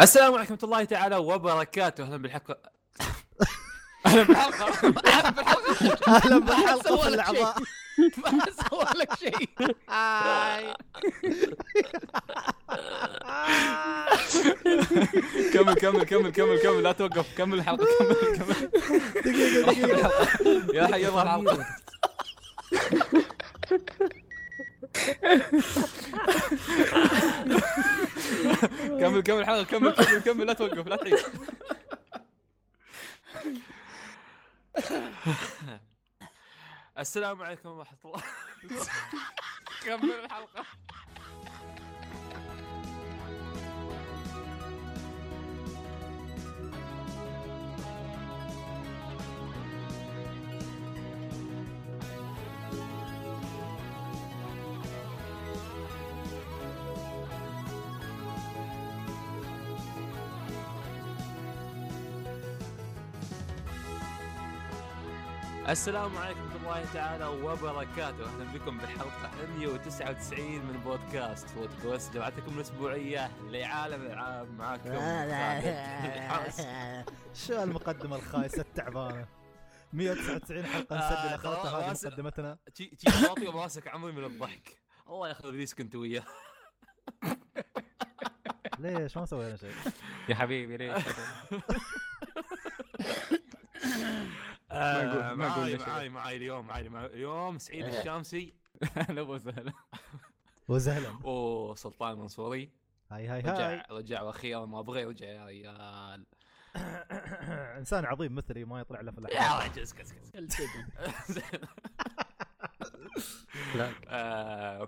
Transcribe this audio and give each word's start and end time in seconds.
السلام 0.00 0.34
عليكم 0.34 0.52
ورحمة 0.52 0.58
الله 0.64 0.84
تعالى 0.84 1.16
وبركاته. 1.16 2.04
أهلا 2.04 2.16
بالحلقة. 2.16 2.56
أهلا 4.06 4.22
بالحلقة. 4.22 4.94
أهلا 5.06 5.30
بالحلقة. 5.30 6.16
أهلا 6.16 6.38
بالحلقة 6.38 7.08
الاعضاء 7.08 7.56
ما 8.18 8.40
سوى 8.70 8.84
لك 8.96 9.14
شيء. 9.18 9.48
كمل 15.54 15.74
كمل 15.74 16.04
كمل 16.04 16.30
كمل 16.32 16.58
كمل. 16.58 16.82
لا 16.82 16.92
توقف. 16.92 17.26
كمل 17.38 17.58
الحلقة 17.58 17.86
كمل 17.98 18.16
كمل. 18.36 18.70
دقيقة 19.24 19.72
دقيقة. 19.72 20.10
يا 20.74 20.86
حي 20.86 21.02
يلا. 21.02 21.22
الحلقة 21.22 21.66
كمل 29.00 29.20
كمل 29.20 29.38
الحلقة 29.40 29.64
كمل 29.64 29.92
كمل 29.92 30.20
كمل 30.20 30.46
لا 30.46 30.52
توقف 30.52 30.86
لا 30.86 30.96
تعيد. 30.96 31.18
السلام 36.98 37.42
عليكم 37.42 37.68
ورحمة 37.68 37.98
الله. 38.04 38.22
كمل 39.84 40.10
الحلقة. 40.10 40.64
السلام 65.68 66.16
عليكم 66.16 66.40
ورحمة 66.40 66.56
الله 66.56 66.84
تعالى 66.94 67.26
وبركاته. 67.26 68.24
أهلا 68.26 68.52
بكم 68.54 68.78
بالحلقة 68.78 69.30
199 69.58 70.60
من 70.66 70.80
بودكاست 70.84 71.46
بودكاست 71.58 72.14
جمعتكم 72.14 72.54
الأسبوعية 72.56 73.30
لعالم 73.50 74.02
الألعاب 74.02 74.50
معاكم. 74.50 74.94
شو 77.46 77.62
المقدمة 77.62 78.16
الخايسة 78.16 78.60
التعبانة؟ 78.60 79.26
199 79.92 80.66
حلقة 80.66 80.96
نسجل 80.96 81.16
آه، 81.16 81.34
اخرتها 81.34 81.70
خلاص، 81.70 82.04
هذه. 82.06 82.12
مقدمتنا. 82.12 82.58
تي 82.74 82.86
تي 82.86 83.26
واطي 83.28 83.48
وماسك 83.48 83.88
عمري 83.88 84.12
من 84.12 84.24
الضحك. 84.24 84.76
الله 85.08 85.28
ياخذ 85.28 85.50
ريسك 85.50 85.80
أنت 85.80 85.94
وياه. 85.94 86.24
ليش؟ 88.78 89.16
ما 89.16 89.26
سوينا 89.26 89.56
شيء. 89.56 89.74
يا 90.28 90.34
حبيبي 90.34 90.76
ليش؟ 90.76 91.04
آه، 94.74 95.32
أقول- 95.32 95.36
ما 95.38 95.46
أقول 95.46 95.58
معاي 95.58 95.78
شيء. 95.78 95.86
معاي 95.88 96.08
معاي 96.08 96.36
اليوم 96.36 96.66
معاي 96.66 96.88
معاي 96.88 97.06
اليوم 97.06 97.58
سعيد 97.58 97.84
الشامسي. 97.86 98.54
أهلا 98.96 99.22
وسهلا. 99.22 99.72
وسهلا. 100.68 101.08
وسلطان 101.30 102.18
منصوري. 102.18 102.70
هاي 103.10 103.26
هاي 103.26 103.40
رجع 103.40 103.70
هاي. 103.70 103.82
رجع 103.90 104.22
وأخيرا 104.22 104.66
ما 104.66 104.80
أبغى 104.80 105.00
يرجع 105.02 105.26
يا 105.26 105.44
ريال 105.46 106.26
إنسان 107.78 108.04
عظيم 108.04 108.34
مثلي 108.34 108.64
ما 108.64 108.80
يطلع 108.80 109.00
له 109.00 109.10
في 109.12 109.20
يا 109.20 109.26
الاحلام 109.26 109.70
رجل 109.70 109.82
اسكت 109.82 110.00
اسكت 110.00 110.36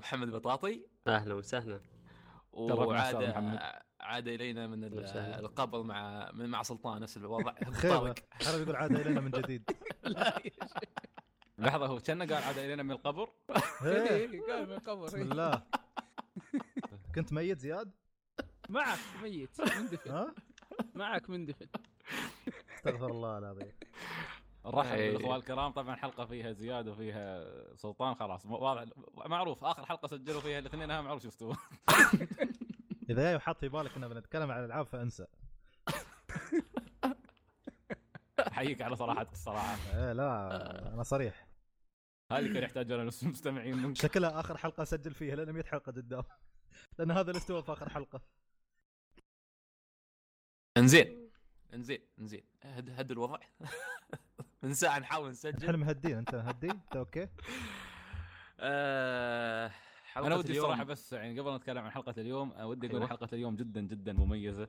محمد 0.01 0.31
بطاطي. 0.31 0.87
أهلا 1.07 1.35
وسهلا. 1.35 1.81
وعاد. 2.53 3.86
عاد 4.07 4.29
إلينا 4.29 4.67
من. 4.67 4.85
القبر 5.15 5.83
مع 5.83 6.31
من 6.35 6.49
مع 6.49 6.63
سلطان 6.63 7.03
نفس 7.03 7.17
الوضع. 7.17 7.55
خيبة. 7.83 8.15
يقول 8.47 8.77
عاد 8.77 8.97
إلينا 8.97 9.21
من 9.21 9.31
جديد. 9.31 9.71
لا. 10.05 10.43
لحظة 11.59 11.87
هو 11.87 11.99
كان 12.01 12.23
قال 12.23 12.43
عاد 12.43 12.59
إلينا 12.59 12.83
من 12.83 12.91
القبر؟ 12.91 13.29
إيه، 13.85 14.41
قال 14.49 14.67
من 14.67 14.73
القبر 14.73 15.05
بسم 15.05 15.23
الله. 15.23 15.63
كنت 17.15 17.33
ميت 17.33 17.59
زياد؟ 17.59 17.91
معك 18.69 18.99
ميت 19.23 19.61
مندفن؟ 19.61 20.33
معك 20.95 21.31
مندفن. 21.31 21.67
استغفر 22.77 23.11
الله 23.11 23.39
العظيم. 23.39 23.73
نرحب 24.67 24.97
إيه. 24.97 25.13
بالاخوان 25.13 25.37
الكرام 25.37 25.73
طبعا 25.73 25.97
حلقة 25.97 26.25
فيها 26.27 26.53
زياد 26.53 26.89
وفيها 26.89 27.45
سلطان 27.77 28.15
خلاص. 28.15 28.47
واضح 28.47 28.85
معروف 29.27 29.65
آخر 29.65 29.87
حلقة 29.87 30.09
سجلوا 30.09 30.41
فيها 30.41 30.59
الاثنين 30.59 30.91
أهم 30.91 31.05
معروف 31.05 31.27
استوى 31.27 31.57
إذا 33.11 33.23
جاي 33.23 33.37
وحاط 33.37 33.61
في 33.61 33.69
بالك 33.69 33.97
إننا 33.97 34.09
بنتكلم 34.09 34.51
عن 34.51 34.61
الألعاب 34.61 34.87
فانسى. 34.87 35.27
أحييك 38.39 38.83
على 38.83 38.97
صراحتك 38.97 39.33
الصراحة. 39.33 39.77
إيه 39.99 40.13
لا 40.13 40.95
أنا 40.95 41.03
صريح. 41.03 41.47
هذه 42.33 42.53
كان 42.53 42.63
يحتاجون 42.63 43.01
المستمعين 43.01 43.77
منك 43.77 43.97
شكلها 43.97 44.41
آخر 44.41 44.57
حلقة 44.57 44.83
أسجل 44.83 45.15
فيها 45.15 45.37
لأن 45.37 45.53
100 45.53 45.65
حلقة 45.65 45.93
قدام. 45.93 46.23
لأن 46.99 47.11
هذا 47.11 47.31
اللي 47.31 47.39
استوى 47.39 47.63
في 47.63 47.73
آخر 47.73 47.89
حلقة. 47.89 48.21
انزين. 50.77 51.31
انزين 51.75 52.01
انزين. 52.19 52.45
هد 52.63 52.91
هد 52.91 53.11
الوضع. 53.11 53.39
من 54.63 54.75
ساعه 54.75 54.99
نحاول 54.99 55.23
إحنا 55.23 55.51
نسجل 55.51 55.77
مهدين 55.77 56.19
أنت 56.19 56.35
مهدي؟ 56.35 56.71
أنت 56.71 56.97
أوكي؟ 56.97 57.29
آه. 58.61 59.73
حلقة 60.17 60.27
أنا 60.27 60.37
ودي 60.37 60.51
اليوم- 60.53 60.65
الصراحة 60.65 60.85
بس 60.85 61.13
يعني 61.13 61.41
قبل 61.41 61.51
ما 61.51 61.57
نتكلم 61.57 61.85
عن 61.85 61.91
حلقة 61.91 62.15
اليوم 62.19 62.49
ودي 62.61 62.87
أقول 62.87 62.97
أيوة. 62.99 63.07
حلقة 63.09 63.29
اليوم 63.33 63.57
جدا 63.57 63.81
جدا 63.81 64.13
مميزة. 64.13 64.69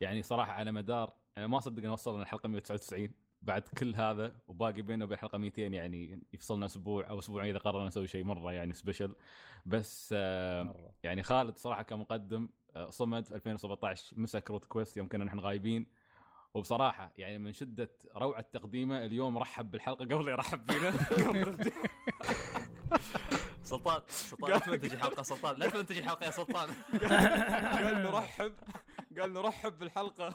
يعني 0.00 0.22
صراحة 0.22 0.52
على 0.52 0.72
مدار 0.72 1.12
أنا 1.38 1.46
ما 1.46 1.58
اصدق 1.58 1.84
ان 1.84 1.90
وصلنا 1.90 2.22
الحلقة 2.22 2.48
199 2.48 3.08
بعد 3.42 3.62
كل 3.62 3.94
هذا 3.94 4.36
وباقي 4.48 4.82
بيننا 4.82 5.04
وبين 5.04 5.14
الحلقة 5.14 5.38
200 5.38 5.62
يعني 5.62 6.20
يفصلنا 6.32 6.66
أسبوع 6.66 7.08
أو 7.10 7.18
أسبوعين 7.18 7.50
إذا 7.50 7.58
قررنا 7.58 7.86
نسوي 7.86 8.06
شيء 8.06 8.24
مرة 8.24 8.52
يعني 8.52 8.72
سبيشل 8.72 9.14
بس 9.66 10.14
آه 10.18 10.62
مرة. 10.62 10.94
يعني 11.02 11.22
خالد 11.22 11.56
صراحة 11.58 11.82
كمقدم 11.82 12.48
آه، 12.76 12.90
صمد 12.90 13.26
في 13.26 13.34
2017 13.34 14.20
مسك 14.20 14.50
روت 14.50 14.64
كويست 14.64 14.96
يوم 14.96 15.08
كنا 15.08 15.24
نحن 15.24 15.38
غايبين. 15.38 15.86
وبصراحة 16.54 17.12
يعني 17.18 17.38
من 17.38 17.52
شدة 17.52 17.90
روعة 18.16 18.40
تقديمه 18.52 19.04
اليوم 19.04 19.38
رحب 19.38 19.70
بالحلقة 19.70 20.04
قبل 20.04 20.28
يرحب 20.28 20.70
فينا 20.72 20.90
سلطان 23.66 24.02
سلطان 24.08 24.50
لا 24.50 24.58
تمنتج 24.58 24.92
الحلقة 24.92 25.22
سلطان 25.22 25.56
لا 25.56 25.68
تمنتج 25.70 25.98
الحلقة 25.98 26.26
يا 26.26 26.30
سلطان. 26.30 26.68
قال 27.76 28.02
نرحب 28.02 28.52
قال 29.18 29.32
نرحب 29.32 29.78
بالحلقة. 29.78 30.34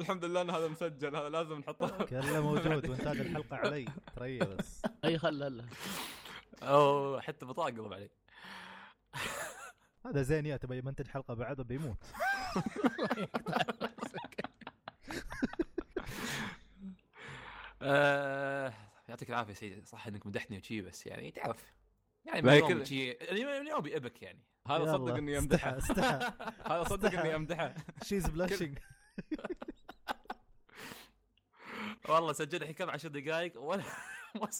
الحمد 0.00 0.24
لله 0.24 0.40
إن 0.40 0.50
هذا 0.50 0.68
مسجل 0.68 1.16
هذا 1.16 1.28
لازم 1.28 1.58
نحطه. 1.58 2.04
كله 2.04 2.40
موجود 2.40 2.88
وانتاج 2.90 3.20
الحلقة 3.20 3.56
علي 3.56 3.88
ترى 4.16 4.38
بس. 4.38 4.82
أي 5.04 5.18
خل 5.18 5.42
هلا 5.42 5.64
اوه 6.62 7.20
حتى 7.20 7.46
بطاقة 7.46 7.66
قلب 7.66 7.92
علي. 7.92 8.10
هذا 10.06 10.22
زين 10.22 10.46
يا 10.46 10.56
تبي 10.56 10.78
يمنتج 10.78 11.06
حلقة 11.08 11.34
بعده 11.34 11.64
بيموت 11.64 12.06
آه، 17.82 18.72
يعطيك 19.10 19.30
العافية 19.30 19.54
سيدي. 19.54 19.84
صح 19.84 20.06
إنك 20.06 20.26
مدحني 20.26 20.58
وشي 20.58 20.80
بس 20.82 21.06
يعني 21.06 21.30
تعرف. 21.30 21.72
يعني 22.24 22.42
ما 22.42 22.56
يوم 22.56 22.68
كذا. 22.68 22.84
شي. 22.84 23.12
اليوم 23.12 23.50
اليوم 23.50 23.80
بيأبك 23.80 24.22
يعني. 24.22 24.44
هذا 24.70 24.92
صدق 24.92 25.14
إني 25.14 25.38
أمدحه. 25.38 25.78
هذا 26.66 26.84
صدق. 26.84 27.20
إني 27.20 27.36
أمدحه. 27.36 27.74
she's 28.02 28.26
blushing 28.26 28.78
والله 32.08 32.32
سجلنا 32.32 32.62
الحين 32.62 32.74
كم 32.74 32.90
10 32.90 33.08
دقائق 33.08 33.60
ولا 33.60 33.82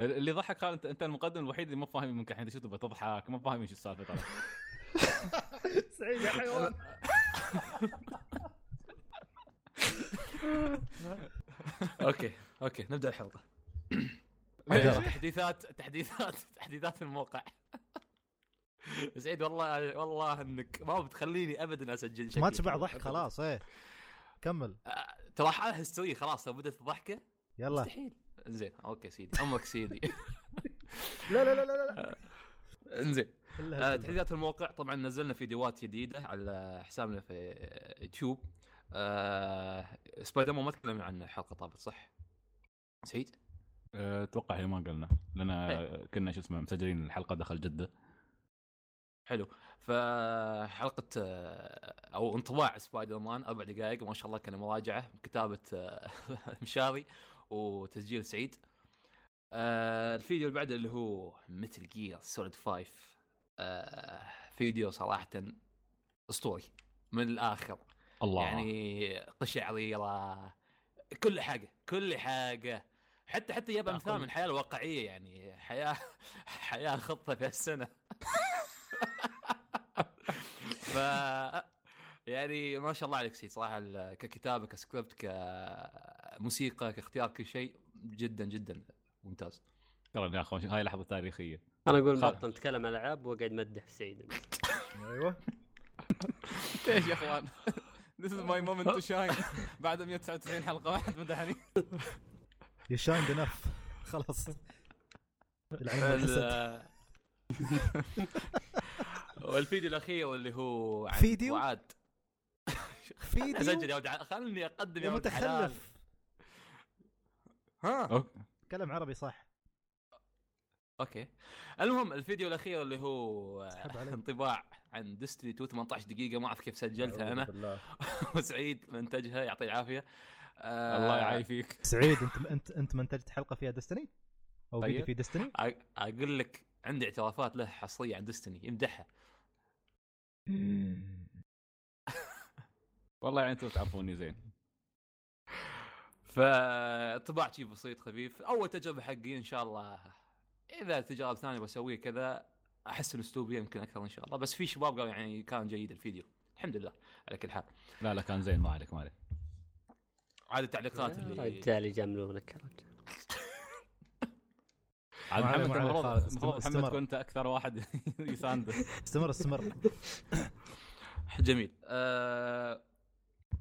اللي 0.00 0.32
ضحك 0.32 0.58
خالد 0.58 0.72
انت 0.74 0.86
أنت 0.86 1.02
المقدم 1.02 1.44
الوحيد 1.44 1.66
اللي 1.66 1.76
مو 1.76 1.86
فاهم 1.86 2.16
منك 2.16 2.30
الحين 2.30 2.50
شفته 2.50 2.68
بتضحك 2.68 3.30
ما 3.30 3.38
فاهم 3.38 3.60
إيش 3.60 3.72
السالفة 3.72 4.04
ترى. 4.04 4.18
سعيد 5.98 6.20
يا 6.20 6.30
حيوان. 6.30 6.74
أوكي. 12.00 12.32
أوكي 12.62 12.86
نبدأ 12.90 13.08
الحلقة. 13.08 13.40
تحديثات 15.04 15.66
تحديثات 15.66 16.36
تحديثات 16.56 17.02
الموقع. 17.02 17.42
سعيد 19.18 19.42
والله 19.42 19.96
والله 19.98 20.40
إنك 20.40 20.82
ما 20.82 21.00
بتخليني 21.00 21.62
ابدا 21.62 21.94
أسجل 21.94 22.32
شيء 22.32 22.42
ما 22.42 22.50
تشبع 22.50 22.76
ضحك 22.76 23.02
خلاص 23.02 23.40
إيه. 23.40 23.60
كمل. 24.42 24.74
ترى 25.36 25.50
حالها 25.50 25.82
history 25.82 26.14
خلاص 26.14 26.48
لو 26.48 26.54
بدأت 26.54 26.80
الضحكه 26.80 27.20
يلا. 27.58 27.80
مستحيل. 27.82 28.12
زين 28.48 28.72
أوكي 28.84 29.10
سيدي. 29.10 29.42
امرك 29.42 29.64
سيدي. 29.64 30.00
لا 31.30 31.44
لا 31.44 31.54
لا 31.54 31.64
لا 31.64 31.92
لا. 31.92 32.16
انزين 33.00 33.26
آه، 33.50 33.58
كذبة. 33.58 33.96
تحديثات 33.96 34.32
الموقع. 34.32 34.66
طبعا 34.70 34.96
نزلنا 34.96 35.34
فيديوهات 35.34 35.82
جديدة 35.82 36.20
على 36.26 36.82
حسابنا 36.84 37.20
في 37.20 37.54
يوتيوب. 38.00 38.44
آه 38.92 39.86
سبايدر 40.22 40.52
مان 40.52 40.64
ما 40.64 40.70
تكلمنا 40.70 41.04
عنه 41.04 41.24
الحلقة 41.24 41.54
طابت 41.54 41.80
صح؟ 41.80 42.10
سعيد؟ 43.04 43.36
أتوقع 43.94 44.56
هي 44.56 44.66
ما 44.66 44.76
قلنا 44.76 45.08
لأن 45.34 46.06
كنا 46.14 46.32
شو 46.32 46.40
اسمه 46.40 46.60
مسجلين 46.60 47.04
الحلقة 47.04 47.34
دخل 47.34 47.60
جدة. 47.60 47.90
حلو. 49.26 49.48
فحلقة 49.78 51.08
آه، 51.16 51.94
أو 52.14 52.36
انطباع 52.36 52.78
سبايدر 52.78 53.18
مان 53.18 53.44
أربع 53.44 53.64
دقائق 53.64 54.02
ما 54.02 54.14
شاء 54.14 54.26
الله 54.26 54.38
كان 54.38 54.54
مراجعة 54.54 55.10
كتابة 55.22 55.58
آه، 55.74 56.10
مشاري 56.62 57.06
وتسجيل 57.50 58.24
سعيد. 58.24 58.54
الفيديو 59.52 60.48
اللي 60.48 60.58
بعده 60.58 60.74
اللي 60.74 60.88
هو 60.90 61.34
ميتل 61.48 61.88
جير 61.88 62.18
سوليد 62.22 62.54
5 62.54 62.86
فيديو 64.56 64.90
صراحة 64.90 65.28
أسطوري 66.30 66.64
من 67.12 67.28
الآخر. 67.28 67.78
الله. 68.22 68.42
يعني 68.42 69.18
قشعريرة 69.18 70.54
كل 71.22 71.40
حاجة 71.40 71.68
كل 71.88 72.18
حاجة. 72.18 72.84
حتى 73.32 73.52
حتى 73.52 73.72
جاب 73.74 73.88
أمثال 73.88 74.18
من 74.18 74.24
الحياة 74.24 74.44
الواقعية 74.44 75.06
يعني 75.06 75.56
حياه 75.56 75.96
حياة 76.46 76.96
خطة 76.96 77.34
في 77.34 77.46
السنة. 77.46 77.88
ف 80.80 80.96
يعني 82.26 82.78
ما 82.78 82.92
شاء 82.92 83.06
الله 83.06 83.18
عليك 83.18 83.34
سيد 83.34 83.50
صراحة 83.50 83.78
ال- 83.78 84.14
ككتابة 84.14 84.66
كسكريبت 84.66 85.12
كموسيقى 86.38 86.92
كاختيار 86.92 87.28
كل 87.28 87.46
شيء 87.46 87.74
جدا 88.04 88.44
جدا 88.44 88.82
ممتاز. 89.24 89.62
شكرا 90.08 90.36
يا 90.36 90.40
أخوان 90.40 90.66
هاي 90.66 90.82
لحظة 90.82 91.02
تاريخية. 91.02 91.60
أنا 91.88 91.98
أقول 91.98 92.20
بطل 92.20 92.48
نتكلم 92.48 92.86
ألعاب 92.86 93.26
وأقعد 93.26 93.52
مدح 93.52 93.88
سعيد. 93.88 94.32
أيوه. 95.10 95.36
إيش 96.88 97.06
يا 97.06 97.14
أخوان؟ 97.14 97.48
This 98.22 98.30
is 98.32 98.44
my 98.44 98.60
moment 98.60 98.88
to 98.88 99.00
shine. 99.00 99.44
بعد 99.80 100.02
199 100.02 100.62
حلقة 100.62 100.90
واحد 100.90 101.18
مدحني. 101.18 101.54
you 102.92 102.98
shined 102.98 103.30
enough 103.30 103.64
خلاص. 104.04 104.48
والفيديو 109.42 109.90
الأخير 109.90 110.26
واللي 110.26 110.54
هو 110.54 111.06
عن 111.06 111.20
فيديو؟ 111.20 111.54
وعاد. 111.54 111.92
فيديو؟ 113.20 113.56
أسجل 113.60 113.90
يا 113.90 113.94
ولد 113.94 114.08
خلني 114.08 114.66
أقدم 114.66 115.00
يا 115.00 115.06
يا 115.06 115.10
ولد. 115.10 115.26
متخلف 115.26 115.92
ها. 117.84 118.24
كلام 118.70 118.92
عربي 118.92 119.14
صح. 119.14 119.46
أوكي. 121.00 121.26
المهم 121.80 122.12
الفيديو 122.12 122.48
الأخير 122.48 122.82
اللي 122.82 122.98
هو. 122.98 123.62
انطباع 123.96 124.64
عن 124.92 125.18
ديستني 125.18 125.50
2 125.50 125.68
18 125.68 126.06
دقيقة 126.06 126.40
ما 126.40 126.46
أعرف 126.46 126.60
كيف 126.60 126.78
سجلتها 126.78 127.32
أنا. 127.32 127.78
وسعيد 128.36 128.84
منتجها 128.88 129.44
يعطيه 129.44 129.64
العافية. 129.64 130.04
آه، 130.58 130.96
الله 130.96 131.16
يعافيك. 131.18 131.78
سعيد 131.82 132.18
انت 132.22 132.46
انت 132.46 132.70
انت 132.70 132.94
منتجت 132.94 133.28
حلقة 133.30 133.56
فيها 133.56 133.70
ديستني 133.70 134.08
أو 134.72 134.80
طيب. 134.80 134.90
فيديو 134.90 135.06
في 135.06 135.14
ديستني 135.14 135.44
أ- 135.60 135.72
أقول 135.96 136.38
لك 136.38 136.62
عندي 136.84 137.04
اعترافات 137.04 137.56
له 137.56 137.66
حصرية 137.66 138.16
عن 138.16 138.24
ديستني 138.24 138.60
يمدحها. 138.62 139.06
والله 143.20 143.40
يعني 143.40 143.52
أنتم 143.52 143.68
تعرفوني 143.68 144.16
زين. 144.16 144.36
فطباع 146.24 147.50
شيء 147.50 147.64
بسيط 147.64 148.00
خفيف. 148.00 148.42
أول 148.42 148.68
تجربة 148.68 149.02
حقي 149.02 149.36
إن 149.36 149.42
شاء 149.42 149.62
الله 149.62 149.98
إذا 150.82 151.00
تجارب 151.00 151.36
ثانية 151.36 151.58
بسويها 151.58 151.96
كذا 151.96 152.46
احسن 152.86 153.20
أسلوبي 153.20 153.56
يمكن 153.56 153.80
أكثر 153.80 154.02
إن 154.04 154.08
شاء 154.08 154.24
الله. 154.24 154.36
بس 154.36 154.54
في 154.54 154.66
شباب 154.66 154.98
قالوا 154.98 155.12
يعني 155.14 155.42
كان 155.42 155.68
جيد 155.68 155.90
الفيديو. 155.90 156.24
الحمد 156.56 156.76
لله 156.76 156.92
على 157.28 157.36
كل 157.38 157.50
حال. 157.50 157.62
لا 158.02 158.14
لا 158.14 158.22
كان 158.22 158.42
زين 158.42 158.58
ما 158.60 158.70
عليك 158.70 158.94
ما 158.94 159.00
عليك. 159.00 159.12
عاد 160.52 160.64
التعليقات 160.64 161.18
اللي 161.18 161.48
رجال 161.48 161.84
يجاملونك 161.84 162.56
عاد 165.30 165.44
محمد 165.44 165.76
المفروض. 165.76 166.06
محمد 166.58 166.88
تكون 166.88 166.98
انت 166.98 167.14
أكثر 167.14 167.46
واحد 167.46 167.84
يسانده 168.18 168.74
استمر 169.06 169.30
استمر. 169.30 169.72
جميل. 171.40 171.72
أه... 171.84 172.82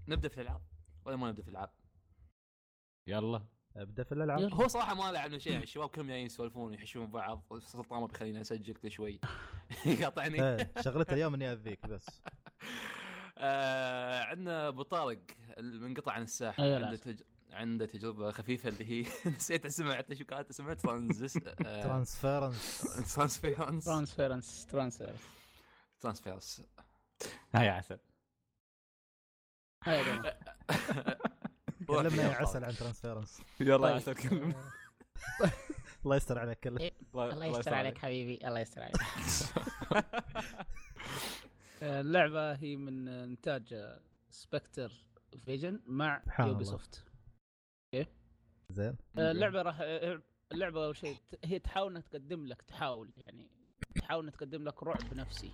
نبدأ 0.07 0.29
في 0.29 0.37
الألعاب 0.37 0.61
ولا 1.05 1.15
ما 1.15 1.29
نبدأ 1.29 1.41
في 1.41 1.47
الألعاب؟ 1.47 1.69
يلا. 3.07 3.45
أبدأ 3.75 4.03
في 4.03 4.11
الألعاب. 4.11 4.53
هو 4.53 4.67
صراحة 4.67 4.95
ما 4.95 5.11
لعبنا 5.11 5.39
شيء 5.39 5.51
يعني 5.51 5.63
الشباب 5.63 5.89
كلهم 5.89 6.07
جايين 6.07 6.25
يسولفون 6.25 6.71
ويحشون 6.71 7.07
بعض. 7.07 7.43
سلطان 7.59 8.01
ما 8.01 8.07
بيخليني 8.07 8.41
أسجل 8.41 8.73
كل 8.73 8.91
شوي. 8.91 9.19
يقاطعني. 9.85 10.43
إيه، 10.43 10.71
شغلتها 10.81 11.13
اليوم 11.13 11.33
إني 11.33 11.51
أذيك 11.51 11.87
بس. 11.87 12.21
آه 13.41 14.23
عندنا 14.23 14.67
ابو 14.67 14.81
طارق 14.81 15.19
المنقطع 15.57 16.11
عن 16.11 16.21
الساحة. 16.21 16.63
أيوة، 16.63 16.85
عنده. 16.85 16.97
تج... 16.97 17.21
عنده 17.51 17.85
تجربة 17.85 18.31
خفيفة 18.31 18.69
اللي 18.69 18.85
هي 18.85 19.05
نسيت 19.35 19.65
اسمها 19.65 19.95
حتى 19.95 20.15
شو 20.15 20.25
كانت 20.25 20.49
اسمها 20.49 20.73
ترانزس 20.73 21.37
آه، 21.37 21.83
ترانسفيرنس. 21.83 22.81
ترانسفيرنس. 23.15 23.85
ترانسفيرنس 23.85 24.65
ترانسفيرنس. 24.65 25.19
ترانسفيرنس. 26.01 26.61
هاي 27.55 27.69
عسل. 27.69 27.99
هاي. 29.83 30.03
كلمنا 31.87 32.23
يا 32.23 32.35
عسل 32.35 32.63
عن 32.65 32.73
ترانسفيرنس. 32.73 33.41
يلا 33.59 33.77
طيب. 33.77 33.89
يا 33.91 33.95
عسل 33.95 34.13
كلمنا 34.13 34.71
الله 36.05 36.15
يستر 36.15 36.39
عليك 36.39 36.59
كله 36.59 36.91
الله 37.15 37.45
يستر 37.45 37.73
عليك. 37.73 37.97
حبيبي 37.97 38.47
الله 38.47 38.59
يستر 38.59 38.81
عليك. 38.81 39.01
اللعبة 41.81 42.53
هي 42.53 42.75
من 42.75 43.07
إنتاج 43.07 43.97
سبكتر 44.29 45.05
فيجن 45.37 45.79
مع 45.85 46.23
يوبي. 46.47 46.63
سوفت 46.63 47.05
زين. 48.69 48.95
اللعبة 49.17 49.61
راح 49.61 49.77
اللعبة 50.51 50.85
أول 50.85 50.97
شيء 50.97 51.17
هي 51.45 51.59
تحاول 51.59 51.89
إنها 51.91 52.01
تقدم 52.01 52.47
لك 52.47 52.61
تحاول 52.61 53.11
يعني 53.17 53.49
تحاول 53.95 54.23
إنها 54.23 54.33
تقدم 54.37 54.63
لك 54.63 54.83
رعب 54.83 55.13
نفسي 55.13 55.51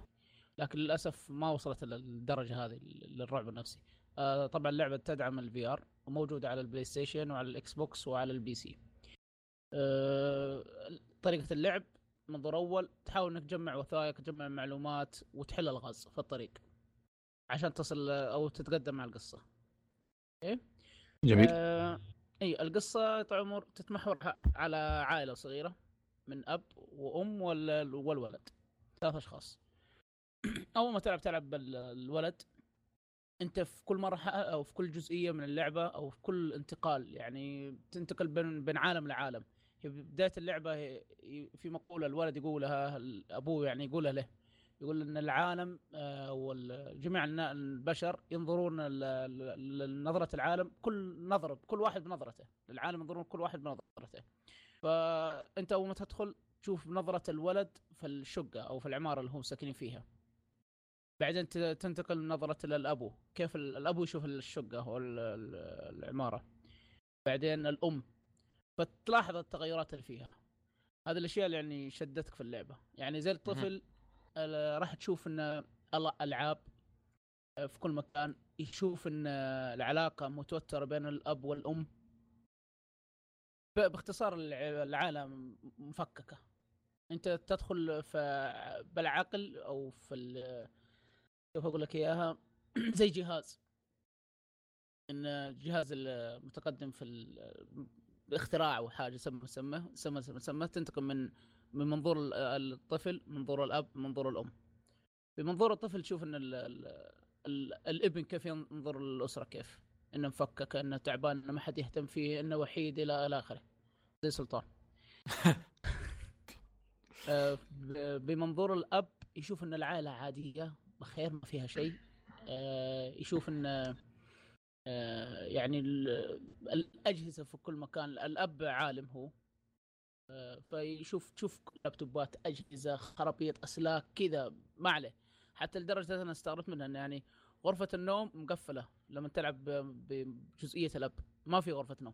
لكن 0.57 0.79
للأسف 0.79 1.29
ما 1.31 1.50
وصلت 1.51 1.83
إلى 1.83 1.95
الدرجة 1.95 2.65
هذه 2.65 2.80
للرعب 2.83 3.50
النفسي. 3.50 3.80
آه، 4.18 4.47
طبعا 4.47 4.69
اللعبة 4.71 4.97
تدعم 4.97 5.39
ال 5.39 5.67
VR 5.67 5.83
وموجودة 6.06 6.50
على 6.50 6.62
البلاي 6.62 6.83
ستيشن 6.83 7.31
وعلى 7.31 7.50
الاكس 7.50 7.73
بوكس 7.73 8.07
وعلى 8.07 8.31
ال 8.31 8.55
PC 8.55 8.77
آه، 9.73 10.63
طريقة 11.21 11.53
اللعب 11.53 11.83
منظور 12.29 12.56
أول 12.56 12.89
تحاول 13.06 13.31
إنك 13.31 13.44
تجمع 13.44 13.75
وثائق 13.75 14.13
تجمع 14.21 14.47
معلومات 14.47 15.15
وتحل 15.33 15.68
الغاز 15.69 16.07
في 16.07 16.18
الطريق 16.18 16.51
عشان 17.50 17.74
تصل 17.74 18.09
أو 18.09 18.47
تتقدم 18.47 18.95
مع 18.95 19.03
القصة. 19.06 19.41
جميل. 21.24 21.47
آه 21.51 22.01
اي 22.41 22.62
القصة 22.62 23.21
طال 23.21 23.39
العمر 23.39 23.62
تتمحور 23.75 24.19
على 24.56 24.77
عائلة 25.07 25.33
صغيرة 25.33 25.75
من 26.27 26.50
أب 26.50 26.63
وأم 26.75 27.41
وال- 27.41 27.95
والولد. 27.95 28.50
ثلاث 29.01 29.15
أشخاص. 29.15 29.59
أول 30.78 30.94
ما 30.94 30.99
تلعب 30.99 31.21
تلعب 31.21 31.49
بالولد 31.49 32.42
أنت 33.42 33.59
في 33.59 33.83
كل 33.85 33.97
مرحلة 33.97 34.33
أو 34.42 34.63
في 34.63 34.73
كل 34.73 34.92
جزئية 34.92 35.31
من 35.31 35.44
اللعبة 35.44 35.85
أو 35.87 36.09
في 36.09 36.21
كل 36.21 36.54
انتقال 36.54 37.13
يعني 37.13 37.78
تنتقل 37.92 38.28
بين 38.28 38.66
بين 38.66 38.78
عالم 38.78 39.07
لعالم. 39.07 39.44
بداية 39.83 40.31
اللعبة 40.37 40.75
في 41.57 41.69
مقولة 41.69 42.07
الولد 42.07 42.37
يقولها 42.37 42.99
أبوه 43.31 43.65
يعني 43.67 43.85
يقولها 43.85 44.11
له 44.11 44.27
يقول 44.81 45.01
إن 45.01 45.17
العالم 45.17 45.79
آه، 45.93 46.33
وجميع 46.33 47.23
البشر 47.51 48.19
ينظرون 48.31 48.81
لنظرة 48.87 50.29
العالم 50.35 50.71
كل 50.81 51.27
نظرة 51.27 51.59
كل 51.67 51.81
واحد 51.81 52.03
بنظرته 52.03 52.45
العالم 52.69 53.01
ينظرون 53.01 53.23
كل 53.23 53.41
واحد 53.41 53.59
بنظرته. 53.63 54.23
فأنت 54.81 55.71
أول 55.71 55.87
ما 55.87 55.93
تدخل 55.93 56.35
تشوف 56.61 56.87
نظرة 56.87 57.31
الولد 57.31 57.77
في 57.93 58.07
الشقة 58.07 58.59
أو 58.61 58.79
في 58.79 58.85
العمارة 58.87 59.19
اللي 59.19 59.31
هم 59.31 59.41
ساكنين 59.41 59.73
فيها. 59.73 60.05
بعدين 61.19 61.49
تنتقل 61.49 62.17
من 62.17 62.27
نظره 62.27 62.65
للابو 62.65 63.11
كيف 63.35 63.55
ال- 63.55 63.77
الأبو 63.77 64.03
يشوف 64.03 64.25
الشقة 64.25 64.79
أو 64.79 64.97
ال- 64.97 65.19
ال- 65.19 65.97
العمارة. 66.03 66.45
بعدين 67.25 67.67
الأم 67.67 68.03
فتلاحظ 68.77 69.35
التغيرات 69.35 69.93
اللي 69.93 70.03
فيها. 70.03 70.27
هذه 71.07 71.17
الأشياء 71.17 71.45
اللي 71.45 71.57
يعني 71.57 71.89
شدتك 71.91 72.35
في 72.35 72.41
اللعبة. 72.41 72.77
يعني 72.95 73.21
زي 73.21 73.31
الطفل 73.31 73.81
ال- 74.37 74.81
راح 74.81 74.93
تشوف 74.95 75.27
إن 75.27 75.39
ال- 75.93 76.21
ألعاب 76.21 76.61
في 77.67 77.79
كل 77.79 77.91
مكان 77.91 78.35
يشوف 78.59 79.07
إن 79.07 79.27
العلاقة 79.27 80.27
متوترة 80.27 80.85
بين 80.85 81.07
الأب 81.07 81.43
والأم. 81.43 81.87
باختصار 83.75 84.33
الع- 84.35 84.83
العالم 84.83 85.57
مفككة. 85.77 86.37
أنت 87.11 87.29
تدخل 87.29 88.03
في 88.03 88.83
بالعقل 88.95 89.57
أو 89.57 89.89
في 89.91 90.15
ال- 90.15 90.69
كيف 91.53 91.65
أقول 91.65 91.81
لك 91.81 91.95
إياها؟ 91.95 92.37
زي 92.99 93.09
جهاز. 93.09 93.59
إن 95.09 95.25
الجهاز 95.25 95.87
المتقدم 95.91 96.91
في 96.91 97.03
ال- 98.27 98.33
الاختراع 98.33 98.77
أو 98.77 98.89
حاجة 98.89 99.17
سمى 99.17 99.47
سمى 99.47 99.83
سمى 99.93 100.21
سمى, 100.21 100.39
سمى 100.39 100.67
تنتقل 100.67 101.01
من 101.03 101.29
من 101.73 101.87
منظور 101.87 102.17
ال- 102.19 102.33
الطفل 102.73 103.21
منظور 103.27 103.63
الأب 103.63 103.87
منظور 103.95 104.29
الأم. 104.29 104.51
بمنظور 105.37 105.73
الطفل 105.73 106.01
تشوف 106.01 106.23
إن 106.23 106.35
ال 106.35 106.55
ال 106.55 106.85
ال 107.47 107.73
الابن 107.87 108.23
كيف 108.23 108.45
ينظر 108.45 108.99
للأسرة 108.99 109.43
كيف؟ 109.43 109.79
إنه 110.15 110.27
مفكك 110.27 110.75
إنه 110.75 110.97
تعبان 110.97 111.37
إنه 111.43 111.53
ما 111.53 111.59
حد 111.59 111.77
يهتم 111.77 112.05
فيه 112.05 112.39
إنه 112.39 112.57
وحيد 112.57 112.99
إلى 112.99 113.25
إلى 113.25 113.39
آخره. 113.39 113.61
زي 114.23 114.29
سلطان. 114.31 114.63
آه، 117.29 117.59
بمنظور 118.17 118.73
الأب 118.73 119.09
يشوف 119.35 119.63
إن 119.63 119.73
العائلة 119.73 120.11
عادية 120.11 120.73
بخير 120.99 121.33
ما 121.33 121.39
فيها 121.45 121.67
شيء. 121.67 121.93
آه، 122.49 123.09
يشوف 123.15 123.49
إن 123.49 123.95
يعني 125.47 125.79
ال- 125.79 126.39
الأجهزة 126.73 127.44
في 127.44 127.57
كل 127.57 127.75
مكان 127.75 128.06
الأب 128.09 128.63
عالم 128.63 129.06
هو. 129.06 129.31
آه، 130.29 130.59
فيشوف 130.59 131.29
تشوف 131.31 131.61
لابتوبات 131.85 132.35
أجهزة 132.45 132.95
خرابيط 132.95 133.63
أسلاك 133.63 134.06
كذا 134.15 134.53
ما 134.77 134.89
عليه. 134.89 135.13
حتى 135.53 135.79
لدرجة 135.79 136.21
أنا 136.21 136.31
استغربت 136.31 136.69
منها 136.69 136.87
يعني 136.87 137.23
غرفة 137.65 137.87
النوم 137.94 138.31
مقفلة 138.33 138.87
لما 139.09 139.27
تلعب 139.29 139.63
بجزئية 140.07 140.91
الأب. 140.95 141.13
ما 141.45 141.61
في 141.61 141.71
غرفة 141.71 141.97
نوم. 142.01 142.13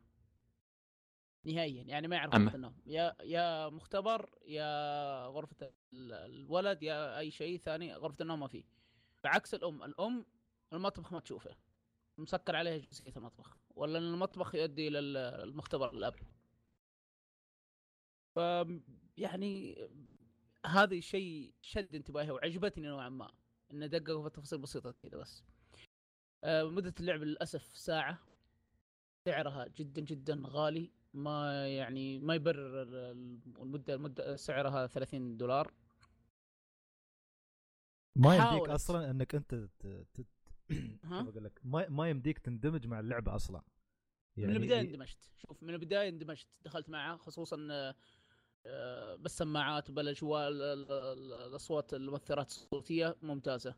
نهائيا. 1.45 1.83
يعني 1.83 2.07
ما 2.07 2.15
يعرف. 2.15 2.35
غرفة 2.35 2.55
النوم. 2.55 2.75
يا 2.85 3.15
يا 3.23 3.69
مختبر 3.69 4.29
يا 4.45 5.25
غرفة 5.27 5.71
ال- 5.93 6.13
الولد 6.13 6.83
يا 6.83 7.19
أي 7.19 7.31
شيء 7.31 7.57
ثاني 7.57 7.93
غرفة 7.95 8.21
النوم 8.21 8.39
ما 8.39 8.47
في. 8.47 8.63
بعكس 9.23 9.53
الأم. 9.53 9.83
الأم 9.83 10.25
المطبخ 10.73 11.13
ما 11.13 11.19
تشوفه. 11.19 11.55
مسكر 12.17 12.55
عليه 12.55 12.77
جزئيه 12.91 13.13
المطبخ 13.17 13.57
ولا 13.75 13.97
المطبخ 13.99 14.55
يؤدي 14.55 14.87
إلى 14.87 14.99
ال- 14.99 15.17
المختبر 15.17 15.89
الأب 15.93 16.15
ف 18.35 18.39
يعني 19.17 19.75
هذا 20.65 20.95
الشيء 20.95 21.53
شد 21.61 21.95
انتباهي 21.95 22.31
وعجبتني 22.31 22.87
نوعا 22.87 23.09
ما 23.09 23.31
انه 23.71 23.85
دققوا 23.87 24.23
في 24.23 24.29
تفاصيل 24.35 24.59
بسيطة 24.59 24.91
كذا 24.91 25.17
بس 25.17 25.43
آه، 26.43 26.63
مدة 26.63 26.93
اللعب 26.99 27.19
للأسف 27.23 27.77
ساعة 27.77 28.19
سعرها 29.25 29.67
جدا 29.67 30.01
جدا 30.01 30.41
غالي 30.45 30.91
ما 31.13 31.67
يعني 31.67 32.19
ما 32.19 32.35
يبرر 32.35 32.81
ال- 32.81 33.39
المدة 33.59 33.93
المدة 33.93 34.35
سعرها 34.35 34.87
30 34.87 35.37
دولار 35.37 35.73
ما 38.15 38.35
يمديك. 38.35 38.69
أصلا 38.69 39.11
إنك 39.11 39.35
أنت؟ 39.35 39.67
كيف 40.69 41.13
أقول 41.13 41.43
لك؟ 41.43 41.59
ما 41.63 41.89
ما 41.89 42.09
يمديك 42.09 42.39
تندمج 42.39 42.87
مع 42.87 42.99
اللعبة 42.99 43.35
أصلا. 43.35 43.61
من 44.37 44.49
البداية 44.55 44.81
اندمجت. 44.81 45.31
شوف 45.47 45.63
من 45.63 45.73
البداية 45.73 46.09
اندمجت. 46.09 46.47
دخلت 46.65 46.89
معه 46.89 47.17
خصوصا 47.17 47.67
آه، 48.65 49.15
بالسماعات 49.15 49.89
وبالأجواء 49.89 50.47
ال- 50.49 50.61
ال- 50.61 50.91
ال- 50.91 51.33
الأصوات 51.33 51.93
المؤثرات 51.93 52.47
الصوتية. 52.49 53.15
ممتازة. 53.21 53.75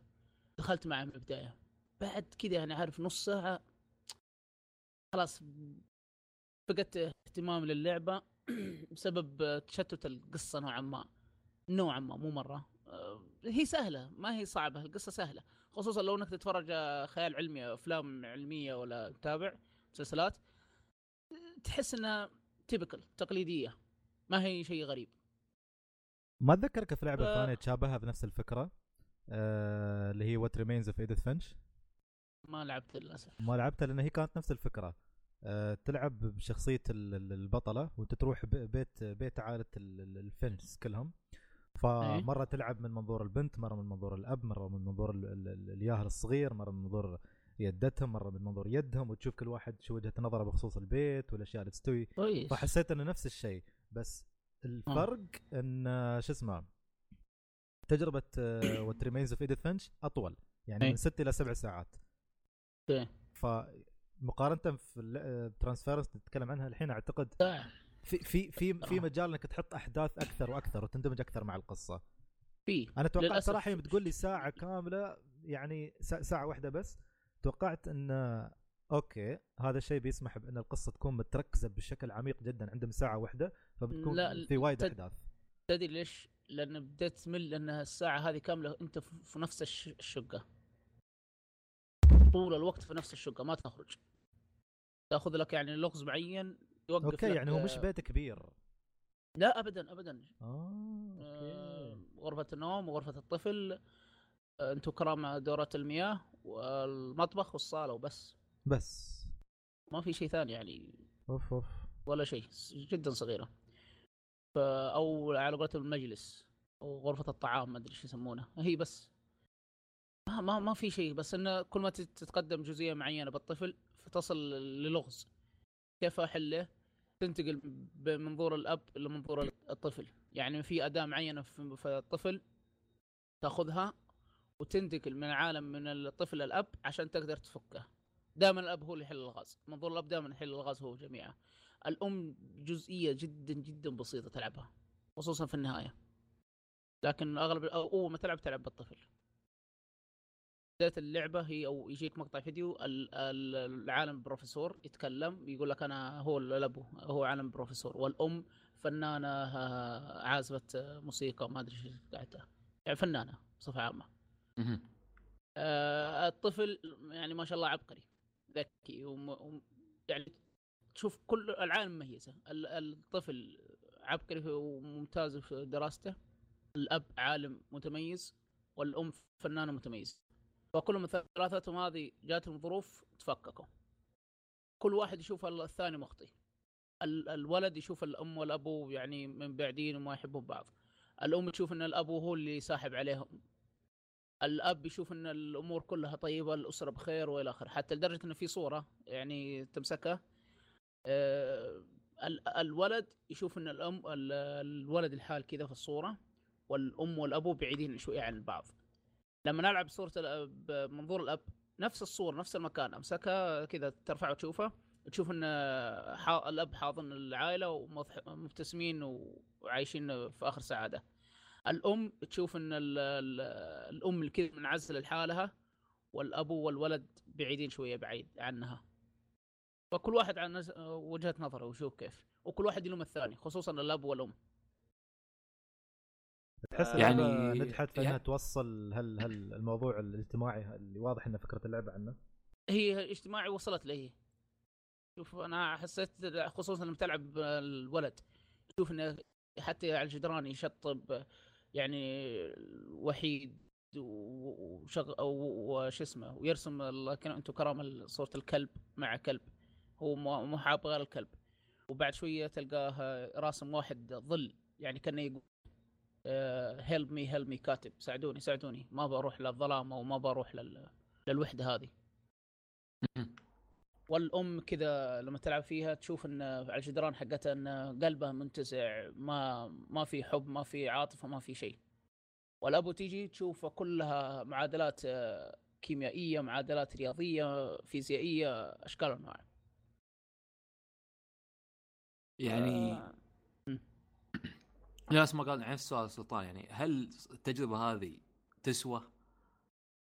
دخلت 0.57 0.87
معه 0.87 1.03
من 1.05 1.11
البداية. 1.15 1.55
بعد 2.01 2.25
كذا 2.39 2.63
أنا 2.63 2.75
عارف 2.75 2.99
نص 2.99 3.25
ساعة 3.25 3.59
خلاص 5.13 5.41
فقدت 6.67 6.97
اهتمام 7.27 7.65
للعبة 7.65 8.21
بسبب 8.91 9.59
تشتت 9.67 10.05
القصة 10.05 10.59
نوعا 10.59 10.81
ما. 10.81 11.05
نوعا 11.69 11.99
ما 11.99 12.15
مو 12.17 12.31
مرة. 12.31 12.69
آه، 12.87 13.21
هي 13.45 13.65
سهلة. 13.65 14.11
ما 14.17 14.37
هي 14.37 14.45
صعبة. 14.45 14.81
القصة 14.81 15.11
سهلة. 15.11 15.41
خصوصا 15.75 16.01
لو 16.01 16.15
إنك 16.15 16.29
تتفرج 16.29 16.65
آه، 16.69 17.05
خيال 17.05 17.35
علمي 17.35 17.73
أفلام 17.73 18.25
علمية 18.25 18.73
ولا 18.73 19.11
تتابع 19.11 19.53
مسلسلات 19.93 20.37
تحس 21.63 21.93
إنها 21.93 22.29
تيبكال 22.67 23.03
تقليدية 23.17 23.75
ما 24.29 24.43
هي 24.43 24.63
شيء 24.63 24.83
غريب. 24.85 25.09
ما 26.41 26.55
تذكرك 26.55 26.93
في 26.93 27.05
لعبة 27.05 27.25
ث- 27.25 27.35
ثانية 27.37 27.53
تشابهها 27.55 27.97
بنفس 27.97 28.23
الفكرة 28.23 28.71
آه 29.29 30.11
اللي 30.11 30.25
هي 30.25 30.37
What 30.37 30.57
Remains 30.57 30.89
of 30.89 30.99
Edith 30.99 31.21
Finch 31.23 31.55
ما 32.47 32.63
لعبت 32.63 32.97
للأسف. 32.97 33.33
ما 33.41 33.57
لعبتها 33.57 33.85
لأن 33.85 33.99
هي 33.99 34.09
كانت 34.09 34.37
نفس 34.37 34.51
الفكرة 34.51 34.95
آه 35.43 35.77
تلعب 35.85 36.19
بشخصية 36.19 36.81
ال- 36.89 37.15
ال- 37.15 37.33
البطلة 37.33 37.89
وأنت 37.97 38.15
تروح 38.15 38.45
بيت 38.45 39.03
بيت 39.03 39.39
عائلة 39.39 39.65
ال- 39.77 40.01
ال- 40.01 40.17
الفينش 40.17 40.77
كلهم. 40.83 41.11
فمرة 41.77 42.43
تلعب 42.43 42.81
من 42.81 42.91
منظور 42.91 43.23
البنت 43.23 43.59
مرة 43.59 43.75
من 43.75 43.89
منظور 43.89 44.15
الأب 44.15 44.45
مرة 44.45 44.67
من 44.67 44.85
منظور 44.85 45.11
ال- 45.11 45.25
ال- 45.25 45.47
ال- 45.47 45.69
الياهل 45.69 46.05
الصغير 46.05 46.53
مرة 46.53 46.71
من 46.71 46.83
منظور 46.83 47.19
يدتهم 47.59 48.11
مرة 48.13 48.29
من 48.29 48.43
منظور 48.43 48.67
يدهم 48.67 49.09
وتشوف 49.09 49.35
كل 49.35 49.47
واحد 49.47 49.81
شو 49.81 49.95
وجهة 49.95 50.13
نظره 50.19 50.43
بخصوص 50.43 50.77
البيت 50.77 51.33
والأشياء 51.33 51.61
اللي 51.61 51.71
تستوي 51.71 52.05
كويس 52.05 52.49
فحسيت 52.49 52.91
إنه 52.91 53.03
نفس 53.03 53.25
الشيء 53.25 53.63
بس 53.91 54.25
الفرق 54.65 55.19
إن 55.53 55.87
آه، 55.87 56.19
شو 56.19 56.31
اسمه 56.33 56.63
تجربة 57.87 58.21
What 58.81 59.03
Remains 59.03 59.31
of 59.33 59.41
Edith 59.41 59.61
Finch 59.61 59.91
أطول 60.03 60.35
يعني 60.67 60.83
إيه. 60.85 60.89
من 60.89 60.95
ست 60.95 61.21
إلى 61.21 61.31
سبع 61.31 61.53
ساعات 61.53 61.95
إيه. 62.89 63.09
فمقارنة 63.33 64.77
في 64.77 65.51
ترانسفيرنس 65.59 66.15
نتكلم 66.15 66.51
عنها 66.51 66.67
الحين 66.67 66.91
أعتقد. 66.91 67.33
في 68.05 68.17
في 68.17 68.51
في 68.51 68.73
في 68.73 68.97
آه. 68.97 68.99
مجال 68.99 69.29
إنك 69.29 69.43
تحط 69.43 69.73
أحداث 69.73 70.19
أكثر 70.19 70.51
وأكثر 70.51 70.83
وتندمج 70.83 71.21
أكثر 71.21 71.43
مع 71.43 71.55
القصة 71.55 72.01
في 72.65 72.87
أنا 72.97 73.07
توقعت 73.07 73.31
للأسف. 73.31 73.45
صراحة 73.47 73.71
يوم 73.71 73.79
تقول 73.79 74.03
لي 74.03 74.11
ساعة 74.11 74.49
كاملة 74.49 75.17
يعني 75.43 75.93
سا- 75.99 76.21
ساعة 76.21 76.45
واحدة 76.45 76.69
بس 76.69 76.97
توقعت 77.41 77.87
إن 77.87 78.11
أوكي 78.91 79.39
هذا 79.59 79.77
الشيء 79.77 79.99
بيسمح 79.99 80.37
بإن 80.37 80.57
القصة 80.57 80.91
تكون 80.91 81.17
متركزة 81.17 81.67
بشكل 81.67 82.11
عميق 82.11 82.43
جدا 82.43 82.71
عندهم 82.71 82.91
ساعة 82.91 83.17
واحدة 83.17 83.53
فبتكون 83.75 84.15
لا، 84.15 84.45
في 84.45 84.57
وايد 84.57 84.77
تد- 84.77 84.85
أحداث 84.99 85.11
تدري 85.67 85.87
ليش؟ 85.87 86.29
لأن 86.49 86.79
بديت 86.79 87.17
تمل 87.17 87.49
لأن 87.49 87.69
الساعة 87.69 88.19
هذه 88.19 88.37
كاملة 88.37 88.75
أنت 88.81 88.99
في 88.99 89.39
نفس 89.39 89.61
الش- 89.61 89.87
الشقة 89.99 90.45
طول 92.33 92.53
الوقت 92.55 92.83
في 92.83 92.93
نفس 92.93 93.13
الشقة 93.13 93.43
ما 93.43 93.55
تخرج 93.55 93.97
تأخذ 95.09 95.31
لك 95.37 95.53
يعني 95.53 95.75
لغز 95.75 96.03
معين 96.03 96.57
يوقف 96.89 97.05
أوكي 97.05 97.35
يعني 97.35 97.51
هو 97.51 97.59
مش 97.59 97.71
آه، 97.77 97.81
بيت 97.81 98.01
كبير. 98.01 98.39
لا 99.35 99.59
ابدا 99.59 99.91
ابدا. 99.91 100.23
آه 100.41 101.15
آه، 101.19 101.89
أوكي 101.93 102.19
غرفة 102.19 102.47
النوم 102.53 102.89
وغرفة 102.89 103.17
الطفل. 103.19 103.79
آه، 104.59 104.71
أنتم 104.71 104.91
كرام 104.91 105.37
دورات 105.37 105.75
المياه 105.75 106.21
والمطبخ 106.43 107.53
والصالة 107.55 107.93
وبس. 107.93 108.35
بس. 108.65 109.21
ما 109.91 110.01
في 110.01 110.13
شيء 110.13 110.27
ثاني 110.27 110.51
يعني. 110.51 110.93
أوف 111.29 111.53
أوف. 111.53 111.65
ولا 112.05 112.23
شيء 112.23 112.43
جدا 112.73 113.11
صغيرة. 113.11 113.49
ف 114.55 114.57
أو 114.57 115.33
على 115.33 115.57
قولتهم 115.57 115.81
المجلس 115.81 116.45
أو 116.81 116.99
غرفة 116.99 117.25
الطعام 117.27 117.71
ما 117.71 117.77
أدري 117.77 117.91
إيش 117.93 118.03
يسمونه. 118.05 118.45
هي 118.57 118.75
بس. 118.75 119.09
ما 120.27 120.41
ما, 120.41 120.59
ما 120.59 120.73
في 120.73 120.89
شيء 120.91 121.13
بس 121.13 121.33
إنه 121.33 121.61
كل 121.61 121.79
ما 121.81 121.89
تت- 121.89 122.17
تتقدم 122.17 122.63
جزئية 122.63 122.93
معينة 122.93 123.31
بالطفل 123.31 123.75
فتصل 124.03 124.37
للغز. 124.53 125.27
كيف 125.99 126.19
أحله؟ 126.19 126.67
تنتقل 127.19 127.61
بمنظور 127.95 128.55
الأب 128.55 128.81
لمنظور 128.95 129.49
الطفل. 129.69 130.05
يعني 130.33 130.63
في 130.63 130.85
أداة 130.85 131.05
معينة 131.05 131.41
في 131.41 131.85
الطفل 131.85 132.41
تأخذها 133.41 133.93
وتنتقل 134.59 135.15
من 135.15 135.29
عالم 135.29 135.63
من 135.63 135.87
الطفل 135.87 136.37
للأب 136.37 136.67
عشان 136.83 137.11
تقدر 137.11 137.37
تفكه. 137.37 137.85
دائما 138.35 138.61
الأب 138.61 138.83
هو 138.83 138.93
اللي 138.93 139.05
يحل 139.05 139.15
الغاز. 139.15 139.59
منظور 139.67 139.91
الأب 139.91 140.07
دائما 140.07 140.29
يحل 140.29 140.49
الغاز 140.49 140.83
هو 140.83 140.95
جميعه. 140.95 141.37
الأم 141.87 142.35
جزئية 142.39 143.11
جدا 143.11 143.53
جدا 143.53 143.89
بسيطة 143.89 144.29
تلعبها 144.29 144.71
خصوصا 145.17 145.45
في 145.45 145.53
النهاية. 145.53 145.95
لكن 147.03 147.37
أغلب 147.37 147.63
اول 147.63 148.11
ما 148.11 148.17
تلعب 148.17 148.41
تلعب 148.41 148.63
بالطفل. 148.63 148.97
بدايه 150.79 150.93
اللعبة 150.97 151.41
هي 151.41 151.65
أو 151.65 151.89
يجيك 151.89 152.17
مقطع 152.19 152.39
فيديو 152.39 152.75
ال- 152.75 153.15
ال- 153.15 153.55
العالم 153.83 154.21
بروفيسور 154.21 154.79
يتكلم 154.83 155.49
يقول 155.49 155.69
لك 155.69 155.83
أنا 155.83 156.19
هو 156.21 156.37
الاب 156.37 156.77
هو 156.99 157.23
عالم 157.23 157.49
بروفيسور 157.51 157.97
والأم 157.97 158.45
فنانة 158.79 159.27
عازفه 160.19 160.61
موسيقى 160.99 161.49
ما 161.49 161.59
أدري 161.59 161.75
إيش 161.75 161.93
قاعدة 162.13 162.47
يعني 162.85 162.95
فنانة 162.95 163.37
بصفة 163.59 163.81
عامة. 163.81 164.05
آه 165.57 166.27
الطفل 166.27 166.79
يعني 167.11 167.33
ما 167.33 167.45
شاء 167.45 167.55
الله 167.55 167.67
عبقري 167.69 168.03
ذكي 168.55 169.05
وم... 169.05 169.29
وم... 169.29 169.61
يعني 170.09 170.25
تشوف 170.95 171.19
كل 171.27 171.49
العالم 171.49 171.91
مميزة. 171.91 172.35
ال- 172.51 172.67
الطفل 172.67 173.57
عبقري 174.01 174.43
وممتاز 174.49 175.37
في 175.37 175.65
دراسته. 175.65 176.15
الأب 176.75 177.05
عالم 177.17 177.61
متميز 177.71 178.35
والأم 178.75 179.11
فنانة 179.39 179.71
متميزة. 179.71 180.19
فكلهم 180.75 181.05
ثلاثتهم 181.35 181.77
هذه 181.77 182.11
جاتهم 182.23 182.57
ظروف 182.59 183.03
تفككوا. 183.19 183.65
كل 184.79 184.93
واحد 184.93 185.19
يشوف 185.19 185.45
ال- 185.45 185.61
الثاني 185.61 185.97
مخطي 185.97 186.27
ال- 187.01 187.29
الولد 187.29 187.77
يشوف 187.77 188.03
الأم 188.03 188.37
والأبو 188.37 188.89
يعني 188.89 189.27
من 189.27 189.55
بعدين 189.55 189.95
وما 189.95 190.13
يحبون 190.13 190.45
بعض. 190.45 190.67
الأم 191.23 191.49
تشوف 191.49 191.73
إن 191.73 191.81
الأبو 191.81 192.19
هو 192.19 192.33
اللي 192.33 192.59
ساحب 192.59 192.95
عليهم. 192.95 193.41
الأب 194.43 194.85
يشوف 194.85 195.11
إن 195.11 195.27
الأمور 195.27 195.81
كلها 195.81 196.15
طيبة 196.15 196.53
الأسرة 196.53 196.91
بخير 196.91 197.29
وإلى 197.29 197.49
آخره. 197.49 197.67
حتى 197.69 197.95
لدرجة 197.95 198.23
انه 198.25 198.33
في 198.33 198.47
صورة 198.47 198.85
يعني 199.07 199.65
تمسكها. 199.65 200.21
ال- 201.07 202.47
الولد 202.47 203.09
يشوف 203.29 203.57
إن 203.57 203.67
الام 203.67 203.95
ال- 204.07 204.31
الولد 204.67 205.13
الحال 205.13 205.45
كذا 205.47 205.65
في 205.65 205.71
الصورة 205.71 206.17
والأم 206.69 207.19
والأبو 207.19 207.53
بعيدين 207.53 207.97
شوي 207.97 208.19
عن 208.19 208.43
بعض 208.43 208.65
لما 209.45 209.61
نلعب 209.61 209.89
صورة 209.89 210.11
بمنظور 210.45 211.23
الأب 211.23 211.39
نفس 211.79 212.01
الصورة 212.01 212.35
نفس 212.35 212.55
المكان 212.55 212.93
أمسكها 212.93 213.65
كذا 213.65 213.93
ترفع 214.05 214.31
وتشوفها. 214.31 214.71
تشوف 215.11 215.31
إن. 215.31 215.43
الأب 216.47 216.73
حاضن 216.73 217.11
العائلة 217.11 217.69
ومبتسمين 217.69 219.03
وعايشين 219.61 220.29
في 220.29 220.47
آخر 220.47 220.61
سعادة. 220.61 221.03
الأم 221.67 222.11
تشوف 222.29 222.55
إن 222.55 222.73
ال 222.73 222.97
ال 222.99 223.41
الأم 223.95 224.29
كذا 224.29 224.51
منعزلة 224.51 224.99
لحالها 224.99 225.53
والابو 226.13 226.61
والولد 226.61 227.05
بعيدين 227.25 227.69
شوية 227.69 227.95
بعيد 227.95 228.27
عنها. 228.39 228.83
فكل 229.91 230.15
واحد 230.15 230.37
عن 230.37 230.63
وجهة 230.77 231.35
نظره 231.39 231.65
ويشوف 231.65 231.95
كيف 231.95 232.23
وكل 232.45 232.65
واحد 232.65 232.85
يلوم 232.85 233.01
الثاني 233.01 233.35
خصوصا 233.35 233.71
الأب 233.71 234.03
والأم. 234.03 234.33
تحس 236.71 236.87
آه، 236.87 236.97
يعني 236.97 237.23
نجحت 237.59 237.89
في 237.91 237.97
يعني- 237.97 238.09
إنها 238.09 238.17
توصل 238.17 238.93
هل 238.93 239.19
هل 239.19 239.31
الموضوع 239.53 239.99
الاجتماعي 239.99 240.75
اللي 240.75 240.99
واضح 240.99 241.27
إنه 241.27 241.37
فكرة 241.37 241.61
اللعبة 241.65 241.91
عنه؟ 241.91 242.15
هي 242.69 243.11
اجتماعي 243.11 243.49
وصلت 243.49 243.85
لي. 243.85 244.11
شوف 245.15 245.35
أنا 245.35 245.77
حسيت 245.77 246.09
خصوصا 246.47 246.85
لما 246.85 246.95
تلعب 246.95 247.37
الولد 247.37 248.19
تشوف 248.69 248.91
إنه 248.91 249.17
حتى 249.59 249.93
على 249.95 250.03
الجدران 250.03 250.45
يشطب 250.47 251.23
يعني 251.73 252.31
وحيد 252.91 253.57
وشغ 253.97 255.13
وش 255.21 256.01
اسمه 256.01 256.37
ويرسم 256.37 256.81
ال- 256.81 257.15
كان 257.15 257.31
أنتم 257.33 257.53
كرام 257.53 258.07
صورة 258.07 258.29
الكلب 258.35 258.69
مع 258.97 259.15
كلب. 259.17 259.41
هو 259.99 260.15
مو 260.15 260.45
مو 260.45 260.57
حاب 260.57 260.87
غير 260.87 261.01
الكلب. 261.01 261.27
وبعد 261.87 262.13
شوية 262.13 262.47
تلقاه 262.47 263.31
راسم 263.35 263.73
واحد 263.73 264.13
ظل 264.13 264.53
يعني 264.79 264.99
كأنه 264.99 265.21
يقول 265.21 265.41
help 266.79 267.11
me 267.11 267.33
help 267.33 267.47
me 267.49 267.57
كاتب. 267.57 267.91
ساعدوني 267.99 268.39
ساعدوني. 268.39 268.87
ما 268.91 269.07
بروح 269.07 269.41
للظلام 269.41 269.93
أو 269.93 270.03
ما 270.03 270.17
بروح 270.17 270.55
لل... 270.55 270.87
للوحدة 271.27 271.75
هذه. 271.75 271.89
والأم 274.07 274.59
كذا 274.59 275.21
لما 275.21 275.37
تلعب 275.37 275.63
فيها 275.63 275.93
تشوف 275.93 276.25
إن 276.25 276.41
على 276.41 276.75
الجدران 276.75 277.15
حقتها 277.15 277.51
إن 277.51 277.67
قلبها 278.03 278.31
منتزع 278.31 279.09
ما 279.15 279.67
ما 279.67 280.05
في 280.05 280.23
حب 280.23 280.47
ما 280.47 280.63
في 280.63 280.89
عاطفة 280.89 281.27
ما 281.27 281.39
في 281.39 281.53
شيء. 281.53 281.79
والابو 282.61 282.91
تيجي 282.91 283.27
تشوف 283.27 283.65
كلها 283.65 284.43
معادلات 284.43 285.01
آه، 285.05 285.57
كيميائية 285.81 286.41
معادلات 286.41 286.95
رياضية 286.95 287.77
فيزيائية 287.77 288.63
أشكال 288.63 289.11
وأنواع. 289.11 289.45
يعني 292.39 292.93
آه، 292.93 293.14
نفس 295.11 295.35
ما 295.35 295.43
قال 295.43 295.59
نفس 295.59 295.83
السؤال 295.83 296.11
سلطان 296.11 296.45
يعني 296.45 296.67
هل 296.71 297.09
التجربة 297.31 297.77
هذه 297.77 298.17
تسوى 298.63 299.03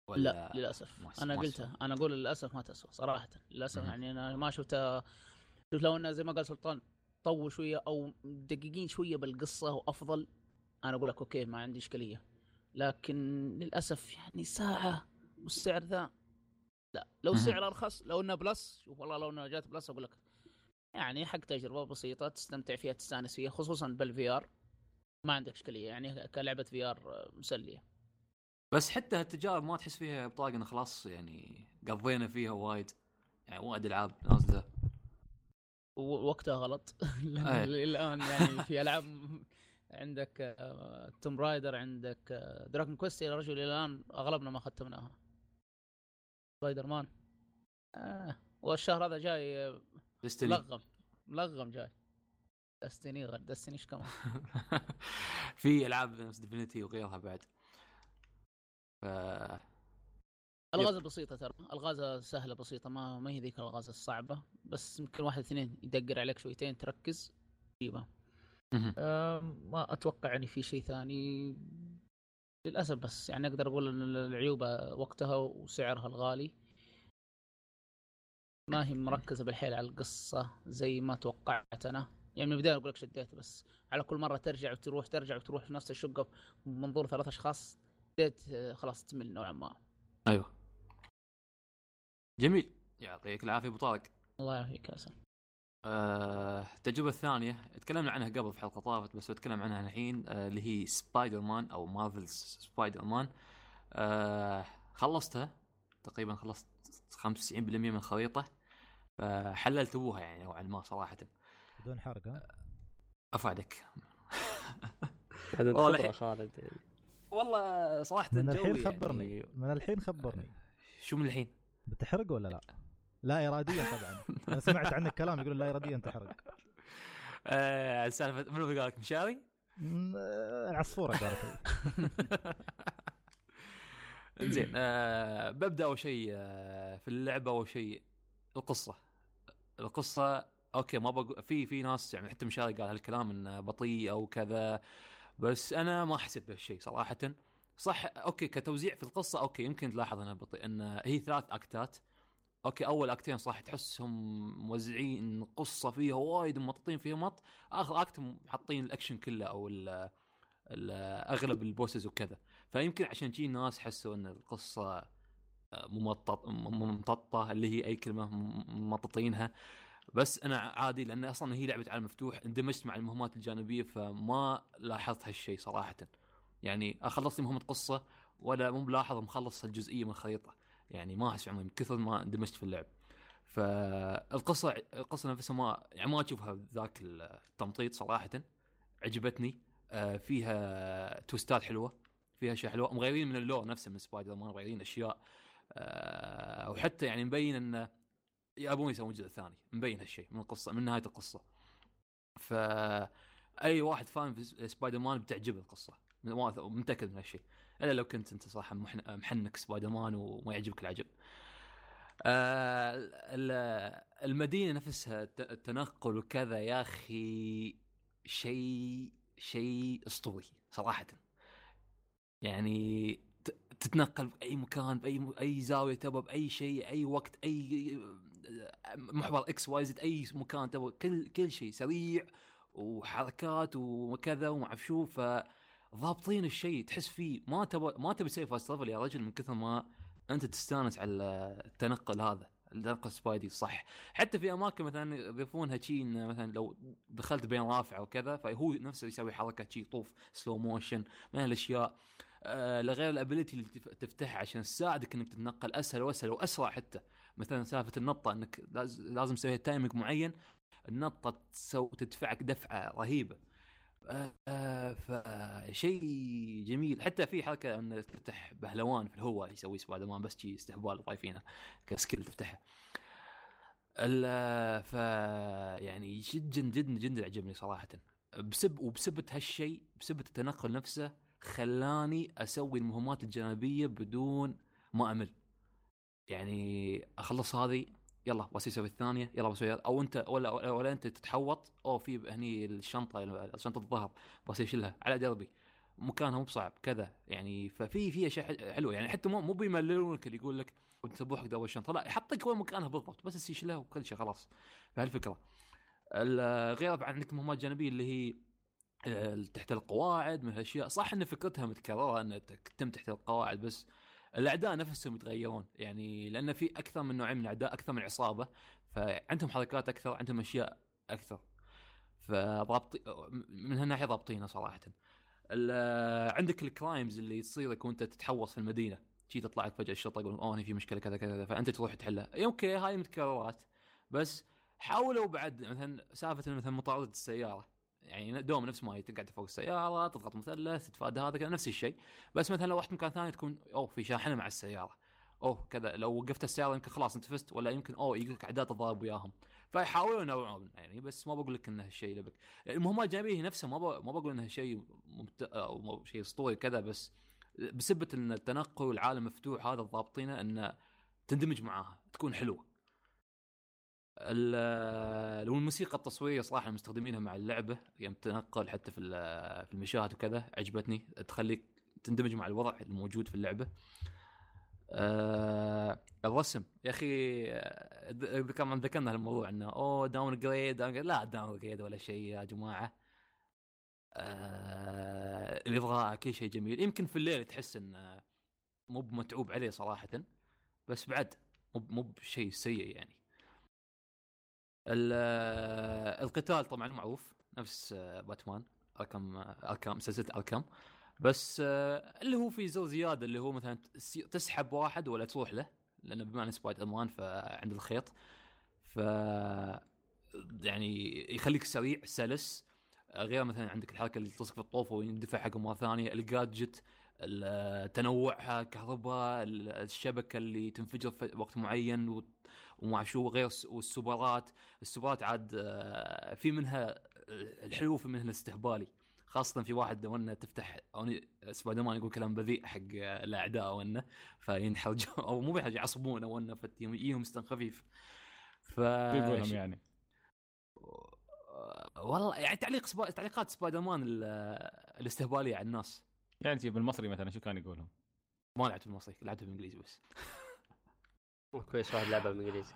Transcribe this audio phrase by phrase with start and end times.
[0.07, 0.99] ولا لا للأسف.
[0.99, 1.73] ما- أنا ما قلتها.
[1.81, 3.29] أنا أقول للأسف ما تسوى صراحة.
[3.51, 3.89] للأسف مهم.
[3.89, 5.03] يعني أنا ما شفتها
[5.71, 6.81] شوف لو إنه زي ما قال سلطان
[7.23, 10.27] طول شوية أو دقيقين شوية بالقصة وأفضل
[10.83, 12.21] أنا أقول لك okay ما عندي إشكالية.
[12.73, 13.15] لكن
[13.59, 15.07] للأسف يعني ساعة
[15.43, 16.09] والسعر ذا
[16.93, 17.07] لا.
[17.23, 17.35] لو.
[17.35, 20.17] سعر أرخص لو إنه Plus شوف والله لو إنه جات Plus أقول لك.
[20.93, 24.47] يعني حق تجربة بسيطة تستمتع فيها تستأنس فيها خصوصا بال VR.
[25.25, 27.83] ما عندك إشكالية يعني كلعبة VR مسلية.
[28.71, 32.91] بس حتى هالتجارب ما تحس فيها بطاقة خلاص يعني قضينا فيها وايد.
[33.47, 34.63] يعني وايد ألعاب نازلة.
[35.95, 36.95] وقتها غلط.
[37.47, 37.83] أي.
[37.83, 39.05] الآن يعني في ألعاب
[39.91, 40.55] عندك
[41.21, 42.31] Tomb Raider عندك
[42.67, 45.11] Dragon Quest يا رجل إلى الآن أغلبنا ما ختمناها.
[46.61, 47.07] سبايدر مان
[47.95, 48.35] آه.
[48.61, 49.81] والشهر هذا جاي آه،
[50.41, 50.81] ملغم
[51.27, 51.91] ملغم جاي.
[52.85, 54.07] دستني غير دستني إيش كمان؟
[55.61, 57.39] في ألعاب نفس ديفينيتي وغيرها بعد.
[59.01, 59.05] ف
[60.75, 65.39] الغاز بسيطة ترى الغازة سهلة بسيطة ما ما هي ذيك الغازة الصعبة بس يمكن واحد
[65.39, 67.31] اثنين يدقر عليك شويتين تركز.
[67.79, 68.07] تجيبها.
[68.97, 71.55] آه، ما أتوقع يعني في شيء ثاني.
[72.65, 74.61] للأسف بس يعني أقدر أقول إن العيوب
[74.97, 76.51] وقتها وسعرها الغالي.
[78.69, 82.07] ما هي مركزة بالحيل على القصة زي ما توقعت أنا.
[82.35, 85.73] يعني من البداية أقول لك شديت بس على كل مرة ترجع وتروح ترجع وتروح في
[85.73, 86.27] نفس الشقة
[86.65, 87.79] من منظور ثلاث أشخاص
[88.13, 89.75] بديت آه، خلاص تمل نوعا ما.
[90.27, 90.51] أيوه.
[92.39, 92.71] جميل.
[92.99, 94.01] يعطيك العافية أبو طارق.
[94.39, 94.95] الله يعافيك يا
[95.85, 100.61] آه، التجربة الثانية تكلمنا عنها قبل في حلقة طافت بس بتكلم عنها الحين آه، اللي
[100.65, 103.29] هي سبايدر مان أو Marvel Spider-Man
[103.93, 105.49] آه، خلصتها
[106.03, 106.67] تقريبا خلصت
[107.11, 108.51] 95% من الخريطة
[109.17, 111.17] فحللت أبوها يعني نوعا ما صراحة.
[111.85, 112.47] بدون حرق ها
[113.33, 113.85] افادك
[115.57, 116.77] هذا والله خالد يعني.
[117.31, 120.49] والله صراحة من الحين خبرني يعني من الحين خبرني
[121.01, 121.47] شو من الحين؟
[121.87, 122.61] بتحرق ولا لا؟
[123.23, 124.19] لا اراديا طبعا
[124.49, 126.33] أنا سمعت عنك كلام يقول لا اراديا تحرق
[127.47, 129.41] آه سالفه منو قال لك مشاري؟
[129.77, 131.57] م- آه، العصفوره قالت لي.
[134.51, 138.03] زين آه ببدأ أول شيء آه في اللعبة أول شيء
[138.57, 138.95] القصة
[139.79, 140.45] القصة
[140.75, 144.81] okay ما بقول في في ناس يعني حتى مشاري قال هالكلام إنه بطيء أو كذا
[145.39, 147.17] بس أنا ما حسيت بهالشيء صراحة.
[147.77, 151.97] صح okay كتوزيع في القصة okay يمكن تلاحظ انها بطيء إن هي ثلاث act ات.
[152.65, 157.43] okay أول act ين صح تحسهم موزعين قصة فيها وايد ممططين فيها مط.
[157.71, 160.09] آخر act حاطين الأكشن كله أو ال
[161.29, 162.37] أغلب ال bosses وكذا.
[162.71, 164.97] فيمكن عشان شي الناس حسوا إن القصة
[165.73, 168.27] آه، ممطط ممططة اللي هي أي كلمة
[168.67, 169.51] ممططينها.
[170.13, 175.27] بس أنا عادي لأن أصلا هي لعبة عالم مفتوح اندمجت مع المهمات الجانبية فما لاحظت
[175.27, 175.95] هالشيء صراحة.
[176.63, 178.03] يعني اخلص مهمة قصة
[178.39, 180.55] ولا مو بلاحظ مخلص الجزئية من الخريطة.
[180.91, 182.85] يعني ما أحس من كثر ما اندمجت في اللعب.
[183.47, 188.29] فالقصة القصة نفسها ما يعني ما أشوفها ذاك التمطيط صراحة.
[189.03, 189.57] عجبتني.
[189.91, 191.93] آه، فيها twist ات حلوة
[192.39, 192.93] فيها أشياء حلوة.
[192.93, 195.17] مغيرين من ال lore نفسه من سبايدر مان مغيرين أشياء.
[195.73, 197.89] آه، وحتى يعني مبين انه
[198.57, 201.41] يبون يسوون جزء ثاني مبين هالشيء من القصة من نهاية القصة.
[202.39, 202.53] ف
[203.63, 205.93] أي واحد فاهم في سبايدر مان بتعجبه القصة.
[206.23, 207.41] متأكد من هالشيء.
[207.83, 211.05] إلا لو كنت أنت محن- محنك سبايدر مان وما يعجبك العجب.
[212.23, 212.93] آه،
[213.35, 217.75] ال- المدينة نفسها الت- التنقل وكذا يا أخي
[218.25, 221.05] شيء شيء أسطوري صراحة.
[222.41, 223.19] يعني
[223.79, 227.99] تتنقل باي مكان باي م- أي زاوية تبغى بأي شيء أي وقت أي
[228.95, 232.25] محور X Y Z أي مكان تبغى كل كل شيء سريع
[232.73, 238.69] وحركات وكذا وما أعرف شو فضابطين الشيء تحس فيه ما تبغى ما تبي تسوي fast
[238.69, 239.85] يا رجل من كثر ما
[240.31, 241.13] أنت تستانس على
[241.65, 243.85] التنقل هذا التنقل Spidey صح.
[244.13, 246.75] حتى في أماكن مثلا يضيفونها شيء مثلا لو
[247.09, 251.03] دخلت بين رافع وكذا فهو نفسه يسوي حركة شيء طوف slow motion
[251.33, 251.95] من الأشياء.
[252.43, 256.99] آه لغير ال ability اللي تف- تفتحها عشان تساعدك إنك تتنقل أسهل وأسهل وأسرع حتى.
[257.37, 260.31] مثلا سالفة النطة إنك لاز- لازم تسوي timing معين
[260.89, 263.35] النطة تسو تدفعك دفعة رهيبة.
[264.07, 267.01] آه آه فشيء جميل.
[267.01, 271.41] حتى في حركة إن تفتح بهلوان في الهواء يسوي سبايدر مان بس شي استهبال ضايفينه
[271.87, 272.59] كسكيل تفتحها
[273.99, 274.93] ال- ف
[275.83, 277.87] يعني جدا جدا جدا عجبني صراحة.
[278.37, 284.57] بسب وبسبه هالشيء بسبه التنقل نفسه خلاني أسوي المهمات الجانبية بدون
[284.93, 285.29] ما أمل.
[286.29, 287.85] يعني أخلص هذه
[288.25, 289.73] يلا بس أسوي الثانية؟ يلا بسوي.
[289.73, 294.11] أو أنت ولا ولا, أنت تتحوط أو في هني الشنطة شنطة الظهر
[294.49, 295.49] بس اشيلها على دربي
[295.97, 300.37] مكانها مو بصعب كذا يعني ففي في أشياء حل- حلوة يعني حتى مو بيمللونك اللي
[300.37, 304.17] يقول لك وانت تبوحك دور الشنطه لا يحطك وين مكانها بالضبط بس يشيلها وكل شيء
[304.17, 304.49] خلاص.
[304.91, 305.37] فهالفكره
[306.15, 308.35] ال- غير طبعا عندك مهمات جانبية اللي هي
[309.07, 310.87] آه، تحت القواعد من هالأشياء.
[310.87, 313.85] صح إن فكرتها متكررة إن تتم تحت القواعد بس
[314.37, 318.47] الأعداء نفسهم يتغيرون يعني لأن في أكثر من نوعين من الأعداء أكثر من عصابة
[318.87, 321.39] فعندهم حركات أكثر عندهم أشياء أكثر.
[322.19, 323.07] فضابط
[323.49, 324.79] من هالناحية ضابطينها صراحة.
[326.37, 328.97] عندك ال crimes اللي تصير لك وأنت تتحوص في المدينة.
[329.29, 332.45] شي تطلع لك فجأة الشرطة يقولون أوه في مشكلة كذا كذا فأنت تروح تحلها.
[332.45, 333.61] okay هاي متكررات
[334.11, 334.45] بس
[334.77, 337.74] حاولوا بعد مثلا سالفة مثلا مطاردة السيارة.
[338.05, 341.95] يعني دوم نفس ما تقعد فوق السيارة تضغط مثلث تتفادى هذا كذا نفس الشيء.
[342.35, 344.97] بس مثلا لو رحت مكان ثاني تكون أوه في شاحنه مع السيارة.
[345.43, 349.01] أوه كذا لو وقفت السيارة يمكن خلاص انت فزت ولا يمكن أوه يجيك أعداء تضارب
[349.01, 349.31] وياهم.
[349.71, 352.33] فيحاولوا ينوعون يعني بس ما بقول لك انه الشيء لبك
[352.69, 355.41] المهمات الجانبية نفسها ما ما بقول إنها شيء ممت...
[355.43, 357.11] أو شيء أسطوري كذا بس
[357.73, 360.73] بسبة إن التنقل والعالم مفتوح هذا الضابطينه إنه
[361.27, 362.74] تندمج معاها تكون حلوة.
[364.17, 369.01] والموسيقى التصويرية صراحة مستخدمينها مع اللعبة يوم تنقل حتى في
[369.65, 370.97] في المشاهد وكذا عجبتني.
[371.27, 371.65] تخليك
[372.03, 373.67] تندمج مع الوضع الموجود في اللعبة.
[374.91, 376.63] آه الرسم.
[376.83, 377.45] يا أخي
[378.55, 382.93] كمان ذكرنا الموضوع إنه أوه downgrade لا downgrade ولا شيء يا جماعة.
[384.13, 386.79] آه الإضاءة كل شيء جميل.
[386.79, 388.21] يمكن في الليل تحس انه
[388.89, 390.09] مو بمتعوب عليه صراحة
[390.87, 391.33] بس بعد
[391.75, 393.14] مو مو بشيء سيء يعني.
[394.87, 398.63] القتال طبعا معروف نفس آه، Batman
[398.99, 400.63] Arkham Arkham سلسلة Arkham
[401.19, 405.53] بس آه، اللي هو في زر زيادة اللي هو مثلا تس- تسحب واحد ولا تروح
[405.53, 405.69] له
[406.03, 408.11] لأنه بما انه سبايدر مان فعند الخيط.
[408.87, 408.97] ف
[410.61, 412.65] يعني يخليك سريع سلس.
[413.11, 416.83] آه، غير مثلا عندك الحركة اللي تصق في الطوف ويندفع حقه مرة ثانية ال gadget
[417.21, 422.09] ال- تنوعها كهرباء ال- الشبكة اللي تنفجر في وقت معين
[422.79, 424.51] و- ومع شو غير الس- والسوبرات.
[424.81, 426.95] السوبرات عاد آه، في منها
[427.63, 428.87] الحلو في منها الاستهبالي
[429.25, 430.77] خاصة في واحد لو إنه تفتح
[431.51, 434.03] سبايدر مان يقول كلام بذيء حق الأعداء أو إنه
[434.39, 437.85] فينحرجون أو مو بيحرج يعصبون أو إنه يجيهم خفيف
[438.63, 439.81] ف يعني.
[441.97, 443.09] والله يعني تعليق سبا...
[443.11, 444.23] تعليقات سبايدر مان ال-
[445.01, 446.03] الاستهبالية على الناس.
[446.41, 447.87] يعني بالمصري مثلا شو كان يقولهم؟
[448.55, 449.99] ما لعبت بالمصري لعبت بالإنجليزي بس.
[451.61, 452.73] كويس واحد لعبها بالإنجليزي.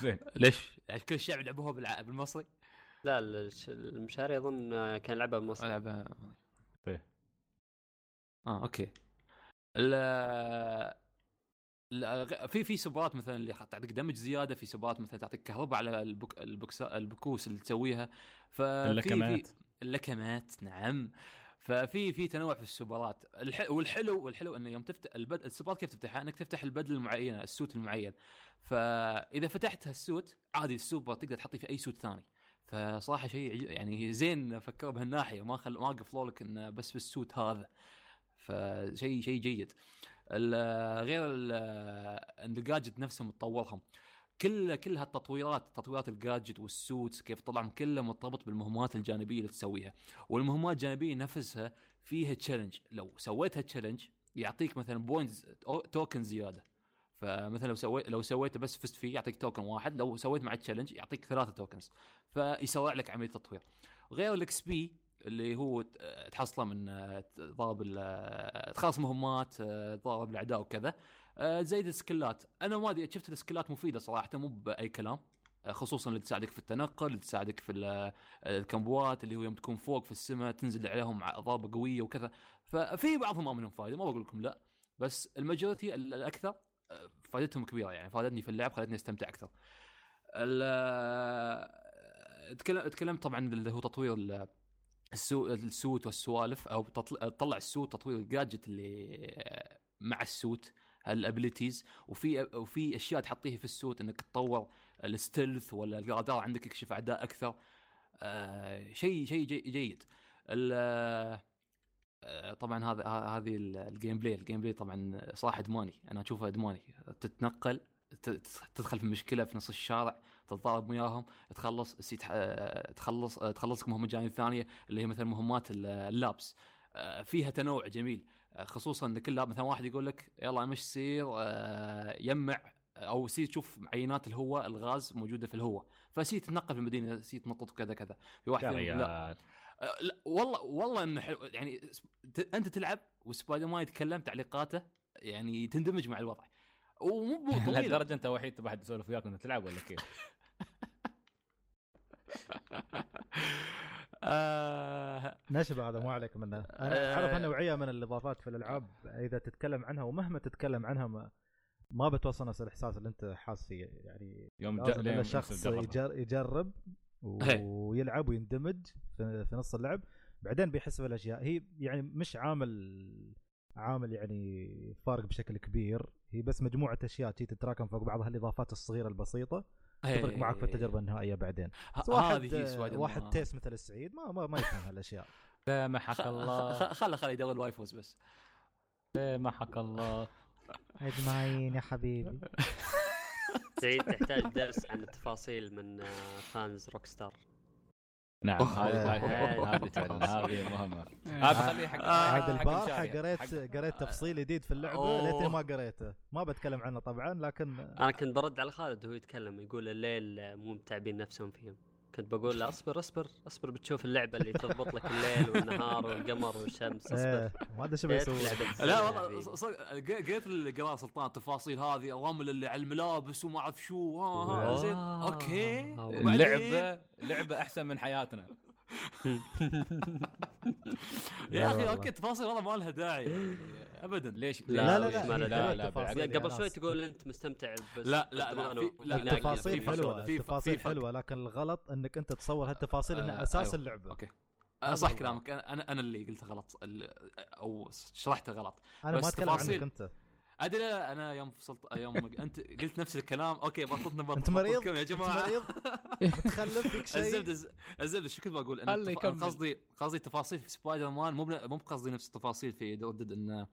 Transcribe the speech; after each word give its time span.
زين. 0.00 0.18
ليش؟ 0.36 0.80
يعني 0.88 1.00
كل 1.00 1.14
الشعب 1.14 1.40
لعبوها 1.40 1.72
بالع... 1.72 2.00
بالمصري؟ 2.00 2.46
لا 3.04 3.18
المشاري 3.68 4.36
أظن 4.38 4.70
كان 4.96 5.18
لعبها 5.18 5.38
بالمصري. 5.38 5.68
لعبها. 5.68 6.04
إيه. 6.88 7.06
آه 8.46 8.62
أوكي. 8.62 8.90
ال 9.76 10.94
في 12.48 12.64
في 12.64 12.76
سبات 12.76 13.14
مثلا 13.14 13.36
اللي 13.36 13.52
تعطيك 13.52 13.92
damage 13.92 14.14
زيادة 14.14 14.54
في 14.54 14.66
سبات 14.66 15.00
مثلا 15.00 15.20
تعطيك 15.20 15.42
كهرباء 15.42 15.78
على 15.78 16.02
البك... 16.02 16.38
البكس... 16.38 16.82
البكوس 16.82 17.46
اللي 17.46 17.58
تسويها. 17.58 18.08
ففي 18.50 18.90
اللكمات. 18.90 19.48
اللكمات 19.82 20.62
نعم. 20.62 21.10
ففي 21.66 22.12
في 22.12 22.28
تنوع 22.28 22.54
في 22.54 22.62
السوبرات 22.62 23.24
الح... 23.40 23.70
والحلو 23.70 24.24
والحلو 24.24 24.56
إنه 24.56 24.70
يوم 24.70 24.82
تفتح 24.82 25.10
البد... 25.16 25.44
السوبرات 25.44 25.80
كيف 25.80 25.88
تفتحها؟ 25.90 26.22
إنك 26.22 26.36
تفتح 26.36 26.62
البدل 26.62 26.94
المعينه 26.94 27.42
ال 27.42 27.49
suit 27.49 27.76
المعين. 27.76 28.12
فإذا 28.62 29.48
فتحت 29.48 29.88
هال 29.88 30.03
suit 30.03 30.34
عادي 30.54 30.74
السوبر 30.74 31.14
تقدر 31.14 31.36
تحطيه 31.36 31.58
في 31.58 31.70
أي 31.70 31.78
suit 31.78 32.02
ثاني. 32.02 32.24
فصراحة 32.66 33.28
شيء 33.28 33.70
يعني 33.70 34.12
زين 34.12 34.58
فكروا 34.58 34.92
بهالناحية. 34.92 35.42
ما 35.42 35.56
خل 35.56 35.72
ما 35.72 35.88
قفلوا 35.88 36.26
لك 36.26 36.42
إنه 36.42 36.70
بس 36.70 36.92
بال 36.92 37.07
suit 37.07 37.38
هذا. 37.38 37.68
فشيء 38.36 39.20
شيء 39.20 39.40
جيد. 39.40 39.72
غير 41.02 41.22
ال 42.44 42.52
gadget 42.52 42.98
نفسهم 42.98 43.30
تطورهم. 43.30 43.80
كل 44.40 44.74
كل 44.74 44.96
هالتطويرات 44.96 45.62
تطويرات 45.74 46.08
ال 46.08 46.15
gadget 46.15 46.58
وال 46.58 46.76
suits 46.76 47.22
كيف 47.22 47.40
طبعا 47.40 47.70
كله 47.70 48.02
مرتبط 48.02 48.46
بالمهمات 48.46 48.96
الجانبية 48.96 49.38
اللي 49.38 49.48
تسويها. 49.48 49.94
والمهمات 50.28 50.72
الجانبية 50.72 51.14
نفسها 51.14 51.72
فيها 52.02 52.34
challenge 52.34 52.74
لو 52.92 53.12
سويتها 53.16 53.60
challenge 53.60 54.04
يعطيك 54.36 54.76
مثلا 54.76 54.98
points 54.98 55.46
token 55.92 56.22
زيادة. 56.22 56.64
فمثلا 57.20 57.68
لو 57.68 57.74
سويت 57.74 58.08
لو 58.10 58.22
سويته 58.22 58.60
بس 58.60 58.76
فزت 58.76 58.96
فيه 58.96 59.14
يعطيك 59.14 59.36
token 59.36 59.62
واحد. 59.62 59.98
لو 59.98 60.16
سويت 60.16 60.42
مع 60.42 60.52
ال 60.52 60.56
challenge 60.56 60.92
يعطيك 60.92 61.24
ثلاثة 61.24 61.52
tokens 61.52 61.90
فيسرع 62.30 62.92
لك 62.92 63.10
عملية 63.10 63.26
التطوير 63.26 63.60
غير 64.12 64.34
ال 64.34 64.60
XP 64.60 64.92
اللي 65.26 65.56
هو 65.56 65.82
تحصله 66.32 66.64
من 66.64 66.88
آه، 66.88 67.24
ضرب 67.40 67.82
آه، 67.98 68.72
تخلص 68.72 68.98
مهمات 68.98 69.54
آه، 69.60 69.94
ضرب 69.94 70.30
الأعداء 70.30 70.60
وكذا. 70.60 70.94
آه، 71.38 71.62
زي 71.62 71.80
ال 71.80 71.88
skill 71.88 72.28
ات. 72.28 72.44
أنا 72.62 72.78
ما 72.78 72.90
أدري 72.90 73.10
شفت 73.12 73.28
ال 73.28 73.34
skill 73.34 73.64
ات 73.64 73.70
مفيدة 73.70 73.98
صراحة 73.98 74.28
مو 74.34 74.48
بأي 74.48 74.88
كلام. 74.88 75.18
آه، 75.66 75.72
خصوصا 75.72 76.10
اللي 76.10 76.20
تساعدك 76.20 76.50
في 76.50 76.58
التنقل 76.58 77.06
اللي 77.06 77.18
تساعدك 77.18 77.60
في 77.60 77.86
آه، 77.86 78.12
ال 78.58 78.67
combo 78.67 79.15
ات 79.15 79.24
اللي 79.24 79.36
هو 79.36 79.42
يوم 79.42 79.54
تكون 79.54 79.76
فوق 79.76 80.04
في 80.04 80.12
السماء 80.12 80.52
تنزل 80.52 80.86
عليهم 80.86 81.18
ضربه 81.40 81.70
قوية 81.78 82.02
وكذا. 82.02 82.30
ففي 82.66 83.16
بعضهم 83.18 83.44
ما 83.44 83.52
منهم 83.52 83.70
فائده 83.70 83.96
ما 83.96 84.04
بقول 84.04 84.20
لكم 84.22 84.40
لا. 84.42 84.58
بس 84.98 85.28
ال 85.38 85.44
majority 85.44 85.94
ال- 85.94 86.14
الأكثر 86.14 86.54
فائدتهم 87.24 87.64
كبيرة 87.64 87.92
يعني 87.92 88.10
فادتني 88.10 88.42
في 88.42 88.48
اللعب 88.48 88.72
خلتني 88.72 88.94
أستمتع 88.94 89.28
أكثر. 89.28 89.48
تكلمت 92.88 93.22
طبعا 93.22 93.38
اللي 93.38 93.70
هو 93.72 93.80
تطوير 93.80 94.14
ال- 94.14 94.46
السو 95.12 95.46
ال 95.46 95.58
suit 95.58 96.06
والسوالف 96.06 96.68
أو 96.68 96.82
تطل- 96.82 97.30
تطلع 97.30 97.56
ال 97.56 97.63
suit 97.63 97.92
تطوير 97.92 98.18
ال 98.18 98.25
gadget 98.25 98.68
اللي 98.68 99.76
مع 100.00 100.22
ال 100.22 100.30
suit. 100.30 100.72
ال 101.08 101.16
abilities 101.16 101.84
وفي 102.08 102.42
وفي 102.54 102.96
أشياء 102.96 103.20
تحطيها 103.20 103.56
في 103.58 103.64
ال 103.64 103.71
suit 103.71 104.00
إنك 104.00 104.20
تطور 104.20 104.68
ال 105.04 105.13
stealth 105.13 105.74
ولا 105.74 105.98
الرادار 105.98 106.38
عندك 106.40 106.66
يكشف 106.66 106.92
أعداء 106.92 107.22
أكثر. 107.24 107.54
آه، 108.22 108.92
شيء 108.92 109.24
شيء 109.26 109.46
جي- 109.46 109.60
جيد. 109.60 110.02
آه، 112.24 112.54
طبعا 112.60 112.84
هذا 112.84 113.04
هذه 113.08 113.56
ال- 113.56 113.76
ال 113.76 114.18
gameplay 114.18 114.34
ال 114.34 114.60
gameplay 114.60 114.72
طبعا 114.72 115.20
صراحة 115.34 115.60
إدماني. 115.60 115.92
أنا 116.10 116.20
أشوفه 116.20 116.46
إدماني. 116.48 116.82
تتنقل 117.20 117.80
تدخل 118.74 118.98
في 119.00 119.06
مشكلة 119.06 119.44
في 119.44 119.56
نص 119.56 119.68
الشارع 119.68 120.16
تتضارب 120.48 120.90
وياهم 120.90 121.24
تخلص 121.54 122.14
آه، 122.30 122.92
تخلص 122.92 123.38
آه، 123.38 123.50
تخلصك 123.50 123.88
مهمه 123.88 124.06
جانب 124.06 124.32
ثانية 124.32 124.66
اللي 124.90 125.00
هي 125.00 125.06
مثلا 125.06 125.24
مهمات 125.24 125.70
ال- 125.70 125.86
ال 125.86 125.98
labs. 125.98 126.56
فيها 127.24 127.50
تنوع 127.50 127.86
جميل. 127.88 128.24
خصوصا 128.64 129.06
إن 129.06 129.18
كل 129.18 129.46
مثلا 129.46 129.64
واحد 129.64 129.84
يقول 129.84 130.06
لك 130.06 130.32
يلا 130.42 130.66
مش 130.66 130.92
سير 130.92 131.26
آه، 131.38 132.16
يمع 132.20 132.60
أو 132.96 133.28
سي 133.28 133.46
تشوف 133.46 133.78
عينات 133.92 134.26
الهواء 134.26 134.66
الغاز 134.66 135.12
موجودة 135.16 135.46
في 135.46 135.54
الهواء. 135.54 135.86
فسي 136.12 136.40
تتنقل 136.40 136.74
في 136.74 136.80
المدينة 136.80 137.20
سي 137.20 137.38
تنطط 137.38 137.70
وكذا 137.70 137.94
كذا. 137.94 138.16
في 138.44 138.50
واحد 138.50 138.64
لا. 138.64 138.70
آه، 139.80 139.94
لا 140.00 140.16
والله 140.24 140.62
والله 140.62 141.02
إنه 141.02 141.20
حلو. 141.20 141.38
يعني 141.44 141.80
أنت 142.54 142.68
تلعب 142.68 142.98
وسبايدر 143.24 143.66
مان 143.66 143.82
يتكلم 143.82 144.20
تعليقاته 144.20 144.82
يعني 145.16 145.66
تندمج 145.66 146.08
مع 146.08 146.18
الوضع. 146.18 146.44
ومو 147.00 147.50
لهالدرجة 147.72 148.14
أنت 148.14 148.26
وحيد 148.26 148.54
تبغى 148.54 148.70
حد 148.70 148.82
يسولف 148.82 149.10
وياك 149.10 149.26
وانت 149.26 149.42
تلعب 149.42 149.64
ولا 149.64 149.80
كيف؟ 149.88 150.00
آه، 154.26 155.36
نشبه 155.50 155.88
هذا 155.88 155.98
مو 155.98 156.10
عليك 156.10 156.36
منه 156.36 156.56
آه. 156.56 156.86
أنا 156.86 157.14
أعرف 157.14 157.30
ان 157.30 157.42
نوعيه 157.42 157.74
من 157.74 157.88
الإضافات 157.88 158.40
في 158.40 158.50
الألعاب 158.50 158.88
إذا 159.04 159.38
تتكلم 159.38 159.84
عنها 159.84 160.02
ومهما 160.02 160.38
تتكلم 160.38 160.86
عنها 160.86 161.06
ما, 161.06 161.30
ما 161.90 162.08
بتوصل 162.08 162.46
نفس 162.46 162.62
الإحساس 162.62 162.96
اللي 162.96 163.08
أنت 163.08 163.34
حاس 163.36 163.66
فيه 163.66 163.88
يعني 164.04 164.52
يوم 164.60 164.80
لازم 164.80 165.08
إن 165.08 165.18
الشخص 165.18 165.66
يجرب. 165.66 166.72
ويلعب 167.60 168.28
ويندمج 168.28 168.86
في, 169.16 169.44
في 169.44 169.56
نص 169.56 169.74
اللعب 169.74 170.00
بعدين 170.42 170.70
بيحس 170.70 171.00
بالأشياء 171.00 171.42
هي 171.42 171.62
يعني 171.78 172.02
مش 172.02 172.36
عامل 172.36 173.34
عامل 173.76 174.12
يعني 174.12 174.94
فارق 174.94 175.26
بشكل 175.26 175.56
كبير 175.56 176.06
هي 176.30 176.42
بس 176.42 176.62
مجموعة 176.62 176.98
أشياء 177.04 177.30
تتراكم 177.30 177.86
فوق 177.86 178.02
بعضها 178.02 178.28
الإضافات 178.28 178.72
الصغيرة 178.72 179.08
البسيطة 179.08 179.64
تفرق 180.14 180.36
معك 180.36 180.56
في 180.56 180.64
التجربة 180.64 180.98
النهائية 180.98 181.34
بعدين. 181.34 181.70
واحد 182.08 182.34
هذه 182.34 182.56
هي 182.56 182.66
Spider 182.66 182.98
واحد. 182.98 183.30
تيس 183.30 183.54
مثل 183.54 183.72
السعيد 183.72 184.14
ما 184.14 184.32
ما, 184.32 184.46
ما 184.46 184.58
يفهم 184.58 184.80
هالأشياء. 184.86 185.26
سامحك 185.66 186.20
الله. 186.26 186.92
خله 186.92 187.16
خله 187.16 187.30
يدور 187.30 187.52
ال 187.52 187.58
waifus 187.58 187.92
بس. 187.92 188.16
سامحك 189.14 189.76
الله. 189.76 190.28
اجمعين 191.00 191.74
يا 191.74 191.80
حبيبي. 191.80 192.40
سعيد 193.80 194.02
تحتاج 194.02 194.42
درس 194.42 194.90
عن 194.90 195.02
التفاصيل 195.02 195.74
من 195.74 196.00
آه، 196.00 196.40
فانز 196.40 196.90
روك 196.90 197.06
ستار. 197.06 197.32
نعم 198.46 198.62
هذه 198.62 198.96
آه. 198.96 199.66
هذه 200.46 200.68
مهمة 200.72 201.04
آه. 201.26 201.30
هذا 201.50 201.72
خليه 201.72 201.86
حق 201.86 202.04
عاد 202.04 202.50
البارحه. 202.50 203.06
قريت 203.06 203.76
قريت 203.76 203.94
تفصيل 204.00 204.36
جديد 204.36 204.62
في 204.64 204.70
اللعبة. 204.70 205.20
ليتني 205.22 205.48
ما 205.48 205.58
قريته 205.58 206.12
ما 206.32 206.44
بتكلم 206.44 206.80
عنه 206.82 207.00
طبعا 207.00 207.34
لكن 207.34 207.74
أنا 208.00 208.10
كنت 208.10 208.36
برد 208.36 208.60
على 208.60 208.70
خالد 208.72 209.04
وهو 209.06 209.14
يتكلم 209.14 209.60
يقول 209.60 209.88
الليل 209.88 210.40
آه، 210.40 210.54
مو 210.54 210.72
متعبين 210.74 211.16
نفسهم 211.16 211.50
فيهم 211.50 211.76
كنت 212.16 212.34
بقول 212.34 212.58
له 212.60 212.68
اصبر 212.68 212.98
اصبر 212.98 213.26
اصبر 213.46 213.70
بتشوف 213.70 214.04
اللعبة 214.04 214.38
اللي 214.38 214.52
تضبط 214.52 214.94
لك 214.94 215.04
الليل 215.06 215.50
والنهار 215.50 216.06
والقمر 216.06 216.56
والشمس 216.56 217.06
اصبر 217.06 217.16
إيه 217.38 217.52
ما 217.78 217.84
أدري 217.84 217.96
شو 217.96 218.08
ليت 218.08 218.30
بيسوي 218.30 218.42
لعبة 218.44 218.84
لا 218.86 219.00
والله 219.00 219.22
حبيبي. 219.26 219.42
ص- 219.42 219.48
ص- 219.48 219.64
ق- 219.64 220.12
قريت 220.26 220.46
القراءة 220.46 220.96
سلطان 220.96 221.26
التفاصيل 221.26 221.78
هذه 221.78 222.18
الرمل 222.18 222.50
اللي 222.50 222.66
على 222.66 222.82
الملابس 222.82 223.44
وما 223.44 223.58
أعرف 223.60 223.82
شو 223.82 224.22
ها 224.22 224.72
ها 224.72 224.76
زين. 224.76 224.96
أوكي. 224.96 225.92
وبعدين؟ 225.98 226.28
اللعبة 226.28 227.00
لعبة 227.22 227.58
أحسن 227.58 227.86
من 227.86 227.98
حياتنا 227.98 228.46
يا 231.50 231.66
أخي. 231.66 231.88
أوكي 231.88 232.08
التفاصيل 232.08 232.46
والله 232.46 232.60
ما 232.60 232.76
لها 232.76 232.90
داعي 232.90 233.26
ابدا. 234.04 234.30
ليش 234.30 234.62
لا، 234.68 234.98
لا 234.98 234.98
لا 234.98 235.26
لا 235.26 235.38
لا، 235.38 235.74
لا، 235.74 236.12
يعني 236.12 236.36
قبل 236.38 236.52
شوي. 236.56 236.70
تقول 236.70 237.02
أنت 237.04 237.26
مستمتع 237.26 237.74
بس 237.74 238.06
لا 238.06 238.28
لا 238.32 238.54
لا 238.54 238.74
لا. 239.04 239.32
التفاصيل 239.32 239.80
في- 239.80 239.90
حلوة 239.90 240.26
فرق. 240.50 240.78
حلوة 240.78 241.10
لكن 241.10 241.34
الغلط 241.38 241.90
إنك 241.90 242.18
أنت 242.18 242.32
تصور 242.32 242.70
هالتفاصيل 242.70 243.18
إنها 243.18 243.40
آه، 243.40 243.42
أساس 243.42 243.56
أيوة. 243.66 243.74
اللعبة. 243.74 244.10
أوكي. 244.10 244.28
آه، 244.82 244.94
صح 244.94 245.12
كلامك 245.12 245.50
أنا 245.50 245.72
أنا 245.72 245.92
أنا 245.92 246.00
اللي 246.00 246.24
قلته 246.24 246.46
غلط 246.46 246.78
أو 247.38 247.90
شرحته 248.14 248.52
غلط. 248.52 248.82
أنا 249.04 249.20
ما 249.20 249.28
أتكلم 249.28 249.48
عنك 249.50 249.58
تفاصيل. 249.60 249.82
أنت. 249.82 250.10
أدري 250.60 250.78
لا 250.82 250.90
لا، 250.90 251.12
أنا 251.12 251.32
يوم 251.34 251.50
فصلت 251.50 251.78
يوم 251.96 252.16
أنت 252.16 252.60
قلت 252.82 253.00
نفس 253.00 253.16
الكلام. 253.16 253.56
أوكي 253.56 253.84
بطلتنا 253.84 254.22
بطل 254.22 254.36
أنت 254.38 254.50
مريض؟ 254.50 254.86
يا 254.86 255.00
أنت 255.00 255.08
جماعة. 255.12 255.42
مريض؟ 255.46 255.62
متخلف 256.22 256.86
فيك 256.86 257.06
شيء؟ 257.06 257.20
الزبدة 257.22 257.52
الز- 257.52 257.68
الزبدة 258.00 258.28
شو 258.28 258.42
كنت 258.42 258.52
بقول؟ 258.52 258.80
إن 258.80 258.86
خلي 258.86 259.02
التف- 259.14 259.24
يكمل. 259.24 259.40
قصدي 259.44 259.78
قصدي 259.98 260.18
تفاصيل 260.18 260.58
في 260.60 260.68
سبايدر 260.68 261.10
مان 261.10 261.34
مو 261.34 261.44
مو 261.44 261.76
بقصدي 261.76 262.10
نفس 262.10 262.26
التفاصيل 262.26 262.72
في 262.72 262.94
ردد 262.94 263.32
إن 263.32 263.66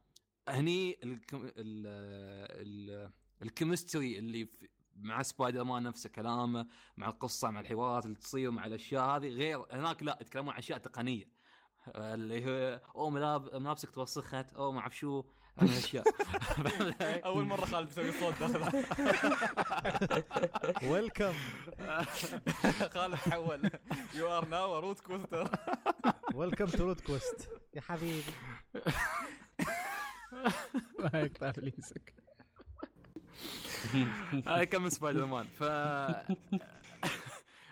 هني 0.50 0.98
الكم... 1.04 1.46
ال... 1.46 1.52
ال... 1.58 3.12
الكيمستري 3.42 4.20
اللي 4.20 4.46
في... 4.46 4.70
مع 4.96 5.22
سبايدر 5.22 5.64
مان 5.64 5.84
نفسه 5.84 6.10
كلامه 6.10 6.68
مع 6.98 7.08
القصة 7.08 7.50
مع 7.50 7.60
الحوارات 7.60 8.06
اللي 8.06 8.16
تصير 8.18 8.52
مع 8.52 8.66
الأشياء 8.66 9.04
هذه 9.04 9.28
غير 9.28 9.66
هناك 9.72 10.04
لا 10.04 10.18
يتكلمون 10.22 10.54
عن 10.54 10.58
أشياء 10.58 10.78
تقنية. 10.80 11.26
اللي 11.96 12.46
هو 12.46 12.82
أو 12.96 13.10
ملاب... 13.10 13.56
ملابسك 13.56 13.90
توسخت 13.92 14.54
أو 14.56 14.72
ما 14.72 14.80
أعرف 14.80 14.98
شو 14.98 15.24
هذه 15.58 15.72
الاشياء 15.72 16.04
أول 17.26 17.44
مرة 17.46 17.66
خالد 17.66 17.90
يسوي 17.90 18.12
صوت 18.12 18.40
داخل 18.40 18.84
ويلكم 20.90 21.34
خالد 22.94 23.16
حول. 23.16 23.70
يو 24.16 24.38
ار 24.38 24.48
ناو 24.48 24.80
روت 24.80 25.00
كوستر 25.00 25.50
ويلكم 26.34 26.66
تو 26.66 26.84
رود 26.84 27.00
كويست 27.00 27.50
يا 27.74 27.82
حبيبي. 27.82 28.24
ما 31.14 31.20
يقطع 31.20 31.52
فليسك 31.52 32.14
هاي 34.48 34.66
كم 34.66 34.84
من 34.84 34.90
سبايدر 34.90 35.26
مان 35.26 35.46
ف 35.46 35.64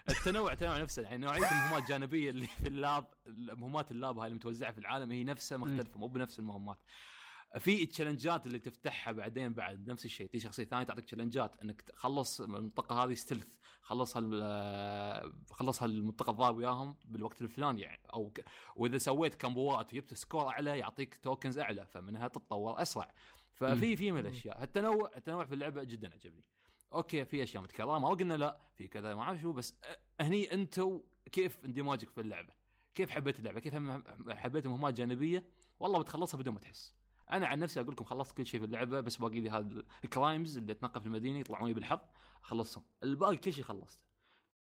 التنوع 0.10 0.54
التنوع 0.54 0.78
نفسه 0.78 1.02
يعني 1.02 1.18
نوعية 1.18 1.52
المهمات 1.52 1.84
الجانبية 1.84 2.30
اللي 2.30 2.48
في 2.48 2.68
اللاب 2.68 3.06
مهمات 3.38 3.92
ال 3.92 3.99
lab 3.99 4.20
هاي 4.20 4.28
المتوزعه 4.28 4.72
في 4.72 4.78
العالم 4.78 5.12
هي 5.12 5.24
نفسها 5.24 5.58
مختلفة 5.58 6.00
مو 6.00 6.08
بنفس 6.08 6.40
المهمات. 6.40 6.78
في 7.60 7.84
ال 7.84 7.89
challenge 7.89 8.40
ات 8.40 8.46
اللي 8.46 8.60
تفتحها 8.60 9.14
بعدين 9.14 9.54
بعد 9.54 9.88
نفس 9.88 10.06
الشيء. 10.06 10.28
تيجي 10.28 10.44
شخصية 10.44 10.64
ثانية 10.64 10.84
تعطيك 10.84 11.06
challenge 11.06 11.51
ات 11.51 11.56
إنك 11.64 11.82
تخلص 11.82 12.42
المنطقة 12.42 13.04
هذه 13.04 13.14
stealth 13.14 13.48
خلص 13.92 14.18
هال 14.18 15.34
خلص 15.52 15.84
هالمنطقه 15.84 16.32
الضارب 16.32 16.58
وياهم 16.58 16.96
بالوقت 17.06 17.42
الفلاني 17.42 17.82
يعني. 17.82 18.02
أو 18.14 18.30
ك... 18.30 18.46
وإذا 18.76 18.98
سويت 18.98 19.36
combos 19.36 19.94
وجبت 19.94 20.14
score 20.14 20.48
أعلى 20.48 20.80
يعطيك 20.80 21.16
tokens 21.16 21.60
أعلى 21.60 21.86
فمنها 21.86 22.28
تتطور 22.28 22.82
أسرع. 22.82 23.14
ففي 23.54 23.96
في 23.96 24.12
من 24.12 24.20
الأشياء. 24.20 24.64
التنوع 24.64 25.12
التنوع 25.18 25.46
في 25.46 25.54
اللعبة 25.54 25.84
جدا 25.84 26.14
عجبني. 26.14 26.44
okay 26.94 27.26
في 27.26 27.44
أشياء 27.44 27.64
متكررة 27.64 28.00
ما 28.00 28.10
قلنا 28.10 28.34
لا 28.34 28.58
في 28.76 28.88
كذا 28.88 29.16
ما 29.16 29.22
أعرف 29.22 29.42
شو 29.42 29.52
بس 29.52 29.76
هني 30.22 30.54
أنتم 30.54 31.02
كيف 31.32 31.66
اندماجك 31.66 32.10
في 32.10 32.22
اللعبة؟ 32.22 32.54
كيف 32.96 33.10
حبيت 33.10 33.40
اللعبة؟ 33.40 33.60
كيف 33.60 33.74
حبيت 34.30 34.68
مهمات 34.68 34.94
جانبية؟ 34.94 35.44
والله 35.80 36.00
بتخلصها 36.00 36.38
بدون 36.38 36.54
ما 36.54 36.60
تحس. 36.60 36.94
أنا 37.32 37.48
عن 37.48 37.60
نفسي 37.60 37.82
أقول 37.82 37.92
لكم 37.94 38.06
خلصت 38.06 38.38
كل 38.38 38.46
شيء 38.46 38.60
في 38.60 38.66
اللعبة 38.66 39.00
بس 39.00 39.18
باقي 39.18 39.40
لي 39.40 39.50
هذا 39.50 39.84
ال 40.04 40.11
crimes 40.11 40.58
اللي 40.58 40.72
اتنقل 40.72 41.02
في 41.02 41.08
المدينة 41.08 41.40
يطلعوني 41.40 41.74
بالحظ. 41.74 42.00
خلصتهم 42.42 42.84
الباقي 43.04 43.38
كل 43.38 43.54
شيء 43.54 43.64
خلصت 43.64 44.00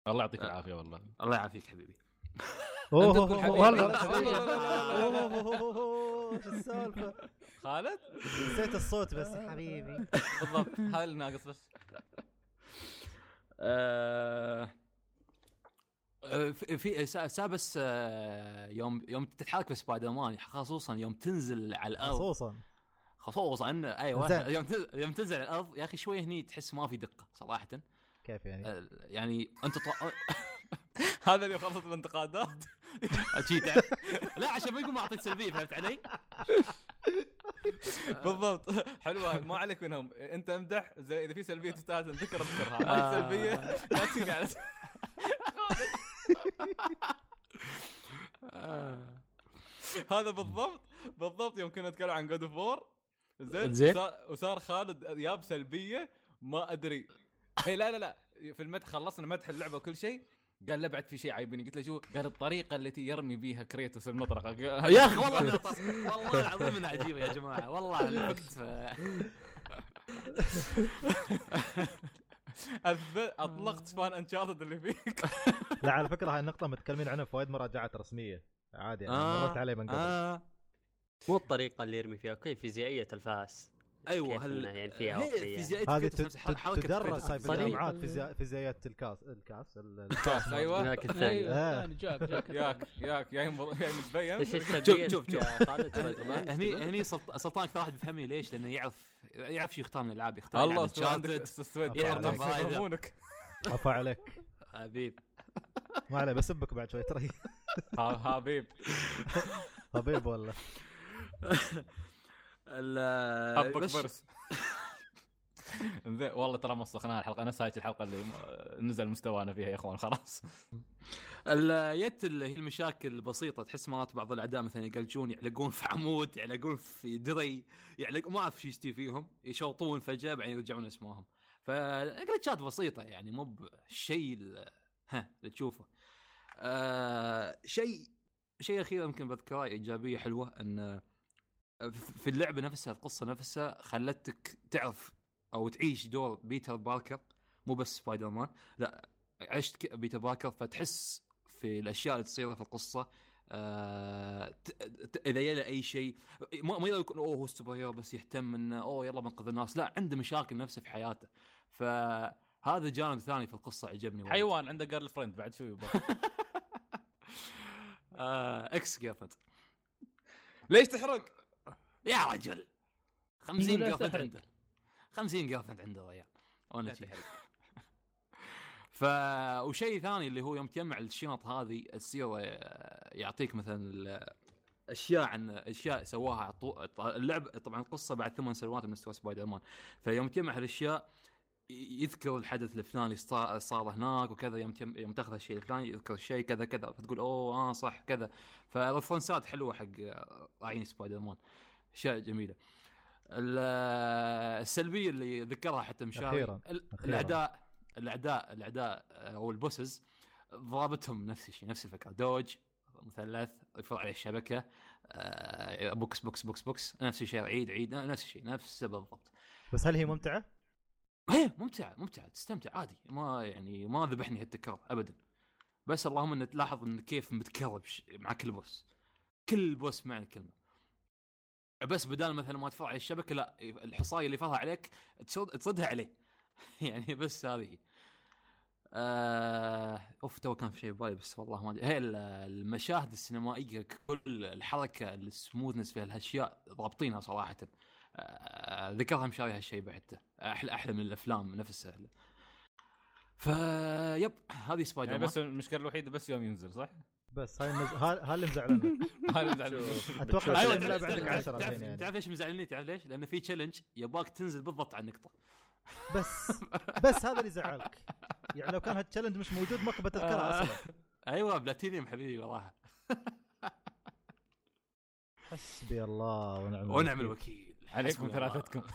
الله 0.08 0.20
يعطيك 0.20 0.42
العافيه 0.42 0.74
والله 0.74 1.00
الله 1.20 1.36
يعافيك 1.36 1.66
حبيبي 1.66 1.94
اوه. 2.92 3.50
والله 3.50 3.92
شو 6.42 6.48
السالفه 6.50 7.14
خالد 7.62 7.98
نسيت 8.52 8.74
الصوت 8.74 9.14
بس 9.14 9.28
يا 9.28 9.50
حبيبي 9.50 10.06
بالضبط 10.40 10.80
هذا 10.80 11.04
اللي 11.04 11.14
ناقص 11.14 11.44
بس 11.48 11.64
آه... 13.60 14.68
آه، 16.24 16.50
في 16.50 16.78
في 16.78 17.06
سا- 17.06 17.26
سابس 17.28 17.74
آه، 17.82 18.66
يوم 18.66 19.04
يوم 19.08 19.24
تتحرك 19.24 19.68
في 19.68 19.74
سبايدر 19.74 20.10
مان 20.10 20.38
خصوصا 20.38 20.94
يوم 20.94 21.12
تنزل 21.12 21.74
على 21.74 21.92
الأرض 21.92 22.14
خصوصا 22.14 22.60
خصوصا 23.22 23.82
أيوه. 23.98 24.48
يوم 24.94 25.12
تنزل 25.12 25.36
الأرض 25.42 25.78
يا 25.78 25.84
أخي 25.84 25.96
شوي 25.96 26.20
هني 26.20 26.42
تحس 26.42 26.74
ما 26.74 26.88
في 26.88 26.96
دقة 26.96 27.26
صراحة. 27.34 27.68
كيف 28.24 28.46
يعني؟ 28.46 28.68
آه، 28.68 28.88
يعني 28.92 29.50
أنت 29.64 29.74
طو... 29.78 29.90
هذا 31.32 31.46
اللي 31.46 31.58
خلصت 31.58 31.86
الانتقادات. 31.86 32.64
تعرف- 33.66 33.94
لا 34.36 34.50
عشان 34.50 34.72
ما 34.74 34.80
يقول 34.80 34.92
ما 34.94 35.00
اعطيت 35.00 35.20
سلبية 35.20 35.52
فهمت 35.52 35.72
علي؟ 35.72 35.98
بالضبط. 38.24 38.86
حلوة 39.00 39.40
ما 39.40 39.58
عليك 39.58 39.82
منهم. 39.82 40.10
أنت 40.16 40.50
أمدح 40.50 40.92
زي 40.98 41.24
إذا 41.24 41.34
في 41.34 41.42
سلبية 41.42 41.70
تستاهل 41.70 42.04
تذكر 42.18 42.40
اذكرها 42.40 42.90
آه. 42.90 43.18
هذه 43.18 43.20
سلبية 43.20 43.54
لا 43.90 44.06
تجي 44.14 44.30
على 44.30 44.48
هذا 50.10 50.30
بالضبط. 50.30 50.80
بالضبط 51.18 51.58
يوم 51.58 51.70
كنا 51.70 51.90
نتكلم 51.90 52.10
عن 52.10 52.26
جود 52.26 52.42
اوف 52.42 52.52
وور 52.52 52.86
زين 53.40 53.72
زين. 53.74 53.90
وصار- 53.96 54.14
وصار 54.28 54.60
خالد 54.60 55.04
جاب 55.18 55.42
سلبية 55.42 56.10
ما 56.42 56.72
أدري. 56.72 57.06
هي 57.64 57.76
لا 57.76 57.90
لا 57.90 57.98
لا. 57.98 58.16
في 58.52 58.62
المدح 58.62 58.86
خلصنا 58.86 59.26
مدح 59.26 59.48
اللعبة 59.48 59.76
وكل 59.76 59.96
شيء. 59.96 60.22
قال 60.68 60.80
لا 60.80 60.88
بعد 60.88 61.06
في 61.06 61.18
شيء 61.18 61.32
عايبني. 61.32 61.62
قلت 61.64 61.76
له 61.76 61.82
شو 61.82 62.00
قال 62.16 62.26
الطريقة 62.26 62.76
التي 62.76 63.00
يرمي 63.06 63.36
بها 63.36 63.62
كريتوس 63.62 64.08
المطرقة. 64.08 64.50
يا 64.60 65.06
أخي 65.06 65.16
والله 65.16 65.60
والله 66.16 66.40
العظيم 66.40 66.76
إنها 66.76 66.90
عجيبة 66.90 67.20
يا 67.20 67.32
جماعة. 67.32 67.70
والله 67.70 68.36
أطلقت 73.38 73.88
فان 73.88 74.12
انشارتد 74.12 74.62
اللي 74.62 74.80
فيك. 74.80 75.24
لا 75.82 75.92
على 75.92 76.08
فكرة 76.08 76.30
هاي 76.30 76.40
النقطة 76.40 76.66
متكلمين 76.66 77.08
عنها 77.08 77.24
في 77.24 77.36
وايد 77.36 77.50
مراجعات 77.50 77.96
رسمية. 77.96 78.44
عادي 78.74 79.04
يعني 79.04 79.16
آه. 79.16 79.46
مرت 79.46 79.56
علي 79.56 79.74
من 79.74 79.90
قبل. 79.90 79.98
آه. 79.98 80.42
مو 81.28 81.36
الطريقة 81.36 81.84
اللي 81.84 81.98
يرمي 81.98 82.16
فيها 82.16 82.30
أوكي 82.30 82.54
فيزيائية 82.54 83.08
الفاس؟ 83.12 83.72
أيوه 84.08 84.46
هل 84.46 84.64
يعني 84.64 84.90
فيها 84.90 85.22
هي. 85.22 85.30
فيزيائية 85.56 85.96
هذه 85.96 86.08
تدرس 86.08 86.36
في. 86.36 86.48
الجامعات 87.66 87.94
فيزيائيات 88.38 88.86
الكاس 88.86 89.22
الكاس 89.22 89.76
ال- 89.76 90.00
الكاس. 90.00 90.48
أيوه. 90.52 90.82
ذاك 90.82 91.04
الثاني. 91.04 91.48
الثاني. 91.48 91.94
جاك 91.94 92.22
جاك 92.22 92.50
ياك 92.50 92.86
ياك 93.00 93.32
يا 93.32 93.48
متبين. 93.50 94.44
شوف- 94.44 95.10
شوف- 95.10 95.30
شوف. 95.30 95.44
هني 96.50 96.76
هني 96.84 97.04
سلط- 97.04 97.36
سلطان 97.36 97.64
أكثر 97.64 97.80
واحد 97.80 97.92
بيفهمني 97.92 98.26
ليش؟ 98.26 98.52
لأنه 98.52 98.68
يعرف 98.68 98.94
يعرف 99.34 99.74
شو 99.74 99.80
يختار 99.80 100.02
من 100.02 100.10
الألعاب. 100.10 100.38
يختار 100.38 100.64
الله 100.64 100.88
Tomb 100.88 100.90
Raider. 101.24 102.66
يفهمونك. 102.70 103.14
عفا 103.66 103.90
عليك. 103.90 104.18
حبيب. 104.74 105.18
ما 106.10 106.18
عليه 106.18 106.32
بسبك 106.32 106.74
بعد 106.74 106.90
شوي 106.90 107.02
ترى. 107.02 107.28
ها- 107.98 108.18
حبيب. 108.34 108.66
طبيب 109.92 110.26
ولا 110.26 110.50
ال- 110.50 110.54
حبك 113.56 113.76
بس- 113.76 113.96
برس 113.96 114.24
زين 116.06 116.30
والله 116.32 116.56
ترى 116.56 116.74
مسخناها 116.76 117.20
الحلقة. 117.20 117.44
نفس 117.44 117.62
هاي 117.62 117.72
الحلقة 117.76 118.02
اللي 118.04 118.24
نزل 118.80 119.08
مستوانا 119.08 119.52
فيها 119.52 119.68
يا 119.68 119.74
إخوان 119.74 119.96
خلاص. 119.96 120.42
اليت 121.46 122.24
اللي 122.24 122.46
هي 122.48 122.52
المشاكل 122.52 123.08
البسيطة 123.14 123.62
تحس 123.62 123.88
مرات 123.88 124.14
بعض 124.16 124.32
الاعداء 124.32 124.62
مثلا 124.62 124.84
يقلجون 124.86 125.30
يعلقون 125.30 125.70
في 125.70 125.84
عمود 125.88 126.36
يعلقون 126.36 126.76
في 126.76 127.18
دري 127.18 127.64
يعلق 127.98 128.28
ما 128.28 128.38
أعرف 128.40 128.60
شو 128.60 128.68
يستوي 128.68 128.92
فيهم 128.92 129.28
يشوطون 129.44 130.00
فجاه 130.00 130.34
بعدين 130.34 130.54
يرجعون 130.56 130.84
اسمهم 130.86 131.24
ف 131.62 131.74
glitchات 131.74 132.58
بسيطة 132.58 133.02
يعني 133.02 133.30
مو 133.30 133.44
بالشيء 133.44 134.34
ال- 134.40 134.68
ها 135.10 135.30
اللي 135.40 135.50
تشوفه. 135.50 135.86
آه 136.58 137.58
شيء 137.64 138.08
شيء 138.60 138.80
أخير 138.80 139.02
يمكن 139.04 139.28
بذكره 139.28 139.64
إيجابية 139.64 140.18
حلوة 140.18 140.52
إن 140.60 141.00
في 141.90 142.30
اللعبة 142.30 142.60
نفسها 142.62 142.92
القصة 142.92 143.26
نفسها 143.26 143.78
خلتك 143.82 144.58
تعرف 144.70 145.12
أو 145.54 145.68
تعيش 145.68 146.06
دور 146.06 146.40
بيتر 146.44 146.76
باركر 146.76 147.20
مو 147.66 147.74
بس 147.74 147.96
سبايدر 147.96 148.30
مان 148.30 148.48
لا 148.78 149.08
عشت 149.40 149.94
بيتر 149.94 150.18
باركر 150.18 150.50
فتحس 150.50 151.22
في 151.60 151.78
الأشياء 151.78 152.14
اللي 152.14 152.24
تصير 152.24 152.54
في 152.54 152.60
القصة 152.60 153.08
آه 153.52 154.54
ت- 154.64 154.70
ت- 154.82 155.26
إذا 155.26 155.40
يلا 155.40 155.66
أي 155.66 155.82
شيء 155.82 156.16
ما 156.62 156.78
ما 156.78 156.88
يكون 156.88 157.16
أوه 157.16 157.36
هو 157.36 157.46
super 157.46 157.72
hero 157.74 157.92
بس 157.92 158.14
يهتم 158.14 158.54
إنه 158.54 158.82
أوه 158.82 159.06
يلا 159.06 159.20
بنقذ 159.20 159.48
الناس 159.48 159.76
لا 159.76 159.94
عنده 159.96 160.16
مشاكل 160.16 160.56
نفسه 160.56 160.82
في 160.82 160.90
حياته 160.90 161.28
فهذا 161.70 162.88
جانب 162.88 163.18
ثاني 163.20 163.46
في 163.46 163.54
القصة 163.54 163.88
عجبني. 163.88 164.30
حيوان 164.30 164.68
عنده 164.68 164.84
girlfriend 164.84 165.36
بعد 165.36 165.54
شو 165.54 165.64
يبغى 165.64 165.88
آه 168.16 168.76
ex 168.76 168.98
girlfriend 169.00 169.32
ليش 170.70 170.88
تحرق؟ 170.88 171.41
يا 172.04 172.24
رجل. 172.24 172.66
50 173.40 173.80
لا 173.80 173.86
girlfriend 173.86 174.10
تحرق. 174.10 174.20
عنده 174.22 174.42
50 175.12 175.46
girlfriend 175.46 175.80
عنده 175.80 176.08
ريال 176.10 176.24
وأنا. 176.70 176.94
ف 178.90 179.04
وشيء 179.68 180.00
ثاني 180.00 180.26
اللي 180.26 180.42
هو 180.42 180.54
يوم 180.56 180.66
تجمع 180.66 180.98
الشنط 180.98 181.46
هذه 181.46 181.82
تصير 181.92 182.36
آه، 182.38 183.10
يعطيك 183.14 183.54
مثلا 183.54 184.34
أشياء 184.88 185.22
عن 185.24 185.50
أشياء 185.50 186.04
سواها 186.04 186.50
طو- 186.60 186.84
ط- 186.86 187.00
اللعب 187.00 187.48
طبعا 187.48 187.80
القصة 187.80 188.14
بعد 188.14 188.34
ثمان 188.36 188.54
سنوات 188.54 188.84
من 188.84 188.90
مستوى 188.90 189.14
سبايدر 189.14 189.46
مان 189.46 189.60
فيوم 190.04 190.28
تجمع 190.28 190.56
هالاشياء 190.56 191.12
يذكر 191.70 192.36
الحدث 192.36 192.76
الفلاني 192.78 193.16
صار 193.16 193.90
هناك 193.90 194.30
وكذا 194.30 194.58
يوم 194.58 194.72
تم- 194.72 194.96
يوم 194.98 195.12
تأخذ 195.12 195.32
الشيء 195.34 195.56
الفلاني 195.56 195.88
يذكر 195.88 196.14
الشيء 196.14 196.40
كذا 196.44 196.64
كذا 196.64 196.90
فتقول 196.90 197.18
أوه 197.18 197.54
آه 197.54 197.72
صح 197.72 198.00
كذا. 198.00 198.30
ف 198.68 198.75
referenceات 198.75 199.44
حلوة 199.46 199.74
حق 199.74 199.86
آه، 200.00 200.48
راعين 200.62 200.84
سبايدر 200.84 201.18
مان 201.18 201.36
أشياء 201.94 202.18
جميلة 202.18 202.54
ال- 203.30 203.58
السلبية 204.62 205.10
اللي 205.10 205.40
ذكرها 205.42 205.82
حتى 205.82 206.04
مشاري 206.04 206.28
أخيراً. 206.28 206.60
أخيراً. 206.66 207.04
الاعداء 207.04 207.62
الاعداء 207.98 208.52
الاعداء 208.52 209.04
أو 209.10 209.50
ال 209.50 209.58
bosses 209.58 210.02
ضربتهم 210.54 211.26
نفس 211.26 211.48
الشيء 211.48 211.68
نفس 211.68 211.84
الفكرة 211.84 212.10
dodge 212.10 212.56
مثلث 213.02 213.50
يفر 213.78 213.96
عليه 213.98 214.10
الشبكه 214.10 214.64
آه، 215.12 215.92
بوكس 215.92 216.20
بوكس 216.20 216.42
بوكس 216.42 216.62
بوكس 216.62 217.02
نفس 217.02 217.22
الشيء 217.22 217.42
عيد 217.44 217.70
عيد 217.70 217.94
نفس 217.94 218.22
الشيء 218.24 218.44
نفسه 218.44 218.86
بالضبط 218.86 219.30
بس 219.72 219.86
هل 219.86 219.96
هي 219.96 220.04
ممتعة؟ 220.04 220.44
هي 221.30 221.50
ممتعة 221.58 221.94
ممتعة 221.98 222.28
تستمتع 222.28 222.70
عادي 222.78 222.96
ما 223.04 223.44
يعني 223.46 223.86
ما 223.86 224.06
ذبحني 224.06 224.40
هالتكرار 224.40 224.80
ابدا 224.90 225.14
بس 225.86 226.06
اللهم 226.06 226.32
إن 226.32 226.48
تلاحظ 226.48 226.84
إن 226.84 227.00
كيف 227.00 227.32
متكرر 227.32 227.82
مع 228.18 228.32
كل 228.32 228.50
بوس 228.52 228.86
كل 229.48 229.74
بوس 229.74 230.06
معنى 230.06 230.24
الكلمة 230.24 230.50
بس 231.84 232.06
بدال 232.06 232.34
مثلا 232.34 232.58
ما 232.58 232.68
تفر 232.68 232.84
على 232.84 232.96
الشبكة 232.96 233.34
لا 233.34 233.54
الحصاية 233.60 234.26
اللي 234.26 234.36
فرها 234.36 234.56
عليك 234.56 234.90
تصد 235.26 235.46
تصدها 235.46 235.86
عليه. 235.86 236.10
يعني 236.80 237.14
بس 237.14 237.46
هذه. 237.46 237.78
آه... 238.94 240.00
أوف 240.22 240.38
تو 240.38 240.54
كان 240.54 240.70
في 240.70 240.80
شيء 240.80 240.92
ببالي 240.92 241.14
بس 241.14 241.38
والله 241.38 241.64
ما 241.64 241.70
أدري. 241.70 241.86
هي 241.86 241.98
ال- 241.98 242.16
المشاهد 242.50 243.12
السينمائية 243.12 243.86
كل 244.06 244.44
الحركة 244.44 245.14
ال 245.14 245.21
smoothness 245.21 245.92
في 245.92 246.00
هالأشياء 246.00 246.62
ضابطينها 246.68 247.20
صراحة. 247.20 247.56
آه... 248.16 248.90
ذكرها 248.90 249.26
مشاري 249.26 249.52
هالشيء 249.52 249.80
بعد. 249.80 250.18
أحلى 250.42 250.72
أحلى 250.72 250.92
من 250.92 251.00
الأفلام 251.00 251.54
نفسها. 251.54 251.94
vibe 253.36 254.32
هذه 254.50 254.82
سبايدر 254.82 255.12
يعني 255.12 255.24
بس 255.24 255.38
المشكلة 255.38 255.80
الوحيدة 255.80 256.10
بس 256.10 256.30
يوم 256.30 256.44
ينزل 256.44 256.72
صح؟ 256.72 256.88
بس 257.36 257.62
هاي 257.62 257.70
النز... 257.70 257.88
ها 257.88 258.30
ها 258.30 258.34
اللي 258.34 258.46
مزعلنا 258.46 258.98
هذا 259.36 259.54
مزعل. 259.54 259.84
أتوقع 260.20 260.60
أيوه 260.60 260.72
عندك 260.72 260.86
تعرف- 260.86 261.04
10 261.04 261.40
تعرف, 261.40 261.48
الحين 261.62 261.82
يعني. 261.82 261.96
تعرف 261.96 262.14
ليش 262.14 262.28
مزعلني 262.28 262.66
تعرف 262.66 262.86
ليش؟ 262.86 263.06
لأن 263.06 263.26
في 263.26 263.40
challenge 263.40 263.80
يباك 263.96 264.28
تنزل 264.28 264.62
بالضبط 264.62 264.94
على 264.94 265.02
النقطة. 265.02 265.30
بس 266.14 266.52
بس 267.04 267.26
هذا 267.26 267.38
اللي 267.38 267.50
زعلك 267.50 267.98
يعني 268.54 268.72
لو 268.72 268.80
كان 268.80 268.96
هال 268.96 269.04
challenge 269.04 269.36
مش 269.36 269.52
موجود 269.52 269.80
ما 269.82 269.92
كنت 269.92 270.04
بتذكرها 270.06 270.62
أصلا. 270.62 270.76
أيوه 271.28 271.58
بلاتينيوم 271.58 272.06
حبيبي 272.06 272.38
وراها. 272.38 272.74
حسبي 275.50 276.04
الله 276.04 276.58
ونعم 276.58 276.90
ونعم 276.90 277.20
الوكيل. 277.20 277.54
الوكيل 277.54 277.90
عليكم. 277.96 278.28
ثلاثتكم. 278.28 278.82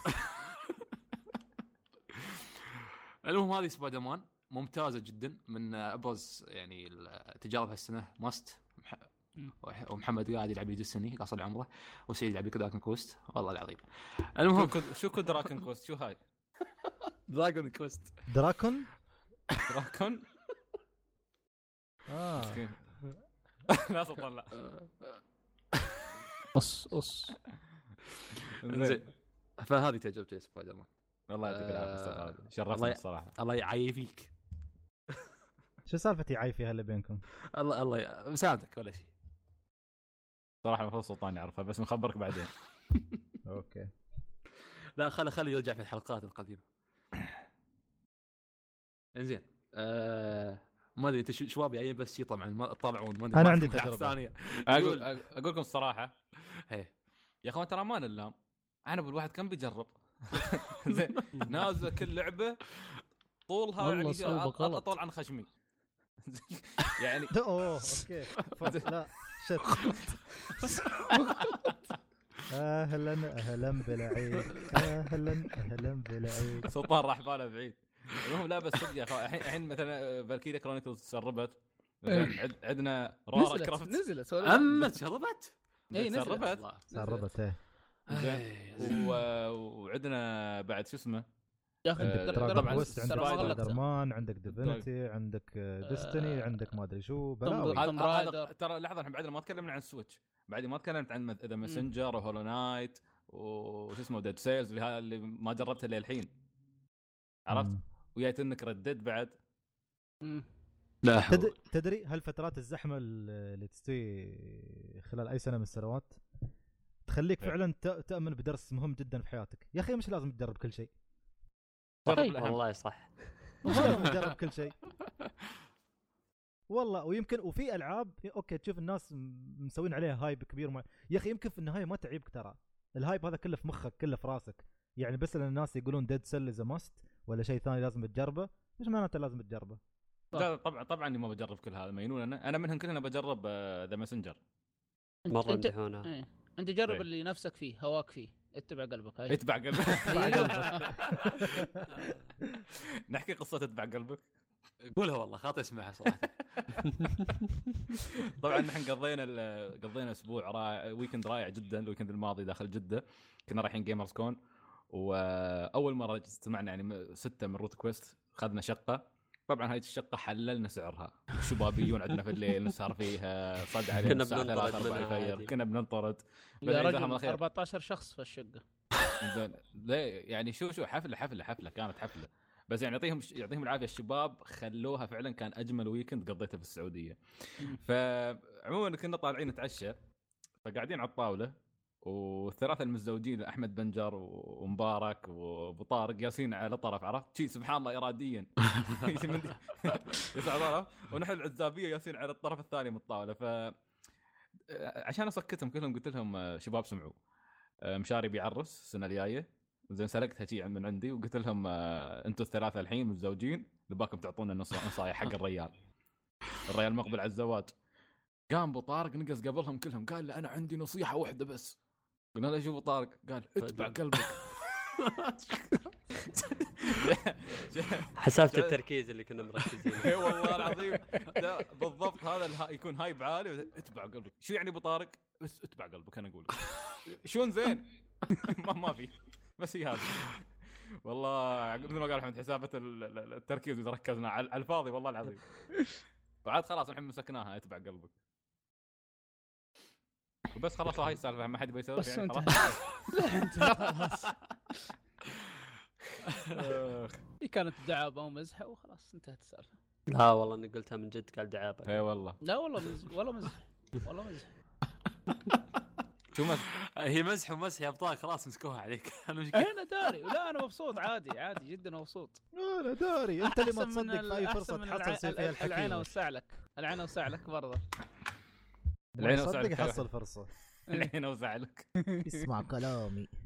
المهم 3.27 3.51
هذه 3.51 3.67
سبايدر 3.67 3.99
مان. 3.99 4.21
ممتازة 4.51 4.99
جدا 4.99 5.37
من 5.47 5.75
أبرز 5.75 6.45
يعني 6.47 6.87
التجارب 7.35 7.69
هالسنة 7.69 8.07
must. 8.19 8.57
ومحمد 9.89 10.31
قاعد 10.35 10.49
يلعب 10.49 10.69
لي 10.69 10.75
Destiny 10.75 11.15
قاصر 11.15 11.43
عمره. 11.43 11.67
وسعيد 12.07 12.31
يلعب 12.31 12.43
لي 12.43 12.49
Dragon 12.49 12.79
Quest 12.79 13.17
والله 13.35 13.51
العظيم. 13.51 13.77
شو 14.17 14.23
المهم 14.39 14.69
شو 14.93 15.09
كود 15.09 15.25
دراكن 15.25 15.59
كوست 15.59 15.83
شو 15.83 15.95
هاي؟ 15.95 16.17
دراجون 17.27 17.69
كوست 17.69 18.13
دراكون؟ 18.35 18.85
دراكن 19.69 20.21
آه. 22.09 22.39
مسكين. 22.39 22.69
لا 23.89 24.03
سلطان 24.03 24.35
لا 24.35 24.45
قص 26.55 26.87
قص 26.87 27.31
زين. 28.63 29.13
فهذه 29.65 29.97
تجربتي 29.97 30.39
سبايدر 30.39 30.73
مان. 30.73 30.85
والله 31.29 31.49
يعطيك 31.51 31.69
العافية 31.69 31.91
آه، 31.91 31.95
أستاذ 31.95 32.13
خالد. 32.17 32.51
شرفتنا 32.53 32.75
الله 32.75 32.87
ي- 32.87 32.91
الصراحه 32.91 33.31
الله 33.39 33.53
يعافيك. 33.55 34.29
شو 35.87 35.97
سالفه 35.97 36.25
يعايفي 36.29 36.65
هلا 36.65 36.81
بينكم؟ 36.83 37.19
الله 37.57 37.81
الله 37.81 38.23
مساعدك 38.27 38.77
ولا 38.77 38.91
شيء. 38.91 39.05
صراحة 40.63 40.81
المفروض 40.81 41.03
سلطان 41.03 41.35
يعرفها 41.35 41.63
بس 41.63 41.79
مخبرك 41.79 42.17
بعدين. 42.17 42.45
أوكي. 43.47 43.87
لا 44.97 45.09
خلي 45.09 45.31
خلي 45.31 45.51
يرجع 45.51 45.73
في 45.73 45.81
الحلقات 45.81 46.23
القديمة. 46.23 46.61
إنزين 49.17 49.41
آه 49.73 50.57
ما 50.97 51.09
أدري 51.09 51.19
أنت 51.19 51.31
شو- 51.31 51.47
شباب 51.47 51.71
جايين 51.71 51.95
بس 51.95 52.15
شي 52.15 52.23
طبعا 52.23 52.45
ما 52.45 52.73
طبعون 52.73 53.17
ما 53.17 53.25
أدري، 53.25 53.33
أنا 53.35 53.43
ما 53.43 53.49
عندي 53.49 53.67
تجربة. 53.67 53.97
ثانية 53.97 54.33
أقول 54.67 55.03
أقول 55.03 55.19
لكم 55.51 55.59
الصراحة. 55.59 56.15
إيه. 56.71 56.91
يا 57.43 57.49
أخوان 57.49 57.67
ترى 57.67 57.83
ما 57.85 57.99
نلام. 57.99 58.33
أنا 58.87 59.01
بالواحد 59.01 59.31
كان 59.31 59.49
بيجرب؟ 59.49 59.87
زين 60.87 61.15
نازل 61.49 61.89
كل 61.95 62.15
لعبة 62.15 62.57
طولها 63.47 63.87
والله 63.87 64.15
يعني. 64.21 64.77
أطول 64.77 64.99
عن 64.99 65.11
خشمي. 65.11 65.45
يعني 67.03 67.27
أوه 67.37 67.73
أوكي. 67.73 68.23
لا 68.91 69.07
شت. 69.47 69.59
أهلا 72.53 73.13
أهلا 73.37 73.71
بالعيد. 73.87 74.35
أهلا 74.75 75.43
أهلا 75.57 76.01
بالعيد. 76.09 76.67
سلطان 76.67 77.05
راح 77.05 77.21
باله 77.21 77.47
بعيد. 77.47 77.73
المهم 78.27 78.47
لا 78.47 78.59
بس 78.59 78.71
صدق 78.75 78.95
يا 78.97 79.03
أخوان 79.03 79.25
الحين 79.25 79.41
الحين 79.41 79.67
مثلا 79.67 80.23
فالكيريا 80.27 80.59
كرونيكلز 80.59 81.01
تسربت. 81.01 81.51
عندنا 82.63 83.17
رارا 83.29 83.57
كرافت 83.65 83.87
نزلت. 83.87 84.33
اما 84.33 84.87
تشربت 84.89 85.53
اي 85.95 86.09
نزلت. 86.09 86.25
تسربت؟ 86.25 86.57
الله. 86.57 86.73
سربت 86.87 87.39
إيه. 87.39 87.55
و- 89.07 89.49
وعندنا 89.51 90.61
بعد 90.61 90.87
شو 90.87 90.97
اسمه؟ 90.97 91.23
يا 91.87 91.91
أخي 91.91 92.03
آه، 92.03 92.25
تقدر- 92.31 92.53
طبعاً 92.53 92.69
عندك. 92.69 92.83
سبايدر 92.83 93.73
مان 93.73 94.11
عندك 94.13 94.35
Divinity 94.35 95.07
عندك 95.07 95.57
Destiny 95.89 96.41
عندك 96.41 96.73
ما 96.75 96.83
أدري 96.83 97.01
شو 97.01 97.33
بلاوي. 97.35 97.73
ترى 98.53 98.79
لحظة 98.79 99.01
إحنا 99.01 99.13
بعدنا 99.13 99.31
ما 99.31 99.39
تكلمنا 99.39 99.71
عن 99.71 99.77
ال 99.77 99.83
Switch 99.83 100.21
بعدين 100.49 100.69
ما 100.69 100.77
تكلمت 100.77 101.11
عن 101.11 101.31
The 101.31 101.55
Messenger 101.55 102.15
و 102.15 102.19
Hollow 102.19 102.41
Knight 102.41 102.99
وش 103.27 103.99
اسمه 103.99 104.19
Dead 104.21 104.39
Cells 104.39 104.71
اللي 104.77 105.17
ما 105.17 105.53
جربتها 105.53 105.87
للحين 105.87 106.23
عرفت؟ 107.47 107.71
وياي 108.15 108.35
إنك 108.39 108.63
ردد 108.63 109.03
بعد. 109.03 109.29
لا 111.03 111.21
تدري 111.31 111.51
تدري 111.71 112.05
هل 112.05 112.21
فترات 112.21 112.57
الزحمة 112.57 112.97
اللي 112.97 113.67
تستوي 113.67 114.35
خلال 115.01 115.27
أي 115.27 115.39
سنة 115.39 115.57
من 115.57 115.63
السنوات 115.63 116.13
تخليك 117.07 117.43
إيه. 117.43 117.49
فعلا 117.49 117.73
تؤمن 118.07 118.33
بدرس 118.33 118.73
مهم 118.73 118.93
جدا 118.93 119.21
في 119.21 119.27
حياتك 119.27 119.67
يا 119.73 119.81
أخي 119.81 119.95
مش 119.95 120.09
لازم 120.09 120.31
تجرب 120.31 120.57
كل 120.57 120.71
شيء 120.73 120.89
طيب،. 122.15 122.35
والله 122.35 122.71
صح. 122.71 123.09
تجرب 123.63 124.33
كل 124.39 124.51
شيء. 124.51 124.71
والله 126.69 127.03
ويمكن 127.03 127.39
وفي 127.39 127.75
ألعاب 127.75 128.11
okay 128.35 128.57
تشوف 128.57 128.77
الناس 128.79 129.13
مسوين 129.59 129.93
عليها 129.93 130.15
hype 130.15 130.43
كبير 130.43 130.69
ما... 130.69 130.83
يا 131.09 131.17
أخي 131.17 131.29
يمكن 131.29 131.49
في 131.49 131.59
النهاية 131.59 131.85
ما 131.85 131.95
تعيبك 131.95 132.29
ترى. 132.29 132.55
ال 132.95 133.01
hype 133.01 133.25
هذا 133.25 133.37
كله 133.37 133.55
في 133.55 133.67
مخك 133.67 133.93
كله 134.01 134.15
في 134.15 134.27
راسك. 134.27 134.65
يعني 134.97 135.17
بس 135.17 135.35
لأن 135.35 135.47
الناس 135.47 135.75
يقولون 135.75 136.05
Dead 136.05 136.25
Cells 136.25 136.47
is 136.47 136.61
must 136.61 136.93
ولا 137.27 137.43
شيء 137.43 137.59
ثاني 137.59 137.81
لازم 137.81 138.05
تجربه 138.05 138.49
مش 138.79 138.87
معناته 138.87 139.19
لازم 139.19 139.41
تجربه؟ 139.41 139.77
لا 140.33 140.55
طبعا 140.55 140.83
طبعا 140.83 141.07
إني 141.07 141.17
ما 141.17 141.27
بجرب 141.27 141.57
كل 141.57 141.75
هذا 141.75 141.91
مجنون 141.91 142.21
أنا 142.21 142.49
أنا 142.49 142.57
منهم 142.57 142.77
كلنا 142.77 142.99
بجرب 142.99 143.47
The 143.89 143.95
Messenger 143.95 144.37
مرة 145.27 145.53
انت 145.53 145.65
إيه. 145.65 146.27
أنت 146.59 146.69
جرب 146.69 146.89
إيه. 146.89 147.01
اللي 147.01 147.23
نفسك 147.23 147.55
فيه 147.55 147.79
هواك 147.79 148.09
فيه. 148.09 148.27
اتبع 148.57 148.85
قلبك 148.85 149.19
هاي. 149.19 149.33
اتبع 149.33 149.55
قلبك. 149.55 149.87
أيوه. 150.07 150.93
نحكي 153.09 153.33
قصة 153.33 153.57
اتبع 153.57 153.83
قلبك؟ 153.83 154.19
قولها 154.95 155.17
والله 155.17 155.37
خاطر 155.37 155.61
اسمعها 155.61 155.91
صراحة. 155.91 156.19
طبعا 158.43 158.61
نحن 158.61 158.91
قضينا 158.91 159.23
ال- 159.23 159.81
قضينا 159.81 160.11
أسبوع 160.11 160.51
رائع 160.51 160.91
weekend 160.91 161.27
رائع 161.27 161.49
جدا 161.49 161.79
ال 161.79 161.83
weekend 161.83 162.09
الماضي 162.09 162.43
داخل 162.43 162.69
جدة. 162.71 163.05
كنا 163.49 163.61
رايحين 163.61 163.83
Gamers 163.83 164.11
Con 164.11 164.35
وأول 164.89 165.93
مرة 165.93 166.15
اجتمعنا 166.15 166.71
يعني 166.71 167.15
ستة 167.15 167.47
من 167.47 167.55
Route 167.55 167.73
Quest 167.73 168.17
اخذنا 168.35 168.61
شقة. 168.61 169.16
طبعا 169.47 169.71
هاي 169.71 169.77
الشقة 169.77 170.17
حللنا 170.17 170.67
سعرها. 170.67 171.11
الشباب 171.29 171.79
يجون 171.79 172.01
عندنا 172.01 172.23
في 172.23 172.29
الليل 172.29 172.63
نسهر 172.63 172.93
فيها؟ 172.93 173.65
صد 173.65 173.89
علينا 173.89 174.25
كنا 174.25 174.43
بننطرد 174.43 174.71
3 174.71 174.77
4 174.77 174.79
منها 174.79 175.17
الفجر. 175.17 175.31
عادي. 175.31 175.45
كنا 175.45 175.63
بننطرد. 175.63 176.21
يا 176.61 176.81
رجل 176.81 177.03
الله 177.03 177.17
خير 177.17 177.29
14 177.29 177.79
شخص 177.79 178.13
في 178.13 178.21
الشقة. 178.21 178.61
يعني 180.27 180.53
شو 180.53 180.71
شو 180.71 180.85
حفلة 180.85 181.17
حفلة 181.17 181.43
حفلة 181.43 181.69
كانت 181.69 181.97
حفلة. 181.97 182.27
بس 182.69 182.81
يعني 182.81 182.95
يعطيهم 182.95 183.19
يعطيهم 183.31 183.63
العافية 183.63 183.85
الشباب 183.85 184.43
خلوها 184.43 185.05
فعلا 185.05 185.31
كان 185.31 185.51
أجمل 185.53 185.87
ويكند 185.87 186.31
قضيته 186.31 186.57
في 186.57 186.63
السعودية. 186.63 187.17
فعموما 187.87 188.97
كنا 188.97 189.17
طالعين 189.17 189.47
نتعشى 189.47 189.93
فقاعدين 190.65 190.99
على 190.99 191.09
الطاولة. 191.09 191.66
والثلاثه 192.01 192.83
المتزوجين 192.83 193.41
أحمد 193.41 193.75
بنجر 193.75 194.15
ومبارك 194.15 195.27
وأبو 195.29 195.83
طارق 195.83 196.15
جالسين 196.15 196.53
على 196.53 196.77
طرف 196.77 197.03
عرفت؟ 197.03 197.37
شي 197.37 197.47
سبحان 197.47 197.77
الله 197.77 197.97
اراديا. 197.97 198.45
ونحن 201.13 201.31
العزابية 201.31 201.89
جالسين 201.89 202.15
على 202.15 202.31
الطرف 202.31 202.59
الثاني 202.59 202.89
من 202.89 202.97
الطاولة. 202.97 203.33
ف 203.33 203.43
عشان 204.95 205.27
أسكتهم 205.27 205.69
كلهم 205.69 205.93
قلت 205.93 206.07
لهم 206.07 206.35
آه، 206.35 206.57
شباب 206.57 206.85
سمعوا. 206.85 207.13
آه، 207.81 207.97
مشاري 207.97 208.27
بيعرس 208.27 208.81
السنة 208.81 209.05
الجاية. 209.05 209.49
زين 209.89 210.07
سلقتها 210.07 210.45
شي 210.45 210.63
من 210.63 210.85
عندي. 210.85 211.11
وقلت 211.11 211.37
لهم 211.37 211.67
آه، 211.67 212.27
أنتم 212.27 212.43
الثلاثة 212.43 212.79
الحين 212.79 213.07
متزوجين 213.07 213.65
نباكم 213.89 214.17
تعطونا 214.17 214.53
نص 214.53 214.73
نصايح 214.73 215.17
حق 215.17 215.33
الريال. 215.35 215.69
الريال 216.69 216.93
مقبل 216.93 217.19
على 217.19 217.29
الزواج. 217.29 217.63
قام 218.51 218.69
أبو 218.69 218.79
طارق 218.79 219.15
نقص 219.15 219.41
قبلهم 219.41 219.77
كلهم. 219.77 220.05
قال 220.05 220.27
له 220.27 220.35
أنا 220.35 220.47
عندي 220.47 220.77
نصيحة 220.77 221.15
واحدة 221.15 221.45
بس. 221.45 221.86
قلنا 222.37 222.47
له 222.47 222.59
شو 222.59 222.69
ابو 222.69 222.79
طارق 222.79 223.09
قال 223.29 223.43
اتبع 223.57 223.87
قلبك. 223.87 224.19
حسبت 228.15 228.57
التركيز 228.57 229.09
اللي 229.09 229.23
كنا 229.23 229.43
مركزين. 229.43 229.93
إي 230.05 230.15
والله 230.15 230.55
العظيم. 230.55 230.97
بالضبط 231.73 232.23
هذا 232.23 232.45
الها 232.45 232.69
يكون 232.69 233.01
هايب 233.01 233.23
عالي 233.23 233.61
اتبع 233.77 234.01
قلبك. 234.03 234.31
شو 234.39 234.53
يعني 234.53 234.69
ابو 234.69 234.79
طارق 234.79 235.09
بس 235.41 235.63
اتبع 235.63 235.85
قلبك 235.87 236.17
أنا 236.17 236.27
أقول. 236.27 236.45
شلون 237.25 237.51
زين؟ 237.51 237.85
ما 238.67 238.73
ما 238.73 238.93
في. 238.93 239.09
بس 239.59 239.75
هي 239.77 239.85
هذا 239.85 239.99
والله 241.03 241.77
مثل 241.77 241.93
ما 241.93 242.01
قال 242.01 242.11
أحمد 242.19 242.39
حسابة 242.39 242.69
ال- 242.73 243.03
ال- 243.03 243.33
التركيز 243.33 243.79
إذا 243.79 243.89
ركزنا 243.91 244.29
على 244.29 244.49
على 244.51 244.61
الفاضي 244.61 244.91
والله 244.91 245.09
العظيم. 245.09 245.39
وعاد 246.45 246.65
خلاص 246.65 246.89
الحين 246.89 247.03
مسكناها 247.03 247.57
اتبع 247.57 247.77
قلبك. 247.77 248.09
وبس 250.55 250.75
خلاص 250.75 250.99
هاي 250.99 251.13
السالفة 251.13 251.47
ما 251.47 251.57
حد 251.57 251.71
بيسولف 251.71 251.99
بس 251.99 252.07
يعني 252.17 252.23
انت- 252.23 253.59
خلاص. 253.59 254.25
هي 257.41 257.47
كانت 257.47 257.73
دعابة 257.87 258.21
ومزحة 258.21 258.67
وخلاص 258.67 259.11
انتهت 259.13 259.39
السالفة. 259.41 259.77
لا 260.07 260.31
والله 260.31 260.55
إني 260.55 260.67
قلتها 260.67 260.95
من 260.97 261.09
جد 261.09 261.29
قال 261.37 261.49
دعابة. 261.49 261.87
اي 261.93 261.99
والله. 261.99 262.35
لا 262.41 262.57
والله 262.57 262.79
مزح 262.79 263.11
والله 263.13 263.31
مزح 263.31 263.51
والله 264.07 264.23
مزح. 264.23 264.47
شو 266.37 266.43
مس 266.45 266.59
هي 266.97 267.23
مزح 267.23 267.51
ومزح 267.51 267.81
يا 267.81 267.87
أبطال 267.87 268.17
خلاص 268.17 268.47
مسكوها 268.47 268.81
عليك. 268.81 269.13
أنا 269.29 269.39
مش 269.41 269.53
أنا 269.55 269.83
داري. 269.91 270.21
لا 270.21 270.49
أنا 270.49 270.63
مبسوط 270.63 270.97
عادي 270.99 271.39
عادي 271.39 271.67
جدا 271.71 271.89
مبسوط. 271.89 272.41
أنا 272.81 272.93
داري. 272.93 273.45
أنت 273.45 273.59
اللي 273.59 273.71
ما 273.71 273.85
تصدق 273.85 274.21
في 274.21 274.35
أي 274.37 274.47
فرصة 274.47 274.97
تحصل 274.97 275.15
فيها 275.15 275.29
ال- 275.29 275.39
العين 275.39 275.85
الحكي 275.85 275.93
أوسع 275.93 276.29
لك. 276.29 276.43
العين 276.79 276.99
أوسع 276.99 277.27
لك 277.27 277.49
برضه. 277.49 277.79
العين 279.19 279.39
لك. 279.39 279.71
يحصل 279.71 280.09
فرصة. 280.09 280.45
الحين 280.89 281.25
اوزع 281.25 281.55
لك. 281.55 281.87
اسمع 282.27 282.61
كلامي. 282.61 283.27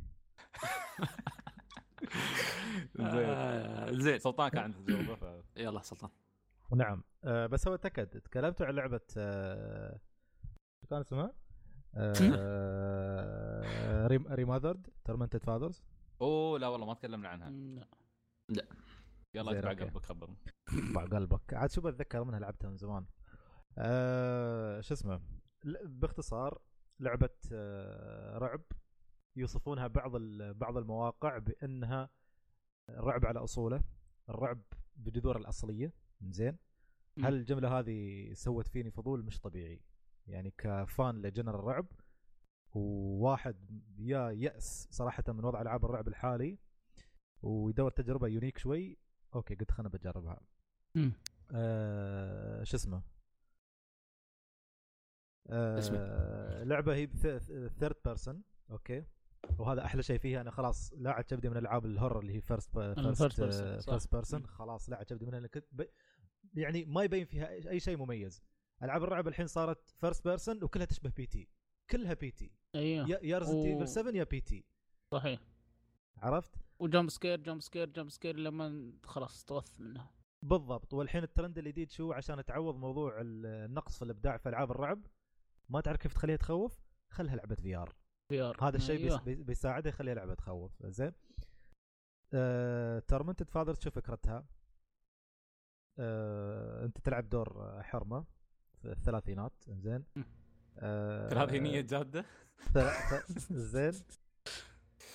زين. 2.99 4.01
زين. 4.01 4.19
سلطان 4.19 4.49
كان 4.49 4.63
عنده 4.63 4.79
تجربه. 4.79 5.43
يلا 5.57 5.81
سلطان. 5.81 6.09
نعم. 6.75 7.03
آه 7.23 7.47
بس 7.47 7.67
هو 7.67 7.75
تاكد 7.75 8.07
تكلمتوا 8.07 8.65
عن 8.65 8.73
لعبة 8.73 9.01
آه 9.17 9.99
شو 10.81 10.87
كان 10.89 10.99
اسمها؟ 10.99 11.33
آه 11.95 12.13
ريم 14.11 14.27
ريماذرد 14.27 14.87
تورمنتد 15.05 15.43
فاذرز 15.43 15.83
أوه 16.21 16.59
لا 16.59 16.67
والله 16.67 16.85
ما 16.87 16.93
تكلمنا 16.93 17.29
عنها. 17.29 17.49
لا. 18.49 18.65
يلا 19.35 19.51
زين، 19.53 19.67
اتبع. 19.67 19.85
قلبك 19.85 20.05
خبرني. 20.05 20.37
يطبع 20.73 21.05
قلبك. 21.05 21.53
عاد 21.53 21.71
شو 21.71 21.81
بتذكر؟ 21.81 22.23
منها 22.23 22.39
لعبتها 22.39 22.69
من 22.69 22.77
زمان. 22.77 23.05
آه 23.77 24.81
شو 24.81 24.93
اسمه؟ 24.93 25.21
باختصار 25.83 26.61
لعبة 26.99 27.29
آه 27.51 28.37
رعب. 28.37 28.61
يوصفونها 29.35 29.87
بعض 29.87 30.11
بعض 30.55 30.77
المواقع 30.77 31.37
بأنها 31.37 32.09
الرعب 32.89 33.25
على 33.25 33.39
أصوله. 33.39 33.83
الرعب 34.29 34.61
بجذور 34.95 35.37
الأصلية. 35.37 35.93
زين. 36.21 36.57
هل 37.19 37.33
الجملة 37.33 37.79
هذه 37.79 38.33
سوت 38.33 38.67
فيني 38.67 38.91
فضول؟ 38.91 39.23
مش 39.25 39.39
طبيعي. 39.39 39.81
يعني 40.27 40.53
ك 40.57 40.73
fan 40.73 41.21
ل 41.21 41.28
genre 41.28 41.59
الرعب 41.59 41.85
وواحد 42.73 43.83
يائس 43.97 44.87
صراحة 44.91 45.23
من 45.27 45.45
وضع 45.45 45.61
ألعاب 45.61 45.85
الرعب 45.85 46.07
الحالي 46.07 46.57
ويدور 47.41 47.91
تجربة 47.91 48.27
unique 48.27 48.57
شوي. 48.57 48.97
okay 49.35 49.55
قلت 49.55 49.71
خلنا 49.71 49.89
بجربها. 49.89 50.41
آه 51.51 52.63
شو 52.63 52.77
اسمه. 52.77 53.01
آه 55.49 56.63
لعبة 56.63 56.95
هي 56.95 57.07
third 57.79 57.95
person 58.05 58.43
okay. 58.71 59.05
وهذا 59.59 59.85
أحلى 59.85 60.03
شيء 60.03 60.17
فيها 60.17 60.41
أنا 60.41 60.51
خلاص 60.51 60.93
لا 60.97 61.21
تبدي 61.21 61.49
من 61.49 61.57
ألعاب 61.57 61.85
ال 61.85 61.90
horror 61.90 62.19
اللي 62.19 62.35
هي 62.35 62.41
first. 62.41 62.79
first 62.79 64.15
person. 64.15 64.47
خلاص 64.47 64.89
لا 64.89 65.03
تبدي 65.03 65.25
منها 65.25 65.49
ب... 65.71 65.83
يعني 66.53 66.85
ما 66.85 67.03
يبين 67.03 67.25
فيها 67.25 67.49
اي 67.49 67.79
شيء 67.79 67.97
مميز. 67.97 68.43
ألعاب 68.83 69.03
الرعب 69.03 69.27
الحين 69.27 69.47
صارت 69.47 69.89
first 69.89 70.27
person 70.27 70.63
وكلها 70.63 70.85
تشبه 70.85 71.09
P.T. 71.09 71.49
كلها 71.89 72.13
P.T. 72.13 72.51
أيوه. 72.75 73.19
يا 73.23 73.37
Resident 73.37 73.65
Evil 73.65 73.87
7 73.87 74.11
يا 74.11 74.23
P.T. 74.23 74.65
صحيح. 75.11 75.39
عرفت؟ 76.17 76.51
و 76.79 76.85
jump 76.85 77.09
scare 77.09 77.39
jump 77.39 77.61
scare 77.61 77.89
jump 77.89 78.09
scare 78.09 78.35
لما 78.35 78.93
خلاص 79.03 79.45
تغث 79.45 79.79
منها. 79.79 80.11
بالضبط. 80.41 80.93
والحين 80.93 81.23
الترند 81.23 81.57
الجديد 81.57 81.91
شو؟ 81.91 82.13
عشان 82.13 82.45
تعوض 82.45 82.75
موضوع 82.75 83.17
النقص 83.21 83.97
في 83.97 84.05
الإبداع 84.05 84.37
في 84.37 84.49
ألعاب 84.49 84.71
الرعب. 84.71 85.07
ما 85.71 85.81
تعرف 85.81 85.97
كيف 85.99 86.13
تخليها 86.13 86.35
تخوف؟ 86.35 86.79
خلها 87.09 87.35
لعبة 87.35 87.55
VR 87.55 87.95
VR 88.29 88.57
هذا 88.67 88.77
الشيء 88.77 88.97
أيوة. 89.05 89.17
بيس- 89.21 89.37
بي- 89.37 89.43
بيساعدها 89.43 89.89
يخليها 89.89 90.15
لعبة 90.15 90.33
تخوف. 90.33 90.85
زين. 90.85 91.11
آه، 92.33 92.99
Tormented 92.99 93.49
Fathers 93.49 93.73
شو 93.73 93.89
فكرتها؟ 93.91 94.45
آه، 95.99 96.85
انت 96.85 96.97
تلعب 96.97 97.29
دور 97.29 97.77
حرمة 97.83 98.25
في 98.81 98.91
الثلاثينات. 98.91 99.53
زين. 99.69 100.03
آه، 100.77 101.29
ثلاثينية 101.29 101.81
جادة؟ 101.81 102.25
زين. 103.51 103.93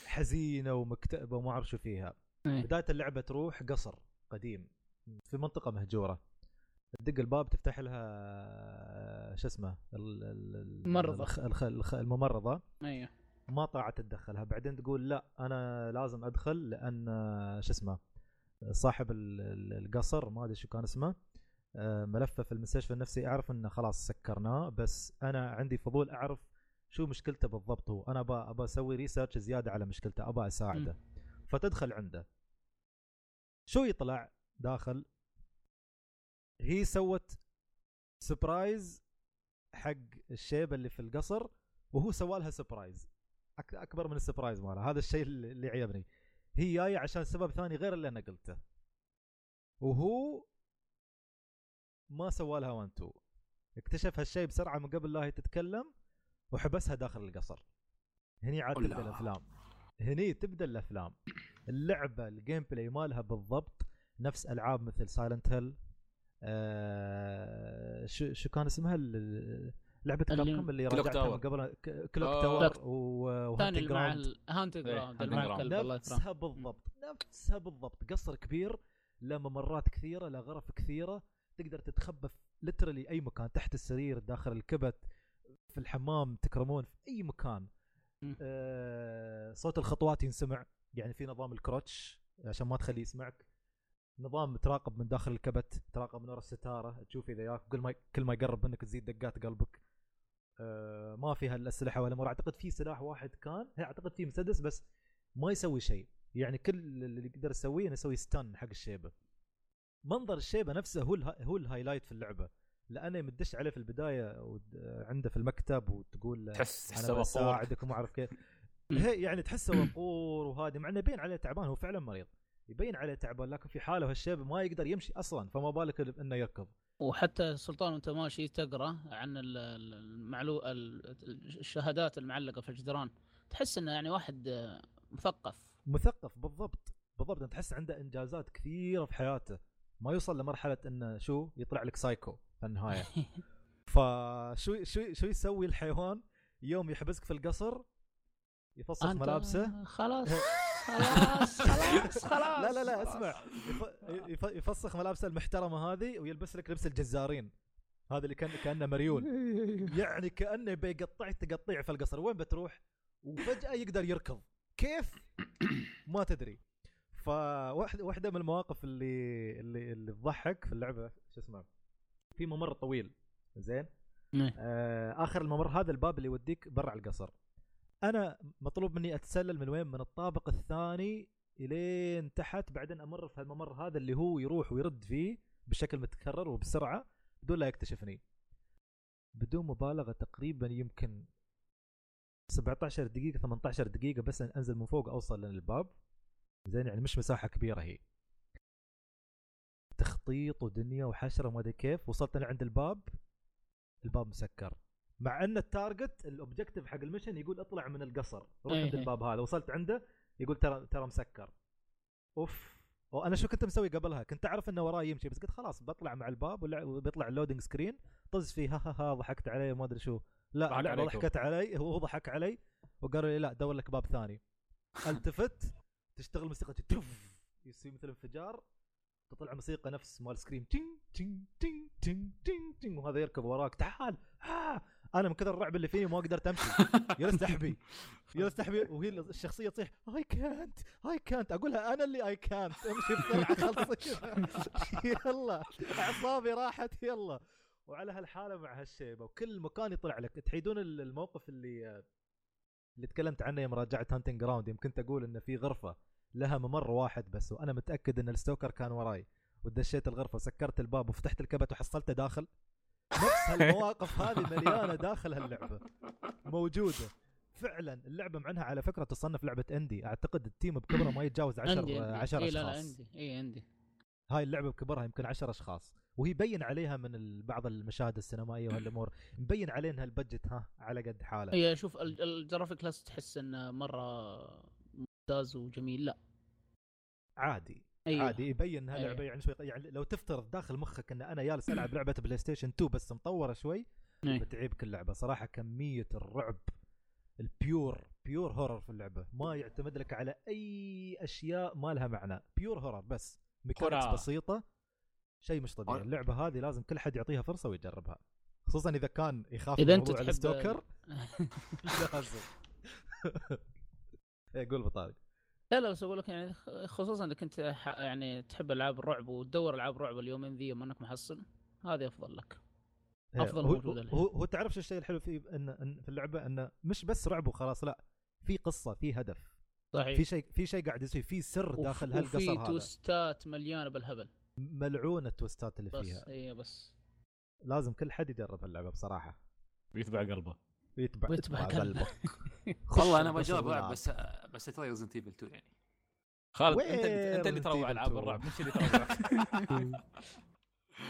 حزينة 0.07 0.75
ومكتئبة 0.75 1.37
وما 1.37 1.51
أعرف 1.51 1.69
شو 1.69 1.79
فيها. 1.79 2.15
إيه. 2.47 2.63
بداية 2.63 2.85
اللعبة 2.91 3.21
تروح 3.21 3.63
قصر 3.63 3.95
قديم. 4.31 4.69
في 5.25 5.37
منطقة 5.37 5.71
مهجورة. 5.71 6.21
تدق 6.99 7.21
الباب 7.21 7.49
تفتح 7.49 7.81
لها 7.81 9.37
شو 9.37 9.47
اسمه 9.47 9.77
ال- 9.95 10.25
ال- 10.25 10.57
ال- 10.57 10.89
ممرضة. 10.89 11.23
الخ- 11.23 11.39
الخ- 11.39 11.63
الخ- 11.63 11.95
الممرضة. 11.95 12.61
أيوه. 12.85 13.09
ما 13.49 13.65
طاعت 13.67 14.01
تدخلها. 14.01 14.45
بعدين 14.45 14.77
تقول 14.77 15.09
لا 15.09 15.25
أنا 15.41 15.93
لازم 15.93 16.25
أدخل 16.25 16.71
لأن 16.71 17.09
آه، 17.09 17.61
شو 17.61 17.71
اسمه 17.71 17.99
صاحب 18.71 19.11
ال- 19.11 19.41
ال- 19.41 19.85
القصر 19.87 20.29
ما 20.31 20.45
أدري 20.45 20.55
شو 20.55 20.69
كان 20.69 20.83
اسمه 20.83 21.15
آه، 21.77 22.05
ملفه 22.05 22.43
في 22.43 22.53
المستشفى 22.53 22.93
النفسي 22.93 23.27
اعرف 23.27 23.51
إنه 23.51 23.69
خلاص 23.69 24.07
سكرناه 24.07 24.69
بس 24.69 25.13
أنا 25.23 25.51
عندي 25.51 25.79
فضول 25.79 26.11
أعرف 26.11 26.39
شو 26.91 27.07
مشكلته 27.07 27.49
بالضبط 27.49 27.91
هو. 27.91 28.03
أنا 28.03 28.21
ابى 28.21 28.33
ابى 28.35 28.65
أسوي 28.65 28.97
research 28.97 29.39
زيادة 29.39 29.73
على 29.73 29.87
مشكلته 29.87 30.29
ابى 30.29 30.47
أساعده. 30.47 30.97
فتدخل 31.49 31.93
عنده. 31.93 32.27
شو 33.65 33.85
يطلع؟ 33.85 34.31
داخل 34.61 35.05
هي 36.61 36.85
سوت 36.85 37.39
surprise 38.19 39.05
حق 39.75 39.97
الشيبة 40.31 40.77
اللي 40.77 40.89
في 40.89 41.01
القصر 41.03 41.47
وهو 41.93 42.11
سوى 42.11 42.39
لها 42.39 42.51
surprise 42.51 43.09
أكبر 43.59 44.09
من 44.09 44.17
ال 44.17 44.22
surprise 44.22 44.61
ماله. 44.61 44.91
هذا 44.91 44.99
الشيء 44.99 45.23
اللي 45.23 45.69
عجبني 45.69 46.07
هي 46.55 46.75
جاية 46.75 46.99
عشان 46.99 47.25
سبب 47.25 47.51
ثاني 47.51 47.77
غير 47.77 47.95
اللي 47.95 48.09
أنا 48.09 48.21
قلته. 48.21 48.59
وهو 49.81 50.47
ما 52.11 52.31
سوى 52.31 52.61
لها 52.61 52.71
one 52.71 52.95
two 52.95 53.13
اكتشف 53.77 54.19
هالشيء 54.19 54.47
بسرعة 54.47 54.79
من 54.79 54.87
قبل 54.87 55.13
لا 55.13 55.25
هي 55.25 55.31
تتكلم 55.31 55.95
وحبسها 56.53 56.95
داخل 56.95 57.25
القصر. 57.25 57.65
هني 58.43 58.63
عاد 58.63 58.77
تبدأ. 58.77 59.01
الأفلام. 59.01 59.47
هني 60.01 60.35
تبدأ 60.35 60.65
الأفلام. 60.65 61.15
اللعبة 61.69 62.29
ال 62.29 62.63
gameplay 62.63 62.91
مالها 62.91 63.21
بالضبط 63.21 63.83
نفس 64.21 64.47
ألعاب 64.47 64.83
مثل 64.83 65.09
Silent 65.09 65.49
Hill 65.49 65.75
آه 66.47 68.07
شو 68.07 68.33
شو 68.33 68.49
كان 68.49 68.67
اسمها؟ 68.67 68.97
لعبة 68.97 70.27
اللي- 70.31 70.45
Capcom 70.45 70.71
اللي 70.71 70.87
راجعتها 70.87 71.31
من. 71.31 71.37
قبل. 71.39 71.75
ك- 71.83 72.11
Clock. 72.15 72.43
Tower 72.43 72.69
Clock- 72.69 72.87
و- 72.87 73.57
ثاني 73.57 73.89
Haunting 73.89 74.87
اللي 74.87 75.37
مع 75.37 75.45
Ground 75.45 75.61
إيه، 75.61 75.73
Ground 75.83 75.95
نفسها 75.95 76.33
بالضبط 76.33 76.83
نفسها 77.27 77.59
بالضبط. 77.59 78.05
قصر 78.13 78.37
كبير 78.37 78.77
له 79.23 79.39
ممرات 79.39 79.89
كثيرة 79.89 80.29
له 80.29 80.41
غرف 80.41 80.73
كثيرة. 80.73 81.23
تقدر 81.57 81.79
تتخبى 81.79 82.29
في 82.29 82.37
لترلي 82.63 83.09
أي 83.11 83.21
مكان 83.21 83.53
تحت 83.53 83.75
السرير 83.75 84.19
داخل 84.19 84.53
الكبت 84.53 85.05
في 85.69 85.81
الحمام 85.81 86.37
تكرمون 86.43 86.85
في 86.85 86.97
أي 87.09 87.23
مكان. 87.23 87.67
آه 88.41 89.53
صوت 89.53 89.79
الخطوات 89.79 90.23
ينسمع. 90.23 90.67
يعني 90.95 91.15
في 91.15 91.27
نظام 91.27 91.53
الكروتش 91.53 92.21
عشان 92.45 92.67
ما 92.67 92.77
تخليه 92.77 93.03
يسمعك. 93.03 93.47
نظام 94.19 94.57
تراقب 94.57 94.99
من 94.99 95.09
داخل 95.09 95.33
الكبت 95.33 95.83
تراقب 95.93 96.23
من 96.23 96.29
ورا 96.29 96.39
الستارة 96.39 97.03
تشوف 97.09 97.31
إذا 97.31 97.43
ياك 97.45 97.61
كل 97.69 97.81
ما 97.81 97.95
كل 98.15 98.25
ما 98.25 98.35
يقرب 98.35 98.67
منك 98.67 98.81
تزيد 98.81 99.05
دقات 99.05 99.47
قلبك. 99.47 99.81
آه 100.61 101.17
ما 101.17 101.35
فيها 101.35 101.57
الاسلحه 101.57 102.03
ولا 102.03 102.15
مر 102.15 102.27
أعتقد 102.27 102.57
في 102.57 102.71
سلاح 102.71 103.03
واحد 103.03 103.35
كان 103.35 103.69
هي 103.77 103.85
أعتقد 103.85 104.15
في 104.15 104.27
مسدس 104.27 104.61
بس 104.61 104.83
ما 105.37 105.53
يسوي 105.53 105.81
شيء. 105.81 106.09
يعني 106.35 106.59
كل 106.59 107.05
اللي 107.05 107.27
يقدر 107.27 107.51
يسويه 107.51 107.85
إنه 107.85 107.93
يسوي 107.93 108.17
stun 108.17 108.57
حق 108.57 108.69
الشيبة. 108.71 109.13
منظر 110.05 110.37
الشيبة 110.37 110.73
نفسه 110.73 111.03
هو 111.03 111.15
الها 111.15 111.45
هو 111.45 111.57
ال 111.57 111.61
highlight 111.61 112.05
في 112.05 112.13
اللعبة. 112.13 112.49
لأنه 112.89 113.19
يوم 113.19 113.34
تدش 113.34 113.55
عليه 113.55 113.71
في 113.71 113.77
البداية 113.77 114.57
عنده 115.09 115.31
في 115.31 115.37
المكتب 115.37 115.91
وتقول 115.91 116.53
تحس 116.53 116.93
أنا 116.93 117.13
وقور. 117.13 117.21
بساعدك 117.21 117.83
وما 117.83 117.95
أعرف 117.95 118.11
كيف. 118.11 118.31
يعني 119.25 119.43
تحسه 119.43 119.81
وقور 119.83 120.47
وهادي 120.47 120.79
مع 120.79 120.89
إنه 120.89 120.99
يبين 120.99 121.21
عليه 121.21 121.37
تعبان 121.37 121.67
هو 121.67 121.77
فعلا 121.77 122.01
مريض. 122.01 122.27
يبين 122.69 122.97
عليه 122.97 123.15
تعبان 123.15 123.51
لكن 123.51 123.69
في 123.69 123.81
حاله 123.81 124.11
هالشيب 124.11 124.47
ما 124.47 124.63
يقدر 124.63 124.87
يمشي 124.87 125.13
أصلا 125.17 125.49
فما 125.49 125.71
بالك 125.71 126.01
إنه 126.01 126.37
يركض. 126.37 126.69
وحتى 126.99 127.57
سلطان 127.57 127.93
وأنت 127.93 128.09
ماشي 128.09 128.49
تقرأ 128.49 128.99
عن 129.11 129.37
ال- 129.37 129.57
ال- 129.57 129.95
المعلو 129.95 130.63
ال- 130.67 131.17
الشهادات 131.59 132.19
المعلقة 132.19 132.61
في 132.61 132.69
الجدران 132.69 133.11
تحس 133.51 133.79
إنه 133.79 133.93
يعني 133.93 134.11
واحد 134.11 134.49
آه، 134.49 134.83
مثقف. 135.13 135.55
مثقف 135.87 136.39
بالضبط. 136.39 136.93
بالضبط 137.19 137.43
انت 137.43 137.53
تحس 137.53 137.73
عنده 137.73 138.01
إنجازات 138.01 138.51
كثيرة 138.51 139.05
في 139.05 139.15
حياته. 139.15 139.59
ما 140.01 140.13
يوصل 140.13 140.39
لمرحلة 140.39 140.79
إنه 140.87 141.19
شو؟ 141.19 141.49
يطلع 141.57 141.83
لك 141.83 141.97
سايكو 141.97 142.39
في 142.61 142.67
النهاية. 142.67 143.03
فشو 143.93 144.85
شو 144.85 145.13
شو 145.13 145.27
يسوي 145.27 145.67
الحيوان؟ 145.67 146.21
يوم 146.63 146.91
يحبسك 146.91 147.25
في 147.25 147.33
القصر 147.33 147.83
يفسخ 148.77 149.07
أنت 149.07 149.21
ملابسه. 149.21 149.85
خلاص. 149.85 150.29
خلاص 150.87 151.63
خلاص 151.63 152.25
خلاص 152.25 152.61
لا 152.65 152.73
لا 152.73 152.85
لا 152.85 153.03
اسمع. 153.03 153.35
يف- 154.09 154.29
يف- 154.29 154.43
يفسخ 154.57 154.97
ملابسه 154.97 155.29
المحترمة 155.29 155.93
هذه 155.93 156.19
ويلبس 156.19 156.57
لك 156.57 156.71
لبس 156.71 156.87
الجزارين. 156.87 157.51
هذا 158.13 158.25
اللي 158.25 158.35
كان 158.35 158.51
كأنه 158.65 158.87
مريول. 158.87 159.25
يعني 160.01 160.31
كأنه 160.31 160.75
بيقطع 160.75 161.31
تقطيع 161.31 161.83
في 161.83 161.93
القصر. 161.93 162.21
وين 162.21 162.37
بتروح؟ 162.37 162.83
وفجأة 163.25 163.73
يقدر 163.73 164.05
يركض. 164.05 164.41
كيف؟ 164.77 165.15
ما 166.07 166.25
تدري. 166.25 166.59
فواحده 167.17 168.05
واحدة 168.05 168.31
من 168.31 168.37
المواقف 168.37 168.85
اللي 168.85 169.61
اللي 169.61 169.93
اللي 169.93 170.13
تضحك 170.13 170.65
في 170.65 170.73
اللعبة 170.73 171.11
شو 171.31 171.41
اسمه؟ 171.41 171.65
في 172.37 172.47
ممر 172.47 172.73
طويل. 172.73 173.11
زين؟ 173.57 173.87
إيه. 174.35 174.55
آه 174.59 175.25
آخر 175.25 175.43
الممر 175.43 175.69
هذا 175.69 175.91
الباب 175.91 176.19
اللي 176.19 176.29
يوديك 176.29 176.69
برا 176.69 176.95
القصر. 176.95 177.31
أنا 178.05 178.39
مطلوب 178.61 178.95
مني 178.95 179.15
أتسلل 179.15 179.59
من 179.59 179.69
وين؟ 179.69 179.87
من 179.87 180.01
الطابق 180.01 180.49
الثاني 180.49 181.29
إلين 181.61 182.35
تحت 182.35 182.73
بعدين 182.73 183.01
أمر 183.01 183.29
في 183.29 183.41
الممر 183.41 183.73
هذا 183.73 183.99
اللي 183.99 184.15
هو 184.15 184.39
يروح 184.39 184.73
ويرد 184.73 185.05
فيه 185.05 185.39
بشكل 185.67 185.99
متكرر 185.99 186.49
وبسرعة 186.49 187.07
بدون 187.43 187.59
لا 187.59 187.69
يكتشفني. 187.69 188.21
بدون 189.35 189.67
مبالغة 189.67 190.13
تقريبا 190.13 190.67
يمكن 190.67 191.25
17 192.51 193.07
دقيقة 193.07 193.39
18 193.39 193.89
دقيقة 193.89 194.23
بس 194.23 194.43
أنزل 194.43 194.75
من 194.75 194.87
فوق 194.87 195.09
أوصل 195.09 195.41
للباب. 195.41 195.91
زين 196.67 196.87
يعني 196.87 197.01
مش 197.01 197.19
مساحة 197.19 197.49
كبيرة 197.49 197.81
هي. 197.81 197.99
تخطيط 199.99 200.63
ودنيا 200.63 201.05
وحشرة 201.05 201.49
وما 201.49 201.61
أدري 201.61 201.73
كيف. 201.73 202.09
وصلت 202.09 202.37
أنا 202.37 202.47
عند 202.47 202.63
الباب. 202.63 203.01
الباب 204.05 204.29
مسكر. 204.29 204.75
مع 205.21 205.45
أن 205.45 205.57
ال 205.57 205.67
target 205.67 206.27
ال 206.27 206.33
objective 206.33 206.87
حق 206.87 207.01
ال 207.03 207.07
mission 207.07 207.37
يقول 207.37 207.61
اطلع 207.61 207.89
من 207.89 208.03
القصر. 208.03 208.43
روح 208.65 208.73
إيه 208.73 208.83
عند 208.85 208.95
إيه. 208.95 209.01
الباب 209.01 209.23
هذا. 209.23 209.41
وصلت 209.41 209.71
عنده 209.71 210.05
يقول 210.41 210.57
ترى 210.57 210.87
ترى 210.87 211.07
مسكر. 211.07 211.51
أوف. 212.39 212.77
وأنا 213.13 213.37
شو 213.37 213.49
كنت 213.49 213.65
مسوي 213.65 213.89
قبلها؟ 213.89 214.23
كنت 214.23 214.47
أعرف 214.47 214.69
إنه 214.69 214.83
وراي 214.83 215.11
يمشي 215.11 215.29
بس 215.29 215.39
قلت 215.39 215.51
خلاص 215.51 215.83
بطلع 215.83 216.15
مع 216.15 216.29
الباب 216.29 216.63
ولا- 216.63 216.85
وبيطلع 216.85 217.29
ال 217.29 217.33
loading 217.33 217.61
screen 217.61 217.99
طز 218.31 218.53
فيه 218.53 218.75
ها 218.77 218.83
ها 218.87 218.95
ها 218.99 219.15
ضحكت 219.15 219.49
عليه 219.49 219.73
وما 219.73 219.85
أدري 219.85 219.99
شو. 219.99 220.21
لا 220.53 220.81
اللعبه. 220.81 221.05
ضحكت 221.05 221.37
علي 221.37 221.79
هو 221.79 221.99
ضحك 221.99 222.29
علي 222.29 222.59
وقالوا 223.03 223.31
لي 223.31 223.39
لا 223.39 223.53
دور 223.53 223.73
لك 223.75 223.91
باب 223.91 224.07
ثاني. 224.07 224.43
التفت 225.07 225.75
تشتغل 226.17 226.45
موسيقى 226.47 226.75
تف 226.75 227.37
يصير 227.65 227.93
مثل 227.93 228.09
انفجار. 228.09 228.65
تطلع 229.31 229.55
موسيقى 229.55 229.91
نفس 229.91 230.21
مال 230.21 230.39
Scream 230.39 230.65
تين 230.65 230.99
تين 231.15 231.47
تين 231.61 231.91
تين 232.01 232.33
تين 232.45 232.79
تين 232.81 232.99
وهذا 232.99 233.21
يركض 233.21 233.45
وراك. 233.45 233.75
تعال 233.75 234.17
آه 234.45 234.83
أنا 235.21 235.29
من 235.29 235.35
كثر 235.35 235.55
الرعب 235.55 235.77
اللي 235.77 235.89
فيني 235.89 236.07
ما 236.07 236.17
قدرت 236.19 236.47
أمشي. 236.47 236.63
جلست 237.21 237.43
أحبي. 237.43 237.77
جلست 238.37 238.61
أحبي 238.61 238.81
وهي 238.89 239.09
الشخصية 239.09 239.69
تصيح 239.69 239.93
اي 240.17 240.25
كانت 240.25 240.79
اي 241.07 241.19
كانت 241.19 241.53
أقولها 241.53 241.95
أنا 241.95 242.05
اللي 242.05 242.27
اي 242.27 242.37
كانت 242.37 242.75
أمشي 242.87 243.15
بسرعة 243.15 243.55
خلصي 243.73 244.17
يلا 245.27 245.63
أعصابي 245.99 246.51
راحت 246.53 247.03
يلا. 247.03 247.41
وعلى 247.87 248.13
هالحالة 248.13 248.57
مع 248.57 248.81
هالشيبة 248.81 249.25
وكل 249.25 249.61
مكان 249.61 249.93
يطلع 249.93 250.19
لك. 250.19 250.31
تحيدون 250.31 250.79
الموقف 250.79 251.49
اللي 251.49 252.03
اللي 252.97 253.07
تكلمت 253.07 253.43
عنه 253.43 253.63
يوم 253.63 253.75
راجعت 253.75 254.13
Haunting 254.13 254.41
Ground 254.41 254.69
يمكن 254.69 254.93
أقول 254.99 255.25
انه 255.25 255.41
في 255.41 255.57
غرفة 255.57 255.97
لها 256.35 256.59
ممر 256.59 256.91
واحد 256.91 257.31
بس 257.31 257.53
وأنا 257.53 257.73
متأكد 257.73 258.19
إن 258.19 258.29
ال 258.29 258.34
stalker 258.34 258.71
كان 258.71 258.93
وراي. 258.93 259.27
ودشيت 259.65 260.09
الغرفة 260.09 260.37
وسكرت 260.37 260.81
الباب 260.81 261.09
وفتحت 261.09 261.41
الكبت 261.41 261.73
وحصلته 261.73 262.13
داخل. 262.13 262.47
نفس 263.13 263.23
هالمواقف 263.51 264.21
هذه 264.21 264.41
مليانة 264.41 264.95
داخل 264.95 265.35
هاللعبة. 265.35 265.81
موجودة. 266.45 267.09
فعلا 267.55 267.95
اللعبة 268.07 268.39
مع 268.39 268.51
إنها 268.51 268.65
على 268.65 268.83
فكرة 268.83 269.05
تصنف 269.05 269.45
لعبة 269.45 269.65
indie. 269.71 270.07
أعتقد 270.07 270.47
ال 270.47 270.52
team 270.52 270.75
بكبره 270.75 271.11
ما 271.11 271.25
يتجاوز 271.25 271.61
10 271.61 272.17
10 272.17 272.39
إيه 272.39 272.45
اشخاص 272.49 272.55
لا 272.55 272.63
لا 272.63 272.71
عندي 272.79 273.07
إي 273.17 273.33
عندي 273.37 273.65
هاي 274.31 274.43
اللعبة 274.43 274.71
بكبرها 274.71 275.05
يمكن 275.05 275.27
10 275.27 275.51
أشخاص. 275.51 275.93
وهي 276.17 276.31
يبين 276.31 276.63
عليها 276.63 276.97
من 276.97 277.43
بعض 277.43 277.67
المشاهد 277.67 278.17
السينمائية 278.17 278.69
وهالأمور. 278.69 279.15
مبين 279.39 279.71
عليه 279.71 279.91
انها 279.91 280.05
ال 280.05 280.11
budget 280.11 280.47
ها 280.47 280.69
على 280.79 281.03
قد 281.03 281.23
حاله 281.23 281.53
إي 281.53 281.77
شوف 281.77 281.97
الجرافيك 282.01 282.79
كلاس 282.79 283.05
تحس 283.05 283.39
إنه 283.39 283.71
مرة 283.71 284.37
ممتاز 284.95 285.57
وجميل. 285.57 286.05
لا. 286.05 286.17
عادي. 287.37 287.85
أيوه. 288.07 288.25
عادي 288.25 288.49
يبين 288.49 288.83
إنها 288.83 288.97
أيوه. 288.97 289.09
لعبه 289.09 289.25
يعني 289.25 289.41
شوي 289.41 289.55
يعني 289.61 289.91
لو 289.91 290.03
تفترض 290.03 290.51
داخل 290.51 290.77
مخك 290.77 291.13
إن 291.13 291.23
أنا 291.23 291.43
جالس 291.43 291.71
ألعب 291.71 291.95
لعبة 291.95 292.15
PlayStation 292.19 292.69
2 292.69 292.91
بس 292.91 293.13
مطورة 293.13 293.53
شوي 293.53 293.87
أيوه. 294.25 294.39
بتعيبك 294.39 294.83
اللعبه 294.83 295.13
صراحة 295.13 295.47
كمية 295.47 296.09
الرعب 296.15 296.59
ال 297.41 297.54
pure 297.54 298.09
pure 298.25 298.53
horror 298.53 298.81
في 298.81 298.91
اللعبة. 298.91 299.27
ما 299.33 299.57
يعتمد 299.57 299.99
لك 299.99 300.13
على 300.13 300.35
أي 300.49 301.17
أشياء 301.21 301.77
ما 301.77 301.95
لها 301.95 302.07
معنى. 302.07 302.43
pure 302.57 302.79
horror 302.79 303.01
بس. 303.01 303.41
mechanics 303.65 304.07
بسيطة 304.07 304.63
شيء 305.41 305.61
مش 305.61 305.75
طبيعي. 305.75 306.03
اللعبة 306.03 306.47
هذه 306.47 306.59
لازم 306.61 306.83
كل 306.83 306.99
حد 306.99 307.17
يعطيها 307.17 307.43
فرصة 307.43 307.69
ويجربها. 307.69 308.19
خصوصا 308.69 308.91
إذا 308.91 309.07
كان 309.07 309.45
يخاف 309.51 309.79
إذا 309.79 309.95
أنت 309.95 310.11
تحب 310.11 310.29
ال 310.29 310.35
stalker. 310.35 310.85
لازم 312.13 312.39
إيه 314.55 314.69
قول 314.69 314.83
بطارق 314.83 315.15
لا 315.71 315.81
لا 315.81 315.91
بس 315.91 316.03
أقول 316.03 316.19
لك 316.19 316.29
يعني 316.29 316.55
خصوصا 316.87 317.27
إذا 317.27 317.35
كنت 317.35 317.59
يعني 317.99 318.43
تحب 318.43 318.73
ألعاب 318.73 318.99
الرعب 318.99 319.29
وتدور 319.29 319.75
ألعاب 319.75 319.99
رعب 319.99 320.19
اليومين 320.19 320.57
ذي 320.57 320.73
أنك 320.73 321.03
محصل 321.03 321.43
هذه 321.85 322.07
أفضل 322.07 322.37
لك. 322.37 322.61
إيه، 323.35 323.43
أفضل 323.43 323.65
هو 323.67 323.73
موجود 323.73 324.15
هو, 324.15 324.27
هو 324.27 324.45
تعرف 324.45 324.75
شو 324.75 324.81
الشيء 324.81 324.99
الحلو 324.99 325.21
في 325.21 325.57
إن, 325.57 325.69
إن 325.69 326.01
في 326.01 326.09
اللعبة؟ 326.09 326.47
انه 326.47 326.71
مش 326.85 327.05
بس 327.05 327.29
رعب 327.29 327.49
وخلاص 327.49 327.85
لا 327.85 328.05
في 328.45 328.57
قصة 328.57 328.95
في 328.95 329.13
هدف 329.13 329.51
صحيح. 329.95 330.17
في 330.17 330.25
شيء 330.25 330.45
في 330.53 330.67
شيء 330.67 330.85
قاعد 330.87 331.03
يصير 331.03 331.23
في 331.23 331.41
سر 331.41 331.75
داخل 331.75 332.13
هالقصر 332.13 332.39
هذا. 332.39 332.53
وفي 332.53 332.67
twist 332.67 333.33
ات 333.33 333.47
مليانة 333.47 333.91
بالهبل. 333.91 334.29
ملعونة 334.59 335.29
ال 335.29 335.36
twist 335.36 335.72
ات 335.72 335.79
اللي 335.79 335.91
بس 335.91 336.01
فيها. 336.05 336.29
اي 336.29 336.55
بس. 336.55 336.93
لازم 337.65 337.93
كل 337.93 338.13
حد 338.13 338.31
يجرب 338.31 338.65
اللعبه 338.65 338.91
بصراحة. 338.91 339.39
ويتبع 339.95 340.21
قلبه. 340.21 340.57
يتبع 340.97 341.29
يتبع 341.35 341.65
قلبه 341.65 342.07
والله 342.99 343.21
أنا 343.21 343.33
بجرب 343.33 343.69
العب 343.69 343.91
بس 343.91 344.11
بس 344.55 344.65
ترى 344.65 344.89
Resident 344.89 345.17
Evil 345.17 345.29
2 345.31 345.53
يعني. 345.53 345.65
خالد 346.53 346.81
أنت 346.81 347.05
أنت 347.05 347.47
اللي 347.47 347.61
تروع 347.61 347.91
ألعاب 347.91 348.19
الرعب 348.19 348.47
مش 348.47 348.61
اللي 348.61 348.73
تروع 348.73 349.07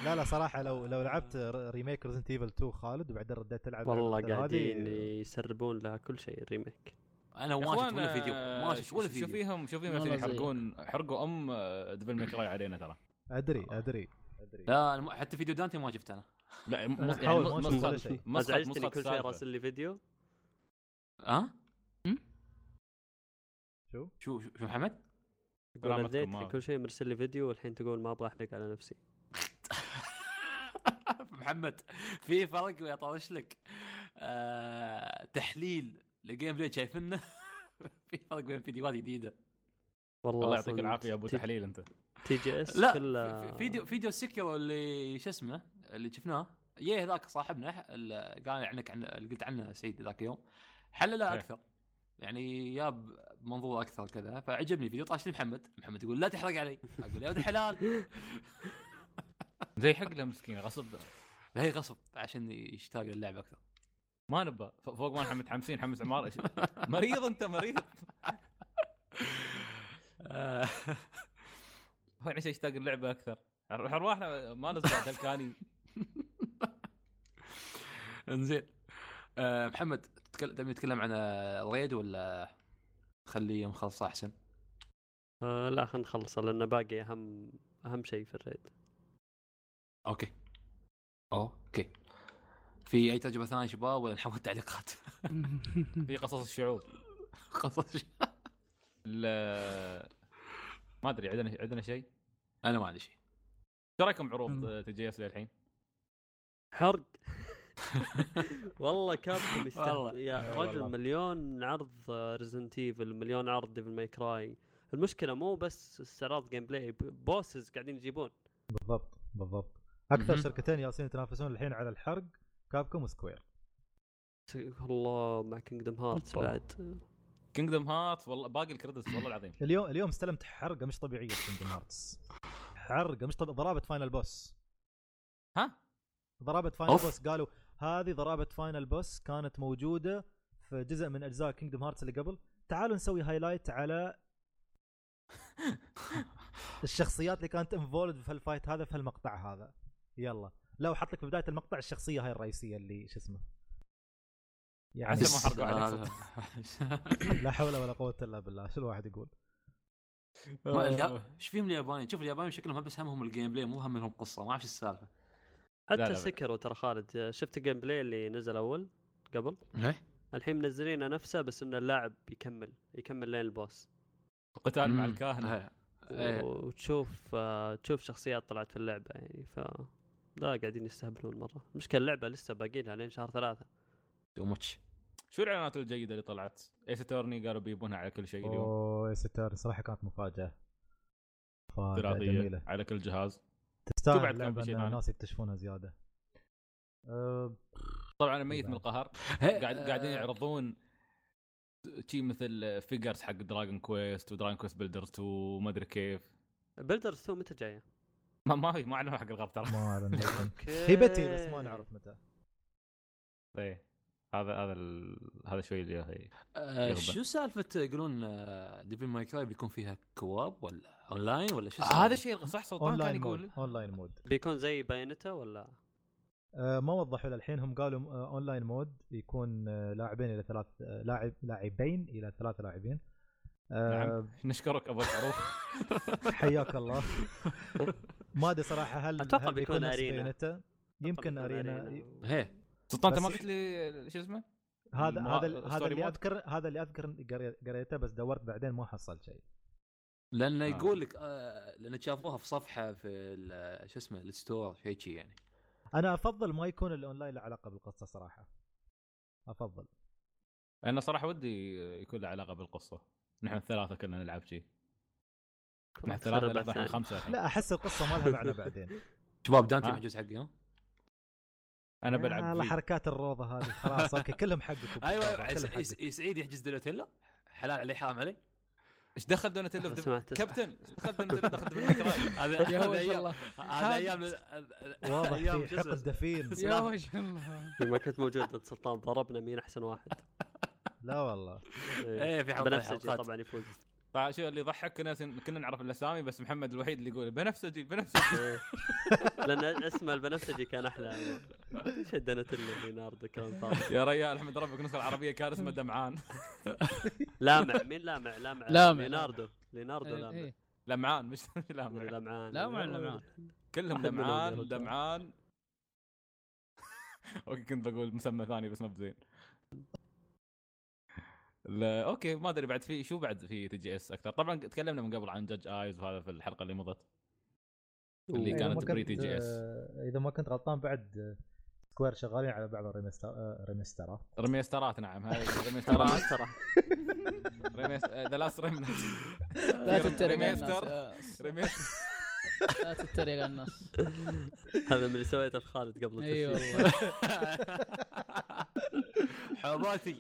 لا 0.05 0.16
لا 0.16 0.24
صراحة 0.24 0.62
لو 0.62 0.87
لو 0.87 1.03
لعبت 1.03 1.37
remake 1.74 2.07
Resident 2.07 2.30
Evil 2.30 2.47
2 2.47 2.72
خالد 2.72 3.11
وبعدين 3.11 3.37
رديت 3.37 3.64
تلعب 3.64 3.87
والله 3.87 4.20
قاعدين 4.20 4.87
يسربون 4.87 5.78
لها 5.78 5.97
كل 5.97 6.18
شيء 6.18 6.43
ال 6.42 6.50
remake 6.50 6.94
أنا 7.37 7.57
ما 7.57 7.76
شفت 7.76 7.93
ولا 7.93 8.12
فيديو؟ 8.12 8.34
ما 8.34 8.74
شفت 8.74 8.93
ولا 8.93 9.09
فيديو. 9.09 9.26
شو 9.26 9.44
فيهم 9.44 9.66
شو 9.66 9.84
فيهم 9.84 10.07
يحرقون 10.07 10.74
حرقوا 10.78 11.24
أم 11.24 11.53
Devil 11.94 12.14
May 12.14 12.30
Cry 12.30 12.47
علينا 12.47 12.76
ترى. 12.76 12.97
أدري 13.30 13.66
أدري. 13.70 14.09
أدري. 14.41 14.64
لا 14.64 15.07
حتى 15.11 15.37
فيديو 15.37 15.55
دانتي 15.55 15.78
ما 15.78 15.91
شفت 15.93 16.11
أنا. 16.11 16.24
لا 16.66 16.80
يعني 17.22 17.99
شيء 17.99 18.20
ما 18.26 18.38
أزعجتني 18.38 18.90
كل 18.90 19.03
شيء 19.03 19.20
راسل 19.20 19.49
لي 19.49 19.61
فيديو. 19.61 19.99
ها؟ 21.24 21.51
شو؟ 23.92 24.09
شو 24.18 24.40
شو 24.40 24.51
محمد؟ 24.61 25.01
يقول 25.76 26.49
كل 26.49 26.62
شيء 26.62 26.78
مرسل 26.78 27.09
لي 27.09 27.16
فيديو 27.16 27.49
والحين 27.49 27.74
تقول 27.74 28.01
ما 28.01 28.11
أبغى 28.11 28.28
احرق 28.28 28.55
على 28.55 28.72
نفسي. 28.72 28.94
محمد 31.40 31.80
في 32.20 32.47
فرق 32.47 32.82
ويطرش 32.82 33.32
لك. 33.32 33.57
آه 34.16 35.28
تحليل 35.34 36.03
ل 36.24 36.57
gameplay 36.57 36.72
شايفينه؟ 36.72 37.20
في 38.11 38.18
فرق 38.18 38.40
بين 38.40 38.61
فيديوهات 38.61 38.94
جديدة. 38.94 39.34
والله 40.22 40.44
الله 40.44 40.57
يعطيك 40.57 40.78
العافية 40.78 41.14
أبو 41.14 41.26
تحليل 41.26 41.62
أنت. 41.62 41.80
TGS 42.24 42.76
لا. 42.76 43.57
فيديو 43.59 43.84
فيديو 43.84 44.09
ال 44.09 44.15
Sekiro 44.15 44.57
اللي 44.57 45.18
شو 45.18 45.30
اسمه؟ 45.30 45.76
اللي 45.93 46.11
شفناه 46.11 46.47
يه 46.80 47.05
ذاك 47.05 47.26
صاحبنا 47.26 47.95
اللي 47.95 48.43
قال 48.47 48.64
عنك 48.64 48.91
عن 48.91 49.05
اللي 49.05 49.28
قلت 49.28 49.43
عنه 49.43 49.72
سعيد 49.72 50.03
ذاك 50.03 50.20
اليوم 50.20 50.39
حلله 50.93 51.34
أكثر. 51.34 51.59
يعني 52.18 52.74
جاب 52.74 53.18
منظور 53.41 53.82
أكثر 53.82 54.07
كذا 54.07 54.41
فعجبني 54.41 54.89
فيديو 54.89 55.05
طاش 55.05 55.28
محمد. 55.28 55.66
محمد 55.78 56.03
يقول 56.03 56.20
لا 56.20 56.28
تحرق 56.28 56.61
علي. 56.61 56.78
أقول 56.99 57.22
يا 57.22 57.28
ولد 57.28 57.39
الحلال. 57.39 58.05
زي 59.76 59.95
حق 59.95 60.09
له 60.09 60.24
مسكين 60.24 60.59
غصب 60.59 60.87
هي 61.57 61.70
غصب 61.70 61.97
عشان 62.16 62.51
يشتاق 62.51 63.03
للعب 63.03 63.37
أكثر. 63.37 63.59
ما 64.28 64.45
نبى 64.45 64.70
فوق 64.84 65.12
ما 65.12 65.22
نحن 65.22 65.37
متحمسين 65.37 65.80
حمس 65.80 66.03
عمار. 66.03 66.30
مريض 66.89 67.24
أنت 67.24 67.45
مريض. 67.45 67.78
هو 72.22 72.30
عشان 72.30 72.51
يشتاق 72.51 72.74
اللعبه 72.74 73.11
أكثر. 73.11 73.39
ارواحنا 73.70 74.55
ما 74.55 74.72
نزل 74.72 74.89
هالكاني. 74.89 75.53
انزين 78.35 78.62
أه 79.39 79.68
محمد 79.68 80.07
تبي 80.39 80.70
نتكلم 80.70 81.01
عن 81.01 81.12
ال 81.12 81.28
raid 81.28 81.92
ولا 81.93 82.57
خليه 83.27 83.66
مخلص 83.66 84.03
أحسن؟ 84.03 84.33
أه 85.43 85.68
لا 85.68 85.85
خلينا 85.85 86.09
نخلصه 86.09 86.43
لأنه 86.43 86.64
باقي 86.64 87.01
أهم 87.01 87.53
أهم 87.87 88.05
شيء 88.05 88.24
في 88.24 88.35
ال 88.34 88.40
raid. 88.40 88.68
okay. 90.07 90.32
okay. 91.32 91.90
في 92.85 93.12
أي 93.12 93.18
تجربة 93.18 93.47
ثانية 93.47 93.66
شباب 93.66 94.03
ولا 94.03 94.14
نحول 94.14 94.39
تعليقات؟ 94.39 94.91
في 96.07 96.16
قصص 96.16 96.43
الشعوب 96.43 96.83
قصص 97.53 98.05
ما 101.03 101.11
أدري 101.11 101.29
عندنا 101.29 101.57
عندنا 101.61 101.83
شيء؟ 101.83 102.05
أنا 102.64 102.79
ما 102.79 102.87
عندي 102.87 102.99
شيء. 102.99 103.16
إيش 104.01 104.07
رأيكم 104.07 104.33
عروض 104.33 104.85
TGS 104.84 105.20
للحين؟ 105.20 105.49
حرق. 106.72 107.03
والله 108.81 109.14
Capcom 109.14 109.66
يستهبل 109.66 110.18
يا 110.18 110.55
رجل 110.55 110.83
مليون 110.83 111.64
عرض 111.64 112.11
Resident 112.11 112.78
Evil 112.78 113.14
مليون 113.14 113.49
عرض 113.49 113.74
Devil 113.74 113.90
May 113.90 114.09
Cry 114.09 114.57
المشكلة 114.95 115.35
مو 115.35 115.55
بس 115.55 116.01
استعراض 116.01 116.49
gameplay 116.49 116.92
bosses 117.01 117.70
قاعدين 117.70 117.97
يجيبون. 117.97 118.31
بالضبط 118.68 119.18
بالضبط. 119.35 119.70
أكثر 120.12 120.37
شركتين 120.37 120.81
جالسين 120.81 121.07
يتنافسون 121.07 121.53
الحين 121.53 121.72
على 121.72 121.89
الحرق 121.89 122.24
Capcom 122.70 123.03
و 123.03 123.08
Square 123.08 123.42
الله 124.81 125.43
مع 125.43 125.59
Kingdom 125.59 125.94
Hearts 126.05 126.34
بعد. 126.35 126.72
Kingdom 127.55 127.90
Hearts 127.90 128.28
والله 128.29 128.49
باقي 128.49 128.72
ال 128.72 128.78
credits 128.78 129.14
والله 129.14 129.29
العظيم. 129.29 129.55
اليوم 129.62 129.87
اليوم 129.87 130.09
استلمت 130.09 130.43
حرقة 130.43 130.87
مش 130.87 130.99
طبيعية 130.99 131.29
Kingdom 131.28 131.66
Hearts 131.66 132.20
حرقة 132.74 133.27
مش 133.27 133.37
طبيعيه 133.37 133.57
ضرابه 133.57 133.81
final 133.80 134.11
boss 134.11 134.57
ها؟ 135.57 135.79
ضرابه 136.43 136.70
final 136.70 136.97
boss 136.97 137.20
قالوا 137.20 137.47
هذه 137.79 138.12
ضرابة 138.12 138.45
final 138.44 138.86
boss 138.86 139.20
كانت 139.20 139.59
موجودة 139.59 140.24
في 140.62 140.85
جزء 140.85 141.09
من 141.09 141.22
أجزاء 141.22 141.51
Kingdom 141.51 141.84
Hearts 141.84 142.03
اللي 142.03 142.20
قبل. 142.20 142.39
تعالوا 142.68 142.97
نسوي 142.97 143.22
highlight 143.22 143.70
على 143.70 144.14
الشخصيات 146.85 147.37
اللي 147.37 147.49
كانت 147.49 147.74
involved 147.74 148.20
في 148.22 148.33
ال 148.32 148.38
fight 148.38 148.68
هذا 148.68 148.85
في 148.85 148.95
هالمقطع 148.95 149.53
هذا. 149.53 149.74
يلا. 150.16 150.51
لو 150.79 150.95
حط 150.95 151.12
لك 151.12 151.20
في 151.20 151.27
بداية 151.27 151.45
المقطع 151.49 151.79
الشخصية 151.79 152.24
هاي 152.24 152.31
الرئيسية 152.31 152.77
اللي 152.77 153.09
شو 153.09 153.18
اسمه. 153.18 153.41
يعني 154.95 155.20
ما 155.20 155.27
لا 157.43 157.51
حول 157.51 157.77
ولا 157.77 157.93
قوة 157.93 158.14
إلا 158.22 158.41
بالله 158.41 158.68
شو 158.68 158.81
الواحد 158.81 159.07
يقول؟ 159.07 159.29
إيش 161.37 161.49
فيهم 161.49 161.66
اليابانيين؟ 161.66 162.09
شوف 162.09 162.20
اليابانيين 162.20 162.51
شكلهم 162.51 162.83
بس 162.83 163.01
همهم 163.01 163.22
ال 163.22 163.53
gameplay 163.53 163.64
مو 163.64 163.81
همهم 163.81 164.11
قصة 164.11 164.45
ما 164.45 164.51
أعرف 164.51 164.62
إيش 164.62 164.70
السالفة. 164.70 165.09
حتى 165.87 166.14
سكروا 166.14 166.57
ترى 166.57 166.74
خالد 166.74 167.30
شفت 167.30 167.57
ال 167.57 167.80
gameplay 167.80 168.01
اللي 168.01 168.28
نزل 168.28 168.57
أول 168.57 168.89
قبل؟ 169.34 169.57
إيه؟ 169.74 170.03
الحين 170.34 170.57
منزلينه 170.57 171.09
نفسه 171.09 171.41
بس 171.41 171.62
ان 171.62 171.74
اللاعب 171.74 172.12
يكمل 172.30 172.72
يكمل 172.95 173.28
لين 173.28 173.41
ال 173.40 173.49
boss. 173.49 173.90
قتال 174.64 174.91
مع 174.91 175.05
الكاهن 175.05 175.47
إيه. 175.47 175.70
إيه. 176.11 176.43
وتشوف 176.43 177.34
آه 177.34 177.74
تشوف 177.74 178.01
شخصيات 178.01 178.49
طلعت 178.49 178.70
في 178.70 178.76
اللعبة 178.76 179.11
يعني 179.14 179.45
ف 179.45 179.61
لا 180.37 180.57
قاعدين 180.57 180.87
يستهبلون 180.87 181.39
مرة. 181.39 181.64
المشكلة 181.72 182.01
اللعبة 182.01 182.28
لسه 182.28 182.55
باقي 182.55 182.82
لها 182.82 182.97
لين 182.97 183.11
شهر 183.11 183.30
ثلاثة. 183.30 183.66
too 184.34 184.44
much 184.44 184.80
شو 185.28 185.43
الإعلانات 185.43 185.76
الجيدة 185.76 186.14
اللي 186.14 186.22
طلعت؟ 186.22 186.62
Ace 186.88 187.01
Attorney 187.01 187.47
قالوا 187.47 187.61
بيبونها 187.61 187.99
على 187.99 188.11
كل 188.11 188.28
شيء 188.28 188.41
اليوم. 188.41 188.64
أوه 188.64 189.14
ستار 189.14 189.55
صراحة 189.55 189.82
كانت 189.82 190.05
مفاجأة. 190.05 190.55
مفاجأة 191.70 192.03
ثلاثيه 192.03 192.32
جميلة. 192.32 192.62
على 192.66 192.84
كل 192.84 192.99
جهاز. 192.99 193.41
تستاهل؟ 193.97 194.43
الناس 194.43 195.09
يكتشفونها 195.09 195.55
زيادة. 195.55 195.95
أه 197.09 197.57
طبعا 198.18 198.43
ميت 198.43 198.66
من 198.66 198.72
القهر. 198.72 199.11
قاعد 199.62 199.78
قاعدين 199.78 200.11
يعرضون 200.11 200.76
شيء 202.07 202.22
مثل 202.22 202.82
figures 202.82 203.22
حق 203.22 203.32
Dragon 203.32 203.78
Quest 203.78 204.32
و 204.32 204.36
Dragon 204.36 204.57
Quest 204.57 204.76
Builders 204.76 205.09
2 205.09 205.28
وما 205.28 205.70
أدري 205.70 205.84
كيف. 205.87 206.20
Builders 206.78 207.20
2 207.22 207.39
متى 207.39 207.55
جاية؟ 207.55 207.84
ما 208.47 208.55
ما 208.55 208.72
في 208.72 208.82
ما 208.84 208.97
أعلنوا 208.97 209.18
حق 209.18 209.26
الغرب 209.30 209.53
ترى. 209.53 209.70
ما 209.72 209.78
اعلن 209.78 210.14
لكن 210.14 210.26
okay. 210.42 210.86
هي 210.87 210.97
بتي 210.97 211.34
بس 211.34 211.41
ما 211.41 211.62
نعرف 211.62 211.93
متى. 211.93 212.14
إيه. 213.59 213.86
هذا 214.41 214.53
هذا 214.53 214.72
ال... 214.72 215.16
هذا 215.47 215.61
شوي 215.61 215.80
اللي 215.80 215.95
هي 215.95 216.28
آه. 216.57 216.95
شو 216.95 217.22
سالفة 217.22 217.64
يقولون 217.76 218.20
Devil 218.88 219.07
May 219.07 219.24
Cry 219.24 219.44
بيكون 219.45 219.68
فيها 219.68 219.97
co-op 220.14 220.64
ولا 220.64 220.80
اونلاين 221.12 221.55
ولا 221.55 221.70
شو 221.70 221.82
السالفة؟ 221.82 222.05
هذا 222.05 222.14
الشيء 222.14 222.45
صح 222.45 222.64
سلطان 222.64 222.91
كان 222.91 223.01
اونلاين 223.01 223.20
يقول. 223.20 223.41
mode 223.40 223.51
online 223.59 223.90
mode 223.90 224.11
بيكون 224.24 224.59
زي 224.59 224.82
Bayonetta 224.82 225.32
ولا؟ 225.32 225.66
أه 226.55 226.80
ما 226.80 226.93
وضحوا 226.93 227.30
للحين 227.30 227.59
هم 227.59 227.74
قالوا 227.74 228.12
آه، 228.12 228.28
online 228.28 228.62
mode 228.62 228.92
يكون 229.11 229.68
آه، 229.68 229.93
لاعبين 229.93 230.30
إلى 230.30 230.43
ثلاث 230.43 230.66
آه، 230.82 231.03
لاعب 231.03 231.32
لاعبين 231.43 232.07
إلى 232.09 232.32
ثلاثة 232.39 232.62
لاعبين. 232.62 233.01
أه 233.70 234.05
نعم. 234.05 234.28
نشكرك 234.45 234.89
أبو 234.89 235.01
الحروف. 235.01 235.37
حياك 236.41 236.76
الله. 236.76 237.03
ما 238.34 238.51
أدري 238.51 238.62
صراحة 238.62 238.99
هل 238.99 239.20
أتوقع 239.20 239.49
هل 239.49 239.55
بيكون. 239.55 239.78
Bayonetta؟ 239.78 240.61
يمكن 241.01 241.39
arena. 241.38 242.03
هي. 242.24 242.51
سلطان 242.89 243.12
أنت 243.12 243.22
ما 243.22 243.28
قلت 243.28 243.45
لي 243.45 244.11
شو 244.11 244.20
اسمه؟ 244.20 244.43
هذا 244.95 245.20
هذا 245.20 245.28
هذا 245.39 245.47
ال 245.47 245.54
story 245.54 245.92
اللي؟ 245.95 246.07
أذكر 246.07 246.43
هذا 246.47 246.68
اللي 246.68 246.82
أذكر 246.82 247.07
قري- 247.30 247.57
قريته 247.66 247.97
بس 247.97 248.11
دورت 248.11 248.43
بعدين 248.43 248.70
ما 248.70 248.87
حصلت 248.87 249.22
شيء 249.22 249.41
لأنه 250.32 250.64
آه. 250.64 250.68
يقول 250.68 251.01
لك 251.01 251.16
آه 251.16 251.76
لأن 251.78 252.01
شافوها 252.01 252.37
في 252.39 252.47
صفحة 252.47 252.93
في 252.93 253.09
ال- 253.09 253.91
شو 253.91 253.99
اسمه 253.99 254.20
ال 254.20 254.30
story 254.30 254.74
شيء 254.74 254.99
شي 254.99 255.14
يعني 255.14 255.37
أنا 255.95 256.14
أفضل 256.14 256.53
ما 256.53 256.66
يكون 256.66 256.93
الأونلاين 256.93 257.34
له 257.34 257.41
علاقة 257.41 257.70
بالقصة 257.70 258.07
صراحة 258.07 258.49
أفضل 259.49 259.87
أنا 260.84 261.01
صراحة 261.01 261.26
ودي 261.26 261.78
يكون 262.03 262.20
له 262.20 262.28
علاقة 262.28 262.53
بالقصة 262.53 263.01
نحن 263.43 263.57
الثلاثة 263.57 263.95
كنا 263.95 264.16
نلعب 264.18 264.43
شيء 264.45 264.64
نحن 266.05 266.12
الثلاثة 266.12 266.70
أحسن. 266.70 266.87
خمسة 266.87 267.16
الحين. 267.16 267.32
لا 267.32 267.47
أحس 267.47 267.72
القصة 267.72 268.07
ما 268.07 268.18
لها 268.22 268.30
معنى 268.30 268.53
بعدين 268.53 269.01
شباب 269.47 269.66
دانتي 269.68 269.89
ها؟ 269.89 269.93
محجوز 269.93 270.16
حقي 270.16 270.37
ها؟ 270.37 270.49
أنا 272.09 272.16
بلعب 272.16 272.52
الله 272.52 272.64
في. 272.64 272.70
حركات 272.70 273.09
الروضة 273.09 273.44
هذه 273.59 273.62
خلاص. 273.64 274.14
okay 274.14 274.32
كلهم 274.32 274.61
حقك 274.61 275.04
أيوه 275.04 275.24
أيوه. 275.24 275.78
يس- 275.78 276.16
سعيد 276.16 276.38
يحجز 276.38 276.61
دوناتيلا؟ 276.61 277.07
حلال 277.52 277.80
عليه 277.80 277.94
حرام 277.94 278.18
عليه 278.18 278.36
إيش 279.16 279.26
دخل 279.26 279.52
دوناتيلو 279.52 279.94
في. 279.94 280.22
كابتن؟ 280.36 280.76
إيش 280.88 280.94
دخل 280.98 281.12
دوناتيلو 281.12 281.38
دخل 281.48 281.78
هذا 282.40 282.64
هذا 282.64 282.98
أيام 282.98 283.32
هذا 283.59 283.94
أيام 283.94 284.22
واضح 285.09 285.32
أيام 285.32 285.62
في 285.62 285.68
شو 285.68 285.80
اسمه؟ 285.80 285.92
حقد 285.92 286.02
دفين. 286.04 286.50
يا 286.59 286.80
وجه 286.80 287.18
الله. 287.18 287.42
لما 287.80 287.98
كنت 287.98 288.20
موجود 288.20 288.57
سلطان 288.64 288.94
ضربنا 289.00 289.40
مين 289.40 289.59
أحسن 289.59 289.82
واحد. 289.82 290.09
لا 291.02 291.20
والله. 291.20 291.61
إيه 292.04 292.42
في 292.42 292.54
حلقة 292.54 292.70
بنفسجي 292.70 292.98
حلقات. 293.11 293.18
طبعا 293.26 293.36
يفوز. 293.36 293.64
طبعا 294.16 294.30
شو 294.30 294.48
اللي 294.48 294.60
يضحك 294.60 294.92
كنا 294.96 295.14
كنا 295.46 295.58
نعرف 295.58 295.80
الأسامي 295.80 296.22
بس 296.22 296.40
محمد 296.40 296.72
الوحيد 296.72 296.98
اللي 296.98 297.10
يقول 297.10 297.30
بنفسجي 297.30 297.82
بنفسجي. 297.82 298.38
إيه. 298.40 298.60
لأن 299.46 299.84
اسمه 299.84 300.14
البنفسجي 300.14 300.64
كان 300.64 300.86
أحلى. 300.86 301.38
شدنا 302.12 302.42
تله 302.42 302.84
ليناردو 302.84 303.28
كان 303.28 303.72
يا 303.90 304.04
ريال 304.04 304.36
أحمد 304.36 304.58
ربك 304.58 304.80
النسخة 304.80 304.96
العربية 304.96 305.30
كان 305.30 305.52
اسمه 305.52 305.70
دمعان. 305.80 306.18
لامع. 307.40 307.82
مين 307.82 308.00
لامع؟ 308.00 308.36
لامع. 308.36 308.68
لامع. 308.68 309.02
ليناردو 309.02 309.48
ليناردو 309.72 310.14
إيه، 310.14 310.20
لامع. 310.20 310.38
إيه. 310.38 310.54
لمعان 310.86 311.24
مش 311.24 311.42
لمعان. 311.70 312.06
لمعان 312.06 312.52
لامع 312.52 312.84
لمعان. 312.84 313.20
كلهم 313.74 314.06
لمعان. 314.06 314.68
دمعان. 314.68 315.30
okay 317.49 317.62
كنت 317.62 317.88
بقول 317.88 318.14
مسمى 318.14 318.46
ثاني 318.46 318.68
بس 318.68 318.82
ما 318.82 318.88
بزين. 318.88 319.14
okay 321.68 322.36
ما 322.36 322.50
أدري 322.50 322.66
بعد 322.66 322.82
في 322.82 323.02
شو 323.02 323.18
بعد 323.18 323.46
في 323.46 323.68
TGS 323.68 324.12
أكثر؟ 324.12 324.30
طبعا 324.30 324.56
تكلمنا 324.56 325.02
من 325.02 325.14
قبل 325.14 325.30
عن 325.30 325.46
جج 325.46 325.68
ايز 325.68 326.00
وهذا 326.00 326.20
في 326.20 326.30
الحلقة 326.30 326.62
اللي 326.62 326.74
مضت 326.74 326.98
اللي 328.30 328.52
كانت 328.52 328.84
pre 328.84 329.05
TGS 329.05 329.44
آه، 329.44 330.08
إذا 330.08 330.18
ما 330.18 330.30
كنت 330.30 330.48
غلطان 330.48 330.80
بعد 330.80 331.18
آه، 331.18 331.36
Square 331.90 332.14
شغالين 332.14 332.50
على 332.50 332.68
بعض 332.68 332.86
ال 332.86 332.91
remaster 332.91 333.28
آه، 333.28 333.66
remaster 333.68 334.10
ات. 334.10 334.20
نعم. 335.00 335.26
هاي 335.26 335.44
remaster 335.68 336.15
ات 336.15 336.20
ترى 336.30 336.46
The 338.30 338.36
Last 338.36 338.61
Remnant 338.61 338.88
لا 339.64 339.98
تتريق 339.98 340.38
على 340.38 340.44
remaster. 340.44 340.82
الناس 340.82 341.42
remaster 341.42 342.07
لا 342.84 342.94
تتريق 342.94 343.42
على 343.42 343.46
الناس. 343.46 343.68
هذا 344.90 345.06
من 345.06 345.14
اللي 345.14 345.24
سويته 345.24 345.58
في 345.58 345.66
خالد 345.66 346.04
قبل 346.04 346.22
إي 346.22 346.46
والله. 346.46 346.92
حوباتي 349.62 350.16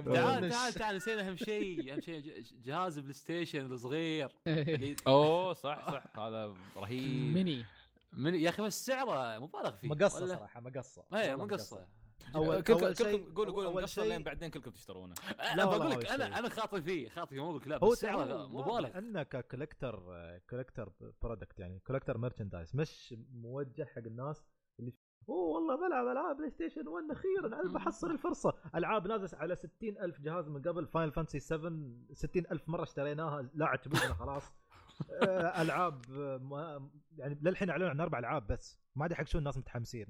تعال 0.00 0.50
تعال 0.50 0.72
تعال 0.72 0.96
نسينا 0.96 1.28
أهم 1.28 1.36
شيء 1.36 1.92
أهم 1.92 2.00
شيء 2.00 2.20
ج- 2.20 2.62
جهاز 2.64 2.98
PlayStation 2.98 3.72
الصغير. 3.72 4.32
أوه 5.06 5.52
صح 5.52 5.90
صح 5.92 6.18
هذا 6.18 6.54
رهيب. 6.76 7.34
ميني 7.34 7.64
من 8.12 8.34
يا 8.34 8.48
أخي 8.48 8.62
بس 8.62 8.86
سعره 8.86 9.38
مبالغ 9.38 9.70
فيه. 9.76 9.88
مقصة 9.88 10.24
ولا- 10.24 10.34
صراحة 10.36 10.60
مقصة. 10.60 11.04
والله 11.12 11.36
مقصة. 11.36 11.86
اول 12.34 12.60
كل- 12.62 12.72
أول 12.72 12.94
كل- 12.94 13.04
شيء 13.04 13.32
قولوا 13.34 13.54
قولوا 13.54 13.72
مقصة 13.72 14.02
لين 14.04 14.22
بعدين 14.22 14.50
كلكم 14.50 14.70
تشترونه. 14.70 15.14
أنا 15.40 15.64
والله 15.64 15.88
بقول 15.88 16.00
لك. 16.00 16.06
أنا 16.10 16.38
أنا 16.38 16.48
خاطي 16.48 16.82
فيه 16.82 17.08
خاطي 17.08 17.34
فيه 17.34 17.42
مو 17.44 17.58
بقول 17.58 17.70
لا 17.70 17.78
هو 17.84 17.90
بس 17.90 17.98
سعره 17.98 18.24
سعره 18.26 18.46
مبالغ. 18.46 18.98
انك 18.98 19.46
collector 19.50 20.02
collector 20.50 20.92
product 21.22 21.58
يعني 21.60 21.78
collector 21.86 22.18
merchandise 22.18 22.76
مش 22.76 23.14
موجه 23.32 23.84
حق 23.84 23.98
الناس 24.06 24.44
اللي 24.80 24.92
أوه 25.28 25.48
والله 25.54 25.76
بلعب 25.88 26.06
ألعاب 26.06 26.36
PlayStation 26.36 26.88
1 26.88 27.10
أخيرا 27.10 27.60
أنا 27.60 27.72
بحصل 27.72 28.10
الفرصة 28.10 28.54
ألعاب 28.74 29.06
نازلة 29.06 29.38
على 29.38 29.56
60 29.56 29.70
ألف 29.82 30.20
جهاز 30.20 30.48
من 30.48 30.62
قبل 30.62 30.86
Final 30.86 31.12
Fantasy 31.12 31.40
7 31.40 31.72
60 32.12 32.42
ألف 32.52 32.68
مرة 32.68 32.82
اشتريناها 32.82 33.50
لا 33.54 33.66
عجبتنا 33.66 34.14
خلاص 34.14 34.52
آه، 35.22 35.62
ألعاب 35.62 36.10
ما 36.42 36.90
يعني 37.16 37.38
للحين 37.42 37.70
أعلنوا 37.70 37.88
عن 37.90 38.00
أربع 38.00 38.18
ألعاب 38.18 38.46
بس 38.46 38.78
ما 38.96 39.04
أدري 39.06 39.16
حق 39.16 39.26
شو 39.26 39.38
الناس 39.38 39.58
متحمسين 39.58 40.06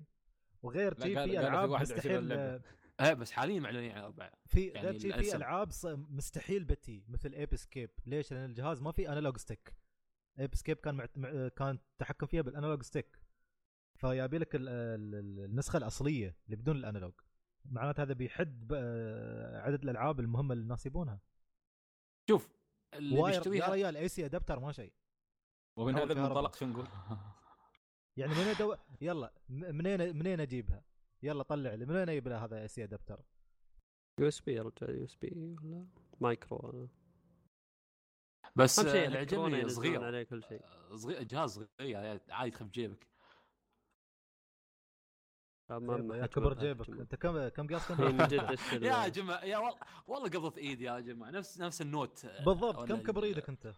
وغير 0.63 0.95
شي 0.95 1.15
في 1.15 1.41
ألعاب 1.41 1.71
21 1.71 2.21
مستحيل. 2.21 2.33
آه، 2.33 2.61
إيه 3.01 3.15
بس 3.15 3.33
حاليا 3.33 3.61
معلنين 3.61 3.93
عن 3.93 4.03
اربعه 4.05 4.33
في 4.47 4.67
يعني 4.67 4.89
غير 4.89 4.99
شي 4.99 5.13
في. 5.13 5.37
ألعاب 5.37 5.69
مستحيل 6.11 6.65
بتي 6.65 7.05
مثل 7.09 7.33
Ape 7.33 7.57
Escape 7.57 7.91
ليش؟ 8.07 8.33
لأن 8.33 8.45
الجهاز 8.45 8.83
ما 8.83 8.93
في 8.93 9.09
analog 9.09 9.37
stick 9.37 9.75
Ape 10.39 10.55
Escape 10.55 10.77
كان. 10.77 10.95
مع- 10.95 11.49
كان 11.49 11.79
التحكم 11.93 12.27
فيها 12.27 12.43
بال 12.43 12.53
analog 12.53 12.83
stick 12.83 13.19
فيايب 14.03 14.39
لك 14.39 14.55
ال... 14.55 14.69
ال... 14.69 15.15
ال- 15.15 15.45
النسخة 15.45 15.77
الأصلية 15.77 16.37
اللي 16.47 16.57
بدون 16.57 16.77
ال 16.77 16.82
analog 16.82 17.13
معناته 17.65 18.03
هذا 18.03 18.13
بيحد 18.15 18.69
ب... 18.69 18.75
عدد 19.55 19.83
الألعاب 19.83 20.21
المهمة 20.21 20.53
اللي 20.53 20.63
الناس 20.63 20.87
يبونها 20.87 21.21
شوف 22.31 22.49
اللي 22.95 23.19
واير 23.19 23.35
يا 23.35 23.39
بيشتريها 23.39 23.71
ريال 23.71 23.97
AC 23.97 24.27
adapter 24.27 24.61
ما 24.61 24.73
شيء 24.73 24.93
ومن 25.79 25.95
هذا. 25.95 26.13
المنطلق 26.13 26.55
شو 26.55 26.67
نقول؟ 26.67 26.89
يعني 28.19 28.33
منين 28.35 28.55
دو... 28.59 28.77
يلا 29.01 29.33
منين 29.49 30.17
منين 30.17 30.41
أجيبها؟ 30.41 30.85
يلا 31.23 31.43
طلع 31.43 31.75
لي 31.75 31.87
منين 31.87 32.09
أجيب 32.09 32.29
لها 32.29 32.45
هذا 32.45 32.63
AC 32.63 32.85
adapter؟ 32.85 33.25
يو 34.21 34.29
إس 34.29 34.41
بي 34.41 34.55
يا 34.55 34.63
رجال 34.63 34.99
يو 34.99 35.05
إس 35.05 35.15
بي 35.15 35.57
ولا 35.63 35.87
مايكرو. 36.21 36.89
بس 38.57 38.79
أهم 38.79 38.89
شيء 38.89 39.07
اللي 39.07 39.19
يحكرون 39.19 39.45
عجبني 39.45 39.63
ينزلون 39.63 39.85
صغير 39.85 40.05
عليه 40.05 40.23
كل 40.23 40.43
شيء 40.43 40.63
صغير 40.95 41.23
جهاز 41.23 41.51
صغير 41.79 42.21
عادي 42.31 42.51
تخف 42.51 42.71
جيبك 42.71 43.12
ما 45.79 46.17
يا 46.17 46.27
كبر 46.27 46.55
جيبك. 46.55 46.89
انت 46.89 47.15
كم 47.15 47.49
كم 47.49 47.67
قياس 47.67 47.89
كم؟ 47.89 47.95
ال- 48.21 48.83
يا 48.85 49.09
جماعة 49.09 49.45
يا 49.45 49.59
والله 49.59 49.79
والله 50.07 50.29
قبضت 50.29 50.59
ايدي 50.59 50.85
يا 50.85 51.01
جماعة. 51.01 51.31
نفس 51.31 51.61
نفس 51.61 51.83
ال 51.83 51.91
Note 51.91 52.27
بالضبط 52.47 52.79
ولا 52.79 52.87
كم 52.87 53.03
كبر 53.03 53.25
إيدك 53.25 53.49
انت؟ 53.49 53.73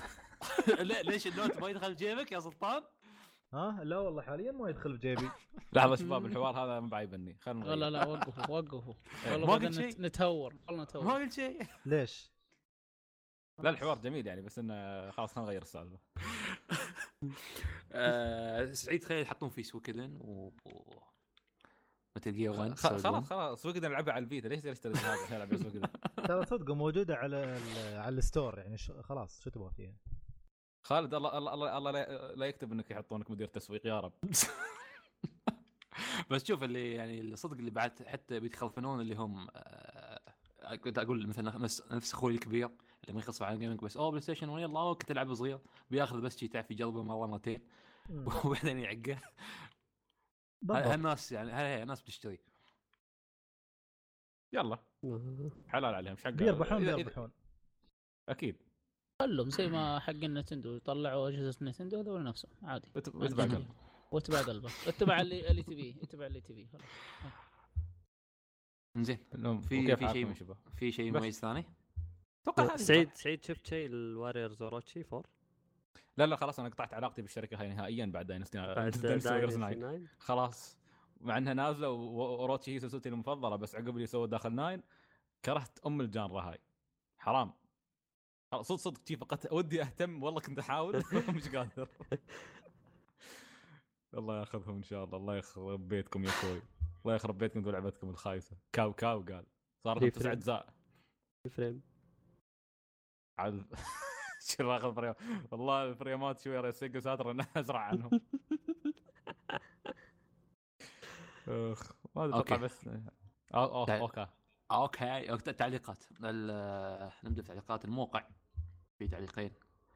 لا 0.90 1.02
ليش 1.02 1.26
ال 1.26 1.32
Note 1.32 1.56
ما 1.60 1.68
يدخل 1.68 1.96
جيبك 1.96 2.32
يا 2.32 2.40
سلطان؟ 2.40 2.82
ها؟ 3.52 3.80
لا 3.84 3.98
والله 3.98 4.22
حاليا 4.22 4.52
ما 4.52 4.68
يدخل 4.68 4.92
في 4.92 4.98
جيبي. 4.98 5.28
لحظه 5.72 5.96
شباب 5.96 6.26
الحوار 6.26 6.58
هذا 6.64 6.80
ما 6.80 6.88
بعيبني. 6.88 7.36
خلنا 7.40 7.64
لا 7.64 7.74
لا 7.74 7.90
لا 7.90 8.06
وقفوا 8.06 8.50
وقفوا. 8.56 8.94
والله 9.30 9.46
ما 9.46 9.56
بدنا 9.56 9.68
قلت 9.68 9.74
شيء. 9.80 10.02
نتهور 10.02 10.54
والله 10.66 10.76
ما 10.78 10.84
نتهور 10.84 11.12
قلت 11.22 11.32
شيء. 11.32 11.66
ليش؟ 11.86 12.30
لا 13.58 13.70
الحوار 13.70 13.98
جميل 13.98 14.26
يعني 14.26 14.42
بس 14.42 14.58
إنه 14.58 15.10
خلاص 15.10 15.32
خلينا 15.34 15.48
نغير 15.50 15.62
السالفة. 15.62 15.98
آه، 17.92 18.72
سعيد 18.72 19.00
تخيل 19.00 19.22
يحطون 19.22 19.48
فيه 19.48 19.62
Suikoden 19.62 20.18
و- 20.20 20.52
Metal 22.16 22.32
Gear 22.32 22.50
1 22.50 22.74
خ- 22.74 22.86
خلاص 22.96 23.24
خلاص. 23.26 23.62
سوق 23.62 23.76
نلعبها 23.76 24.14
على 24.14 24.24
ال 24.24 24.29
Vita 24.29 24.48
ليش 24.48 24.60
تشتري 24.60 24.92
الجهاز 24.92 25.18
عشان 25.18 25.36
العب 25.36 25.56
سوق 25.56 25.72
ترى 26.26 26.46
صدق 26.46 26.70
موجودة 26.74 27.16
على 27.16 27.36
ال- 27.44 27.98
على 27.98 28.18
ال 28.18 28.25
store 28.25 28.58
يعني 28.58 28.78
ش- 28.78 28.90
خلاص 28.90 29.40
شو 29.44 29.50
تبغى 29.50 29.70
فيها؟ 29.70 29.94
خالد 30.82 31.14
الله 31.14 31.38
الله 31.38 31.54
الله, 31.54 31.78
الله 31.78 31.90
لا- 31.90 32.34
لا 32.34 32.46
يكتب 32.46 32.72
إنك 32.72 32.90
يحطونك 32.90 33.30
مدير 33.30 33.46
تسويق 33.48 33.86
يا 33.86 34.00
رب. 34.00 34.12
بس 36.30 36.44
شوف 36.44 36.62
اللي 36.62 36.92
يعني 36.92 37.20
الصدق 37.20 37.56
اللي 37.56 37.70
بعد 37.70 38.02
حتى 38.06 38.40
بيتخلفنون 38.40 39.00
اللي 39.00 39.14
هم 39.14 39.46
آه، 39.56 40.74
كنت 40.84 40.98
أقول 40.98 41.26
مثلا 41.26 41.58
نفس 41.58 41.82
نفس 41.92 42.12
أخوي 42.14 42.32
الكبير 42.34 42.70
اللي 43.04 43.14
ما 43.14 43.20
يخص 43.20 43.42
على 43.42 43.58
gaming 43.58 43.80
بس 43.80 43.96
أوه 43.96 44.10
PlayStation 44.10 44.48
1 44.48 44.62
يلا 44.62 44.94
كنت 44.94 45.10
العب 45.10 45.34
صغير. 45.34 45.58
بياخذ 45.90 46.20
بس 46.20 46.38
شي 46.38 46.48
تعرف 46.48 46.70
يجربه 46.70 47.02
مره 47.02 47.26
مرتين. 47.26 47.60
وبعدين 48.44 48.80
بالضبط 48.80 49.18
هالناس 50.70 51.32
يعني 51.32 51.52
هاي 51.52 51.82
الناس 51.82 52.02
بتشتري؟ 52.02 52.38
يلا. 54.52 54.78
حلال 55.68 55.94
عليهم 55.94 56.16
حق 56.16 56.30
بيربحون 56.30 56.78
بيربحون. 56.84 57.30
أكيد. 58.28 58.56
خلهم 59.22 59.50
زي 59.50 59.68
ما 59.68 59.98
حق 59.98 60.10
ال 60.10 60.17
Nintendo 60.17 60.76
يطلعوا 60.76 61.28
أجهزة 61.28 61.58
Nintendo 61.66 62.00
هذول 62.00 62.24
نفسهم 62.24 62.50
عادي. 62.62 62.88
وت- 62.96 63.14
وتبع 63.14 63.44
قلب. 63.44 63.68
واتباع 64.12 64.42
قلبه 64.42 64.70
اتبع 64.86 65.20
اللي 65.20 65.50
اللي 65.50 65.62
تبيه 65.62 65.94
اتبع 66.02 66.26
اللي 66.26 66.40
تبيه. 66.40 66.66
خلاص. 66.66 66.82
زين 68.98 69.18
في- 69.60 69.96
في 69.96 70.08
شيء-؟ 70.12 70.54
في 70.76 70.92
شيء. 70.92 71.12
مميز 71.12 71.40
ثاني؟ 71.40 71.64
أتوقع 72.42 72.64
هذه 72.64 72.76
سعيد 72.76 73.14
سعيد 73.14 73.44
شفت 73.44 73.66
شيء 73.66 73.86
ال 73.86 73.94
Warriors 73.94 74.62
Orochi 74.62 75.04
4 75.12 75.24
لا 76.16 76.26
لا 76.26 76.36
خلاص 76.36 76.60
أنا 76.60 76.68
قطعت 76.68 76.94
علاقتي 76.94 77.22
بالشركة 77.22 77.60
هاي 77.60 77.68
نهائيا 77.68 78.06
بعد 78.06 78.26
Dynasty 78.26 78.58
بعد 78.58 78.74
Dynasty 78.90 79.28
Warriors 79.30 79.54
9 79.54 79.70
Dynasty 79.70 79.74
9 79.76 80.00
خلاص. 80.18 80.76
مع 81.20 81.38
إنها 81.38 81.54
نازلة 81.54 81.90
واوروتشي 81.90 82.74
هي 82.74 82.80
سلسلتي 82.80 83.08
المفضلة 83.08 83.56
بس 83.56 83.74
عقب 83.74 83.88
اللي 83.96 84.06
سووا 84.06 84.26
داخل 84.26 84.52
ناين 84.54 84.82
كرهت 85.44 85.78
أم 85.86 86.00
الجانرا 86.00 86.40
هاي. 86.42 86.58
حرام. 87.18 87.52
صدق 88.62 88.78
صدق 88.78 89.00
شي 89.08 89.16
فقط 89.16 89.52
ودي 89.52 89.82
أهتم 89.82 90.22
والله 90.22 90.40
كنت 90.40 90.58
أحاول 90.58 91.02
مش 91.36 91.48
قادر. 91.48 91.88
الله 94.14 94.40
ياخذهم 94.40 94.76
إن 94.76 94.82
شاء 94.82 95.04
الله. 95.04 95.16
الله 95.18 95.36
يخرب 95.36 95.88
بيتكم 95.88 96.24
يا 96.24 96.28
أخوي. 96.28 96.62
الله 97.04 97.14
يخرب 97.14 97.38
بيتكم 97.38 97.66
ولعبتكم 97.66 98.10
الخايسة. 98.10 98.56
كاو 98.72 98.92
كاو 98.92 99.20
قال. 99.22 99.46
صار 99.84 99.98
لهم 100.00 100.10
في 100.10 100.20
تسع. 100.20 100.32
أجزاء. 100.32 100.74
فريم. 101.50 101.82
عاد 103.38 103.64
شو 104.48 104.70
اخذ 104.76 104.94
فريم 104.94 105.14
والله 105.50 105.84
الفريمات 105.84 106.40
شوي 106.40 106.58
ريسيج 106.60 106.98
ساتر 106.98 107.30
انها 107.30 107.48
أزرع 107.56 107.80
عنهم. 107.80 108.20
أخ 111.48 111.92
ما 112.16 112.24
أدري 112.24 112.40
أتوقع. 112.40 112.56
بس 112.56 112.84
طيب. 112.84 113.08
okay. 113.54 114.26
okay. 114.72 115.30
okay، 115.30 115.52
تعليقات. 115.52 116.04
ال- 116.24 117.10
نبدأ 117.24 117.42
في 117.42 117.48
تعليقات 117.48 117.84
الموقع. 117.84 118.24
في 118.98 119.08
تعليقين. 119.08 119.50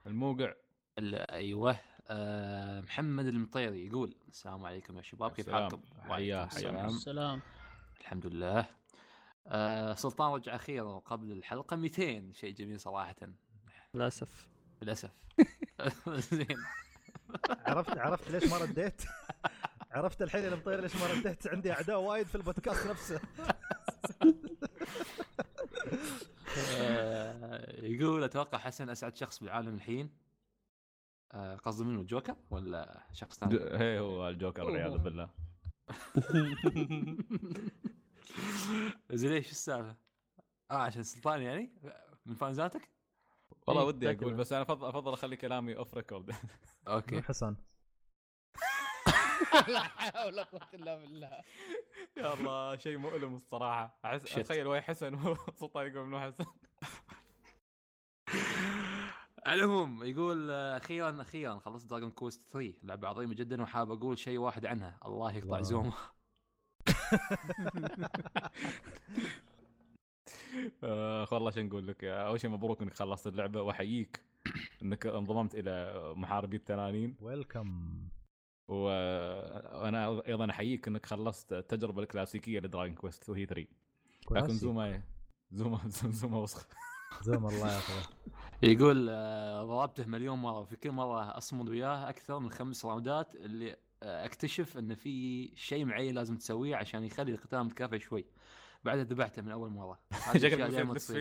الموقع. 0.07 0.53
ال- 0.99 1.31
أيوه. 1.31 1.77
آه، 2.09 2.81
محمد 2.81 3.27
المطيري 3.27 3.87
يقول 3.87 4.15
السلام 4.29 4.65
عليكم 4.65 4.97
يا 4.97 5.03
شباب 5.03 5.31
كيف. 5.31 5.51
حالكم؟ 5.51 5.81
وعليكم. 6.09 6.39
السلام. 6.47 6.87
السلام. 6.87 7.41
الحمد 8.01 8.27
لله. 8.27 8.67
آه، 9.47 9.95
سلطان 9.95 10.33
رجع 10.33 10.55
أخيرا 10.55 10.99
قبل 10.99 11.33
الحلقة 11.33 11.77
200 11.77 12.33
شيء 12.33 12.55
جميل 12.55 12.81
صراحة. 12.81 13.17
للأسف 13.95 14.49
للأسف 14.82 15.11
زين 16.30 16.57
عرفت 17.49 17.99
عرفت 17.99 18.30
ليش 18.30 18.45
ما 18.53 18.59
رديت؟ 18.59 19.03
عرفت 19.93 20.22
الحين 20.22 20.45
يا 20.45 20.49
المطير 20.49 20.80
ليش 20.80 20.97
ما 20.97 21.07
رديت؟ 21.07 21.47
عندي 21.47 21.72
أعداء 21.72 22.01
وايد 22.01 22.26
في 22.26 22.34
البودكاست 22.34 22.86
نفسه 22.86 23.20
آه، 26.76 27.84
يقول 27.84 28.24
أتوقع 28.24 28.59
حسن 28.59 28.88
أسعد 28.88 29.16
شخص 29.16 29.41
بالعالم 29.41 29.74
الحين 29.74 30.11
آه، 31.32 31.57
قصده 31.57 31.84
منه 31.84 32.03
جوكر 32.03 32.36
ولا 32.51 33.07
شخص 33.12 33.38
ثاني؟ 33.38 33.55
هي 33.55 33.99
هو 33.99 34.28
الجوكر 34.28 34.64
والعياذ 34.64 34.99
بالله 34.99 35.30
زين 39.12 39.30
ليش 39.30 39.51
السالفة؟ 39.51 39.97
آه 40.70 40.74
عشان 40.74 41.03
سلطان 41.03 41.43
يعني؟ 41.43 41.72
من 42.26 42.34
فانزاتك؟ 42.34 42.88
والله 43.67 43.83
إيه، 43.83 43.89
ودي 43.89 44.11
أقول. 44.11 44.35
بس 44.35 44.53
أنا 44.53 44.63
افضل 44.63 44.89
أفضل 44.89 45.13
أخلي 45.13 45.37
كلامي 45.37 45.77
off 45.77 45.95
record. 45.95 46.35
okay. 46.89 47.23
حسن. 47.23 47.57
لا 49.69 49.81
حول 49.81 50.27
ولا 50.27 50.43
قوة 50.43 50.67
إلا 50.75 50.97
بالله. 50.97 51.41
يا 52.17 52.35
الله 52.35 52.77
شيء 52.77 52.99
مؤلم 52.99 53.37
الصراحة. 53.37 53.99
أتخيل 54.05 54.67
وين 54.67 54.81
حسن 54.83 55.15
وسلطان 55.15 55.87
يقول 55.93 56.05
إنه 56.07 56.21
حسن. 56.21 56.45
العموم 59.47 60.05
يقول 60.05 60.51
آه، 60.51 60.77
أخيرا 60.77 61.23
أخيرا 61.23 61.59
خلصت 61.59 61.87
Dragon 61.91 62.11
Quest 62.11 62.43
3 62.53 62.75
لعبة 62.83 63.09
عظيمة 63.09 63.35
جدا 63.35 63.63
وحاب 63.63 63.91
أقول 63.91 64.19
شيء 64.19 64.39
واحد 64.39 64.67
عنها. 64.67 64.99
الله 65.07 65.37
يقطع. 65.37 65.61
زومه. 65.61 65.93
اخ 70.85 71.33
والله 71.33 71.51
شو 71.51 71.61
نقول 71.61 71.87
لك 71.89 72.05
أول 72.05 72.41
شيء 72.41 72.51
مبروك 72.51 72.83
إنك 72.83 72.95
خلصت 72.95 73.27
اللعبة 73.27 73.63
وأحييك 73.63 74.21
إنك 74.83 75.07
انضممت 75.07 75.55
إلى 75.55 76.03
محاربي 76.17 76.57
التنانين. 76.57 77.17
ويلكم 77.21 77.99
و- 78.69 78.75
وأنا 79.83 80.23
أيضا 80.29 80.51
أحييك 80.51 80.89
إنك 80.89 81.07
خلصت 81.07 81.53
التجربة 81.53 82.03
الكلاسيكية 82.03 82.61
لدراجون 82.61 82.95
كويست 82.95 83.29
وهي 83.29 83.47
3 83.47 83.67
لكن 84.31 84.49
زوما 84.55 85.03
زوما 85.53 85.79
زوما 86.21 86.39
وسخ. 86.39 86.67
زوم 87.23 87.47
الله 87.47 87.75
ياخذه 87.75 88.05
يقول 88.63 89.07
آه، 89.11 89.65
ضربته 89.65 90.07
مليون 90.07 90.39
مرة 90.39 90.63
في 90.65 90.77
كل 90.77 90.91
مرة 90.91 91.37
أصمد 91.39 91.69
وياه 91.69 92.09
أكثر 92.09 92.39
من 92.39 92.51
خمس 92.51 92.85
راوندات 92.87 93.35
اللي 93.35 93.77
آه، 94.03 94.25
أكتشف 94.25 94.79
إن 94.79 94.95
في 94.95 95.49
شيء 95.57 95.85
معين 95.85 96.15
لازم 96.15 96.37
تسويه 96.37 96.77
عشان 96.77 97.05
يخلي 97.05 97.33
القتال 97.33 97.65
متكافئ 97.65 97.99
شوي. 97.99 98.25
بعدها 98.85 99.05
ذبحته 99.05 99.43
من 99.43 99.51
أول 99.51 99.70
مرة. 99.70 100.01
شكلك 100.37 100.70
تصير. 100.97 101.18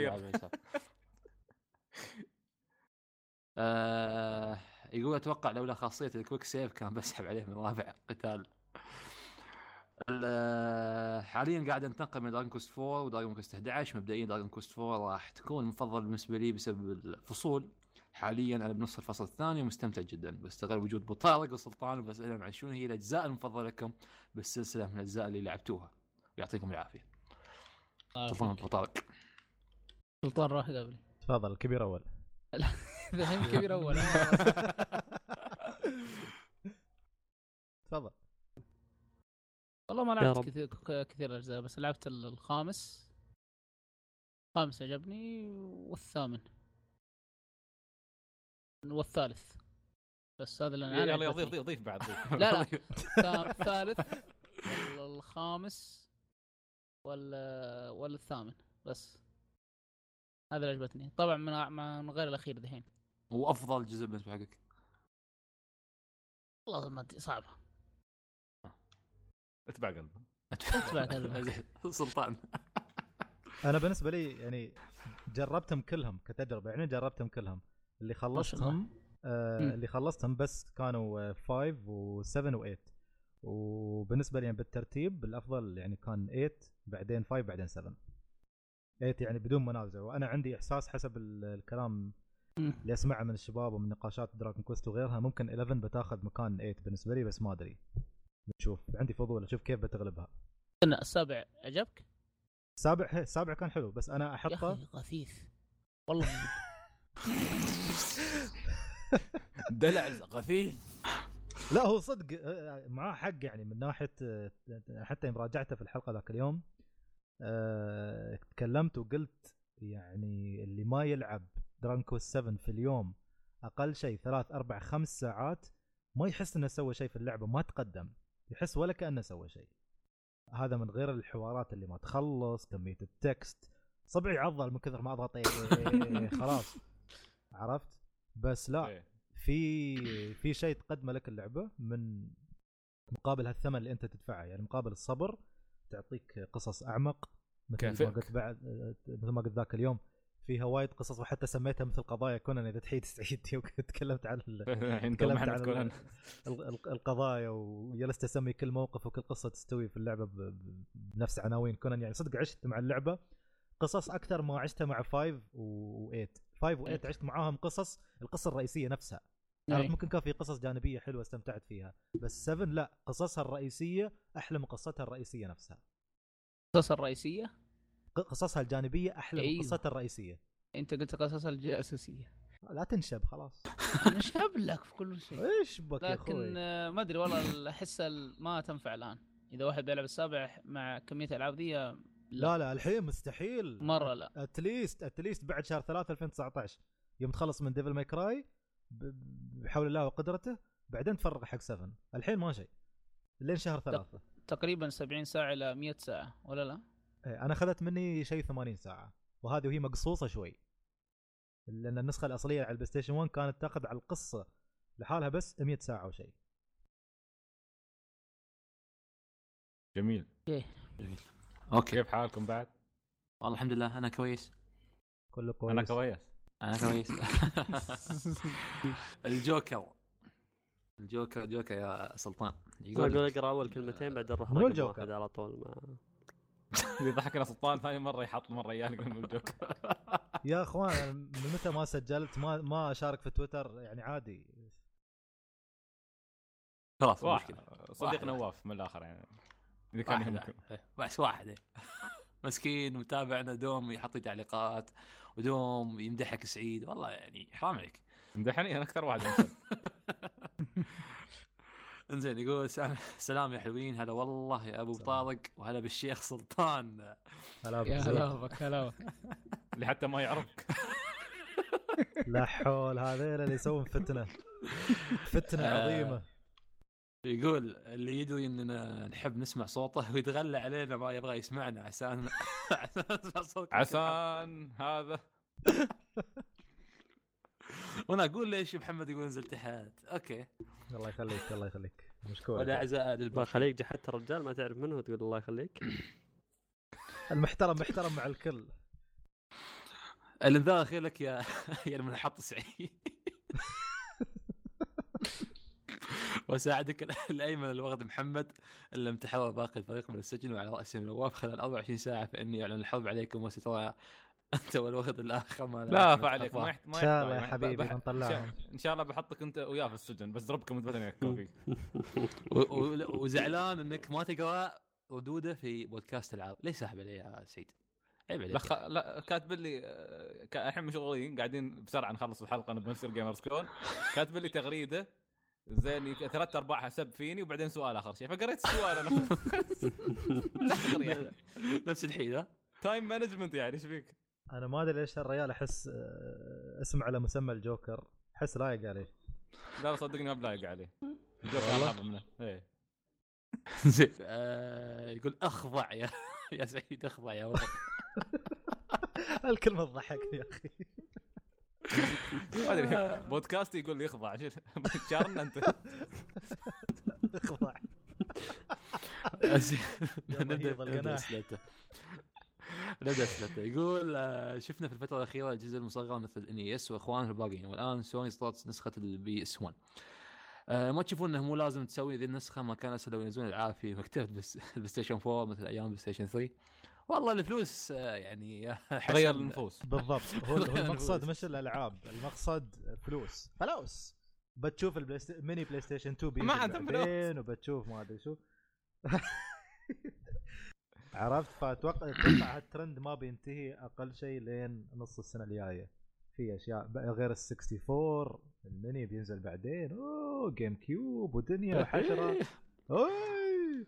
آه، 3.57 4.59
يقول 4.93 5.15
أتوقع 5.15 5.51
لولا 5.51 5.73
خاصية 5.73 6.11
ال 6.15 6.20
quick 6.20 6.43
save 6.43 6.73
كان 6.73 6.93
بسحب 6.93 7.25
عليه 7.25 7.45
من 7.45 7.53
رابع 7.53 7.93
قتال. 8.09 8.45
ال- 10.09 11.25
حاليا 11.25 11.65
قاعد 11.67 11.83
انتقل 11.83 12.21
من 12.21 12.31
دراجون 12.31 12.49
كويست 12.49 12.71
4 12.79 13.01
ودراجون 13.01 13.33
كويست 13.33 13.53
11 13.53 13.97
مبدئيا 13.99 14.25
دراجون 14.25 14.47
كويست 14.49 14.79
4 14.79 14.97
راح 15.13 15.29
تكون 15.29 15.63
المفضل 15.63 16.01
بالنسبة 16.01 16.37
لي 16.37 16.51
بسبب 16.51 17.05
الفصول. 17.05 17.69
حاليا 18.13 18.55
أنا 18.55 18.73
بنص 18.73 18.97
الفصل 18.97 19.23
الثاني 19.23 19.61
ومستمتع 19.61 20.01
جدا. 20.01 20.31
بستغل 20.31 20.77
وجود 20.77 21.01
ابو 21.01 21.13
طارق 21.13 21.53
وسلطان 21.53 21.99
وبسألهم 21.99 22.43
عن 22.43 22.51
شنو 22.51 22.69
هي 22.69 22.85
الأجزاء 22.85 23.25
المفضلة 23.25 23.63
لكم 23.67 23.91
بالسلسلة 24.35 24.87
من 24.87 24.95
الأجزاء 24.95 25.27
اللي 25.27 25.41
لعبتوها. 25.41 25.91
يعطيكم 26.37 26.71
العافية. 26.71 27.08
سلطان 28.13 28.49
ابو 28.49 28.67
طارق 28.67 28.97
سلطان 30.25 30.49
راح 30.51 30.65
قبلي. 30.69 30.97
تفضل 31.21 31.51
الكبير 31.51 31.83
أول. 31.83 32.03
الحين 33.13 33.45
كبير 33.51 33.73
أول. 33.73 33.95
تفضل. 37.91 38.11
والله 39.89 40.03
ما 40.03 40.13
لعبت. 40.13 40.45
كثير 40.49 40.65
كثير 41.03 41.35
أجزاء 41.37 41.61
بس 41.61 41.79
لعبت 41.79 42.07
ال- 42.07 42.25
الخامس. 42.25 43.09
الخامس 44.49 44.81
عجبني 44.81 45.49
والثامن. 45.49 46.39
والثالث. 48.85 49.55
بس 50.39 50.61
هذا 50.61 50.75
اللي 50.75 50.85
أنا 50.85 50.97
يلا 51.03 51.15
أنا 51.15 51.23
يلا 51.23 51.61
ضيف 51.61 51.81
بعد 51.81 51.99
ضيف. 51.99 52.33
لا 52.33 52.37
لا. 52.37 52.63
الثا- 52.65 53.49
الثالث. 53.49 53.99
الخامس 54.97 55.98
وال 57.03 57.33
ولا 57.89 58.15
الثامن 58.15 58.53
بس. 58.85 59.17
هذا 60.53 60.71
اللي 60.71 60.83
عجبتني. 60.83 61.09
طبعا 61.09 61.37
من 61.37 61.73
من 62.05 62.09
غير 62.09 62.27
الأخير 62.27 62.57
دحين. 62.57 62.83
وافضل 63.29 63.85
جزء 63.85 64.05
بالنسبة 64.05 64.31
حقك. 64.31 64.57
والله 66.67 66.89
ما 66.89 67.01
أدري 67.01 67.19
صعبة. 67.19 67.47
أتبع 69.69 69.87
قلبه. 69.89 70.21
أتبع 70.53 71.05
كذا 71.05 71.63
سلطان. 71.91 72.37
أنا 73.65 73.77
بالنسبة 73.77 74.11
لي 74.11 74.39
يعني 74.39 74.73
جربتهم 75.27 75.81
كلهم 75.81 76.19
كتجربة 76.25 76.69
يعني 76.69 76.87
جربتهم 76.87 77.27
كلهم. 77.27 77.61
اللي. 78.01 78.13
خلصتهم 78.13 78.89
آه. 79.25 79.73
اللي 79.73 79.87
خلصتهم 79.87 80.35
بس 80.35 80.71
كانوا 80.71 81.33
5 81.33 81.71
و7 82.23 82.55
و8 82.55 82.77
وبالنسبة 83.43 84.39
لي 84.39 84.45
يعني 84.45 84.57
بالترتيب 84.57 85.25
الأفضل 85.25 85.77
يعني 85.77 85.95
كان 85.95 86.27
8 86.27 86.51
بعدين 86.87 87.23
5 87.23 87.41
بعدين 87.41 87.67
7 87.67 87.93
8 88.99 89.15
يعني 89.19 89.39
بدون 89.39 89.65
منازع 89.65 90.01
وأنا 90.01 90.27
عندي 90.27 90.55
إحساس 90.55 90.87
حسب 90.87 91.17
ال- 91.17 91.45
الكلام. 91.45 92.13
اللي 92.57 92.93
أسمعه 92.93 93.23
من 93.23 93.33
الشباب 93.33 93.73
ومن 93.73 93.89
نقاشات 93.89 94.29
دراجون 94.33 94.63
كويست 94.63 94.87
وغيرها 94.87 95.19
ممكن 95.19 95.49
11 95.49 95.73
بتاخذ 95.73 96.25
مكان 96.25 96.57
8 96.57 96.75
بالنسبة 96.85 97.15
لي 97.15 97.23
بس 97.23 97.41
ما 97.41 97.51
أدري. 97.53 97.77
بنشوف. 98.47 98.79
عندي 98.95 99.13
فضول 99.13 99.43
أشوف 99.43 99.61
كيف 99.61 99.79
بتغلبها. 99.79 100.27
السابع 100.83 101.45
عجبك؟ 101.65 102.05
السابع 102.77 103.09
السابع 103.13 103.53
كان 103.53 103.71
حلو 103.71 103.91
بس 103.91 104.09
أنا 104.09 104.25
يا 104.25 104.35
أحطه. 104.35 104.87
غثيث 104.95 105.43
والله. 106.07 106.27
دلع 109.71 110.07
غثيث 110.07 110.75
لا 111.71 111.85
هو 111.85 111.99
صدق 111.99 112.39
آه، 112.43 112.87
معاه 112.87 113.13
حق 113.13 113.45
يعني 113.45 113.63
من 113.63 113.79
ناحية 113.79 114.11
آه، 114.21 114.51
حتى 115.03 115.27
يوم 115.27 115.37
راجعته 115.37 115.75
في 115.75 115.81
الحلقة 115.81 116.11
ذاك 116.11 116.29
اليوم 116.31 116.61
آه، 117.41 118.35
تكلمت 118.35 118.97
وقلت 118.97 119.55
يعني 119.81 120.63
اللي 120.63 120.83
ما 120.83 121.03
يلعب 121.03 121.47
دراجون 121.81 122.17
7 122.17 122.55
في 122.57 122.71
اليوم 122.71 123.13
أقل 123.63 123.95
شيء 123.95 124.17
ثلاث 124.17 124.51
أربع 124.51 124.79
خمس 124.79 125.19
ساعات 125.19 125.65
ما 126.15 126.27
يحس 126.27 126.57
إنه 126.57 126.67
سوى 126.67 126.93
شيء 126.93 127.07
في 127.07 127.15
اللعبة 127.15 127.47
ما 127.47 127.61
تقدم 127.61 128.09
يحس 128.51 128.77
ولا 128.77 128.93
كأنه 128.93 129.21
سوى 129.21 129.49
شيء. 129.49 129.67
هذا 130.49 130.77
من 130.77 130.89
غير 130.89 131.11
الحوارات 131.11 131.73
اللي 131.73 131.87
ما 131.87 131.97
تخلص 131.97 132.65
كمية 132.65 132.97
ال 133.01 133.15
text 133.15 133.71
صبعي 134.07 134.37
عضل 134.37 134.71
من 134.71 134.79
كثر 134.79 135.01
ما 135.01 135.13
أضغط 135.13 135.35
إيه 135.35 135.43
إيه 135.77 136.19
إيه 136.19 136.29
خلاص. 136.29 136.77
عرفت؟ 137.53 137.87
بس 138.35 138.69
لا. 138.69 139.03
في 139.39 140.33
في 140.33 140.53
شيء 140.53 140.75
تقدمه 140.75 141.13
لك 141.13 141.27
اللعبة 141.27 141.71
من 141.79 142.29
مقابل 143.11 143.47
هالثمن 143.47 143.75
اللي 143.75 143.91
انت 143.91 144.05
تدفعه 144.05 144.43
يعني 144.43 144.63
مقابل 144.63 144.91
الصبر 144.91 145.39
تعطيك 145.89 146.39
قصص 146.53 146.83
أعمق 146.83 147.29
مثل 147.69 148.03
ما. 148.03 148.09
قلت 148.09 148.31
بعد 148.31 148.57
مثل 149.07 149.29
ما 149.31 149.41
قلت 149.41 149.53
ذاك 149.53 149.75
اليوم 149.75 149.99
فيها 150.47 150.65
وايد 150.65 150.93
قصص 150.93 151.19
وحتى 151.19 151.47
سميتها 151.47 151.85
مثل 151.85 152.01
قضايا 152.01 152.37
كونان 152.37 152.65
إذا 152.65 152.79
تحيد 152.79 153.05
تعيد 153.05 153.61
تكلمت 153.87 154.25
عن 154.25 154.39
تكلمت 155.15 155.49
عن 155.49 155.91
القضايا 156.87 157.49
وجلست 157.49 158.23
أسمي 158.23 158.53
كل 158.53 158.71
موقف 158.71 159.07
وكل 159.07 159.21
قصة 159.21 159.49
تستوي 159.49 159.89
في 159.89 159.97
اللعبة 159.97 160.53
بنفس 160.95 161.39
عناوين 161.39 161.75
كونان. 161.75 162.01
يعني 162.01 162.13
صدق 162.13 162.39
عشت 162.39 162.67
مع 162.67 162.79
اللعبة 162.79 163.19
قصص 163.79 164.09
أكثر 164.09 164.41
ما 164.41 164.59
عشتها 164.59 164.85
مع 164.85 165.01
5 165.01 165.41
و8 165.53 166.48
5 166.61 166.85
و8 166.85 167.05
عشت 167.05 167.23
معاهم 167.23 167.57
قصص 167.57 167.99
القصة 168.21 168.47
الرئيسية 168.47 168.87
نفسها. 168.87 169.21
عرفت؟ 169.69 169.83
أي. 169.83 169.89
ممكن 169.89 170.07
كان 170.07 170.21
في 170.21 170.31
قصص 170.31 170.59
جانبية 170.59 170.99
حلوة 170.99 171.21
استمتعت 171.21 171.65
فيها. 171.65 171.93
بس 172.15 172.45
7 172.45 172.65
لا 172.65 172.91
قصصها 173.05 173.41
الرئيسية 173.41 174.13
أحلى 174.37 174.59
من 174.59 174.65
قصتها 174.65 175.03
الرئيسية 175.03 175.47
نفسها. 175.47 175.77
القصص 176.75 176.91
الرئيسية؟ 176.91 177.53
قصصها 178.15 178.61
الجانبية 178.61 179.17
أحلى 179.17 179.41
من 179.41 179.47
أيوه. 179.47 179.63
قصتها 179.63 179.89
الرئيسية. 179.89 180.39
أنت 180.75 180.93
قلت 180.93 181.15
قصص 181.15 181.45
الأساسية. 181.45 182.31
لا 182.69 182.83
تنشب 182.83 183.25
خلاص. 183.25 183.63
أنا 184.07 184.19
شاب 184.19 184.57
لك 184.57 184.83
في 184.83 184.93
كل 184.93 185.19
شيء. 185.21 185.45
إيش 185.45 185.81
بك 185.81 186.03
يا 186.03 186.09
لكن 186.09 186.21
أخوي؟ 186.21 186.53
آه، 186.57 186.89
ما 186.89 187.01
أدري 187.01 187.17
والله 187.17 187.69
احس 187.69 188.01
ما 188.39 188.61
تنفع 188.61 188.93
الآن. 188.93 189.17
إذا 189.53 189.65
واحد 189.65 189.85
بيلعب 189.85 190.05
السابع 190.05 190.61
مع 190.65 190.99
كمية 190.99 191.25
الالعاب 191.25 191.55
ذي 191.55 191.95
لا 192.31 192.57
لا 192.57 192.71
الحين 192.71 193.03
مستحيل. 193.03 193.83
مرة 193.83 194.13
لا. 194.13 194.43
at 194.43 194.61
least 194.61 195.03
at 195.03 195.15
least 195.15 195.45
بعد 195.45 195.65
شهر 195.65 195.81
3 195.81 196.11
2019 196.11 196.79
يوم 197.19 197.31
تخلص 197.31 197.61
من 197.61 197.73
ديفل 197.73 197.93
ماي 197.93 198.05
كراي 198.05 198.45
بحول 198.91 199.87
الله 199.87 200.05
وقدرته 200.05 200.57
بعدين 200.89 201.17
تفرغ 201.17 201.45
حق 201.45 201.57
7 201.59 201.91
الحين 202.15 202.35
ما 202.35 202.53
شيء. 202.53 202.69
لين 203.41 203.55
شهر 203.57 203.79
ثلاثة. 203.79 204.21
تقريبا 204.47 204.89
70 204.89 205.25
ساعة 205.25 205.53
إلى 205.53 205.75
100 205.75 205.95
ساعة 205.97 206.35
ولا 206.43 206.65
لا؟ 206.65 206.81
إيه، 207.25 207.45
أنا 207.45 207.53
اخذت 207.53 207.83
مني 207.83 208.23
شيء 208.23 208.43
80 208.43 208.75
ساعة 208.75 209.13
وهذه 209.43 209.67
وهي 209.67 209.79
مقصوصة 209.79 210.27
شوي. 210.27 210.57
لأن 211.67 211.97
النسخة 211.97 212.25
الأصلية 212.25 212.61
على 212.61 212.71
البلاي 212.71 212.85
ستيشن 212.85 213.13
1 213.13 213.29
كانت 213.29 213.61
تأخذ 213.61 213.87
على 213.87 213.97
القصة 213.97 214.47
لحالها 214.97 215.29
بس 215.29 215.59
100 215.59 215.77
ساعة 215.77 216.07
وشيء 216.07 216.33
جميل. 219.97 220.25
أوكي. 221.73 221.91
كيف 221.91 222.07
حالكم 222.07 222.45
بعد؟ 222.45 222.67
والله 223.39 223.55
الحمد 223.55 223.71
لله. 223.71 223.97
أنا 223.97 224.09
كويس. 224.09 224.51
كله 225.31 225.53
كويس 225.53 225.71
أنا 225.71 225.83
كويس. 225.83 226.17
أنا 226.61 226.77
كويس. 226.91 227.11
الجوكر. 229.25 229.85
الجوكر 230.99 231.45
جوكر 231.45 231.75
يا 231.75 232.15
سلطان. 232.15 232.53
يقول 232.81 233.17
أقرأ 233.17 233.49
أول 233.49 233.69
كلمتين 233.69 234.13
بعدين 234.13 234.35
نروح 234.35 234.51
الجوكر؟ 234.51 235.13
على 235.13 235.27
طول 235.27 235.59
ما 235.59 235.97
اللي 236.99 237.11
ضحكنا 237.11 237.43
سلطان 237.43 237.79
ثاني 237.79 237.99
مرة 237.99 238.23
يحط 238.23 238.51
مرة 238.51 238.71
ايانا 238.71 238.95
يقول 238.95 239.07
إنه 239.07 239.19
الجوكر. 239.19 239.75
يا 240.45 240.61
أخوان 240.61 241.15
من 241.15 241.51
متى 241.53 241.69
ما 241.69 241.85
سجلت؟ 241.85 242.37
ما 242.37 242.57
ما 242.61 242.91
أشارك 242.91 243.21
في 243.21 243.29
تويتر 243.29 243.79
يعني 243.79 244.01
عادي. 244.01 244.45
خلاص 247.01 247.23
مو 247.23 247.29
واحد. 247.29 247.51
مشكلة. 247.51 247.93
صديق. 247.93 248.23
نواف 248.23 248.65
من 248.65 248.71
الآخر 248.71 249.01
يعني. 249.01 249.38
إذا 249.93 250.01
كان 250.01 250.21
يهمكم 250.21 250.53
بس 250.97 251.19
واحد. 251.19 251.55
مسكين 252.43 252.97
متابعنا 252.97 253.55
دوم 253.55 253.91
يحط 253.91 254.15
لي 254.15 254.21
تعليقات 254.21 254.89
ودوم 255.37 255.99
يمدحك 255.99 256.45
سعيد. 256.45 256.89
والله 256.89 257.11
يعني 257.11 257.49
حرام 257.53 257.77
عليك. 257.77 257.99
امدحني 258.35 258.75
أنا 258.75 258.83
أكثر 258.83 259.05
واحد. 259.05 259.21
انزين 262.11 262.39
يقول 262.39 262.69
سلام, 262.69 262.95
سلام 263.17 263.53
يا 263.53 263.59
حلوين. 263.59 264.01
هلا 264.01 264.11
والله 264.11 264.67
يا 264.67 264.81
أبو. 264.81 264.97
طارق 264.97 265.39
وهلا 265.57 265.79
بالشيخ 265.79 266.21
سلطان. 266.21 267.15
هلا 267.65 267.83
يا. 267.87 267.99
هلا 268.01 268.33
بك 268.33 268.63
هلا 268.63 268.89
بك 268.89 269.11
اللي 269.73 269.85
حتى 269.91 270.07
ما 270.07 270.21
يعرفك. 270.21 270.65
لا 272.27 272.45
حول 272.45 272.99
هذيل 272.99 273.41
اللي 273.41 273.53
يسوون 273.53 273.83
فتنة. 273.83 274.25
فتنة 275.25 275.63
آه. 275.63 275.83
عظيمة. 275.83 276.21
يقول 277.25 277.75
اللي 277.77 278.19
يدري 278.19 278.45
إننا 278.45 279.07
نحب 279.07 279.37
نسمع 279.37 279.65
صوته 279.65 280.13
ويتغلى 280.13 280.57
علينا 280.57 280.97
ما 280.97 281.11
يبغى 281.11 281.37
يسمعنا 281.37 281.89
نسمع 281.89 283.41
صوته 283.41 283.75
عسان 283.75 284.71
هذا. 284.79 285.19
وأنا 288.07 288.25
أقول 288.25 288.49
ليش 288.49 288.75
محمد 288.75 289.09
يقول 289.09 289.23
انزل 289.23 289.43
تحت. 289.43 289.91
أوكي. 290.05 290.45
الله 290.93 291.09
يخليك 291.09 291.51
الله 291.51 291.67
يخليك. 291.67 292.03
مشكور. 292.23 292.59
ولا 292.59 292.75
اعزاء 292.75 293.11
آه، 293.11 293.15
للباقي 293.15 293.45
خليك 293.45 293.75
جحدت 293.75 294.09
الرجال 294.09 294.43
ما 294.43 294.53
تعرف 294.53 294.77
منه 294.77 294.95
وتقول 294.95 295.19
الله 295.21 295.37
يخليك. 295.37 295.79
المحترم 297.31 297.75
محترم 297.79 298.15
مع 298.15 298.25
الكل. 298.25 298.67
الإنذار 300.43 300.75
الاخير 300.75 301.01
لك 301.01 301.21
يا 301.21 301.45
يا 301.91 301.97
المنحط 301.97 302.41
سعيد 302.41 302.91
وساعدك 306.49 307.07
الأيمن 307.31 307.71
الوغد 307.71 308.03
محمد 308.03 308.51
ان 308.95 309.03
لم 309.03 309.15
تحرر 309.17 309.49
باقي 309.51 309.79
الفريق 309.79 310.09
من 310.09 310.19
السجن 310.19 310.53
وعلى 310.53 310.69
راسهم 310.69 311.03
نواف 311.03 311.33
خلال 311.33 311.59
24 311.59 311.97
ساعة 311.97 312.25
فإني 312.25 312.61
أعلن 312.63 312.73
الحرب 312.79 313.07
عليكم 313.07 313.43
وسترى 313.43 313.93
أنت 314.53 314.75
والوغد 314.75 315.19
الآخر 315.19 315.67
ما 315.67 315.85
لا 315.85 316.15
فعليك. 316.15 316.55
ما 316.55 316.69
يحت- 316.69 316.87
ما 316.87 316.95
إن 316.97 317.01
شاء 317.01 317.23
الله 317.23 317.35
يحتاج. 317.35 317.49
يا 317.49 317.53
حبيبي 317.53 317.75
بح- 317.75 317.93
بنطلعهم 317.93 318.51
إن 318.73 318.77
شاء 318.77 318.93
الله 318.93 319.03
بحطك 319.03 319.41
أنت 319.41 319.57
وياه 319.57 319.87
في 319.87 319.93
السجن 319.93 320.31
بس 320.31 320.43
ضربكم 320.43 320.77
و- 322.51 322.59
و- 322.59 323.23
وزعلان 323.23 323.79
إنك 323.79 324.11
ما 324.11 324.23
تقرأ 324.23 324.71
ردوده 325.11 325.53
في 325.53 325.85
بودكاست 325.85 326.33
العاب. 326.33 326.57
ليش 326.63 326.75
ساحب 326.75 326.99
عليه 326.99 327.11
يا 327.19 327.43
سعيد؟ 327.47 327.71
عيب 328.29 328.41
عليك. 328.41 328.53
لا 328.53 328.59
خ... 328.59 328.73
لا 328.73 329.19
كاتب 329.27 329.51
لي 329.53 329.81
آه، 329.85 330.67
الحين 330.67 330.83
مشغولين 330.83 331.35
قاعدين 331.35 331.83
بسرعة 331.83 332.11
نخلص 332.11 332.41
الحلقة 332.41 332.73
نبغى 332.73 332.91
نصير 332.91 333.11
جيمرز 333.11 333.39
كون 333.39 333.65
كاتب 334.15 334.37
لي 334.37 334.49
تغريدة 334.49 335.07
زين 335.69 336.13
ثلاث 336.13 336.55
أرباعها 336.55 336.89
سب 336.89 337.11
فيني 337.11 337.41
وبعدين 337.41 337.69
سؤال 337.69 337.95
آخر 337.95 338.13
شيء. 338.13 338.27
فقريت 338.27 338.65
السؤال 338.65 338.97
أنا. 338.97 339.27
يعني. 341.09 341.31
نفس 341.87 342.05
الحين 342.05 342.35
ها؟ 342.35 342.47
time 342.81 343.07
management 343.07 343.53
يعني 343.53 343.73
إيش 343.73 343.85
فيك؟ 343.85 344.15
أنا 344.53 344.67
ما 344.67 344.81
أدري 344.81 344.99
ليش 344.99 345.17
الرجال 345.17 345.51
أحس 345.51 345.87
آه، 345.87 346.81
اسم 346.81 347.03
على 347.03 347.19
مسمى 347.19 347.53
الجوكر. 347.53 348.07
أحس 348.37 348.57
لايق 348.57 348.89
عليه. 348.89 349.11
لا 349.83 349.89
لا 349.89 349.95
صدقني 349.95 350.23
ما 350.23 350.33
بلايق 350.33 350.69
عليه. 350.69 350.91
الجوكر 351.43 352.03
منه. 352.03 352.23
إيه. 352.41 352.65
زين. 353.85 354.13
آه، 354.21 355.09
يقول 355.09 355.37
أخضع 355.41 355.93
يا 355.93 356.09
يا 356.51 356.65
سعيد 356.65 357.05
أخضع 357.05 357.33
يا 357.33 357.45
ولد. 357.45 357.59
الكلمة 359.45 359.85
تضحكني 359.85 360.39
يا 360.39 360.45
أخي. 360.51 360.69
ما 362.55 362.73
أدري. 362.73 363.21
بودكاست 363.29 363.75
يقول 363.75 363.97
لي 363.97 364.05
اخضع 364.05 364.37
شو- 364.37 364.49
شارنا 365.09 365.41
أنت. 365.41 365.57
اخضع. 367.35 367.73
نبدا 370.39 370.71
نبدأ. 370.85 371.15
أسئلته. 371.15 371.57
نبدأ 373.01 373.23
أسئلته. 373.23 373.61
يقول 373.61 374.13
آه، 374.15 374.59
شفنا 374.59 374.87
في 374.87 374.93
الفترة 374.93 375.17
الأخيرة 375.17 375.51
الجزء 375.51 375.77
المصغر 375.77 376.19
مثل 376.19 376.45
ان 376.49 376.62
اي 376.62 376.75
اس 376.75 376.91
واخوانه 376.91 377.29
الباقيين. 377.29 377.65
والآن 377.65 378.03
سوني 378.03 378.29
صارت 378.29 378.67
نسخة 378.67 378.91
البي 378.97 379.41
اس 379.41 379.61
1 379.61 379.75
آه، 380.69 380.91
ما 380.91 381.01
تشوفون 381.03 381.35
إنه 381.35 381.43
مو 381.43 381.55
لازم 381.55 381.85
تسوي 381.85 382.17
ذي 382.17 382.25
النسخة؟ 382.25 382.61
ما 382.61 382.75
كان 382.75 382.93
أسهل 382.93 383.13
لو 383.13 383.21
ينزلون 383.21 383.47
العاب 383.47 383.73
في 383.73 383.95
مكتبه 383.95 384.25
بس 384.37 384.55
البلاي 384.67 384.87
ستيشن 384.87 385.15
4 385.15 385.45
مثل 385.45 385.65
أيام 385.67 385.85
بلاي 385.85 385.97
ستيشن 385.97 386.25
3 386.27 386.49
والله 387.09 387.31
الفلوس 387.31 387.91
آه، 387.91 388.15
يعني 388.15 388.73
حسن- 388.75 389.13
غير 389.13 389.35
النفوس. 389.35 389.85
بالضبط. 389.85 390.21
هو 390.45 390.57
المقصد. 390.57 391.29
مش 391.29 391.45
الألعاب 391.45 391.99
المقصد 392.05 392.75
فلوس. 393.03 393.51
فلوس. 393.59 394.15
بتشوف 394.57 394.97
البلاي 394.97 395.19
ست... 395.19 395.31
ميني 395.41 395.63
بلاي 395.63 395.81
ستيشن 395.81 396.11
2 396.11 396.33
ما 396.33 396.33
بينزل 396.35 396.59
عندهم 396.61 396.85
بعدين 396.85 397.39
وبتشوف 397.39 397.87
ما 397.87 398.01
أدري 398.01 398.19
شو. 398.19 398.35
عرفت؟ 401.13 401.51
فاتوقع 401.61 402.09
أتوقع 402.09 402.57
هالترند 402.57 402.99
ما 402.99 403.15
بينتهي 403.15 403.73
أقل 403.73 404.15
شيء 404.15 404.41
لين 404.41 404.87
نص 404.95 405.19
السنة 405.19 405.43
الجاية. 405.43 405.89
في 406.37 406.55
أشياء 406.55 406.87
بقى 406.87 407.03
غير 407.09 407.31
ال 407.31 407.35
64 407.51 408.39
الميني 408.65 409.05
بينزل 409.05 409.39
بعدين. 409.39 409.91
أوه 409.93 410.51
جيم 410.51 410.75
كيوب 410.75 411.35
ودنيا 411.35 411.81
وحشره 411.81 412.35
أوي. 412.91 413.09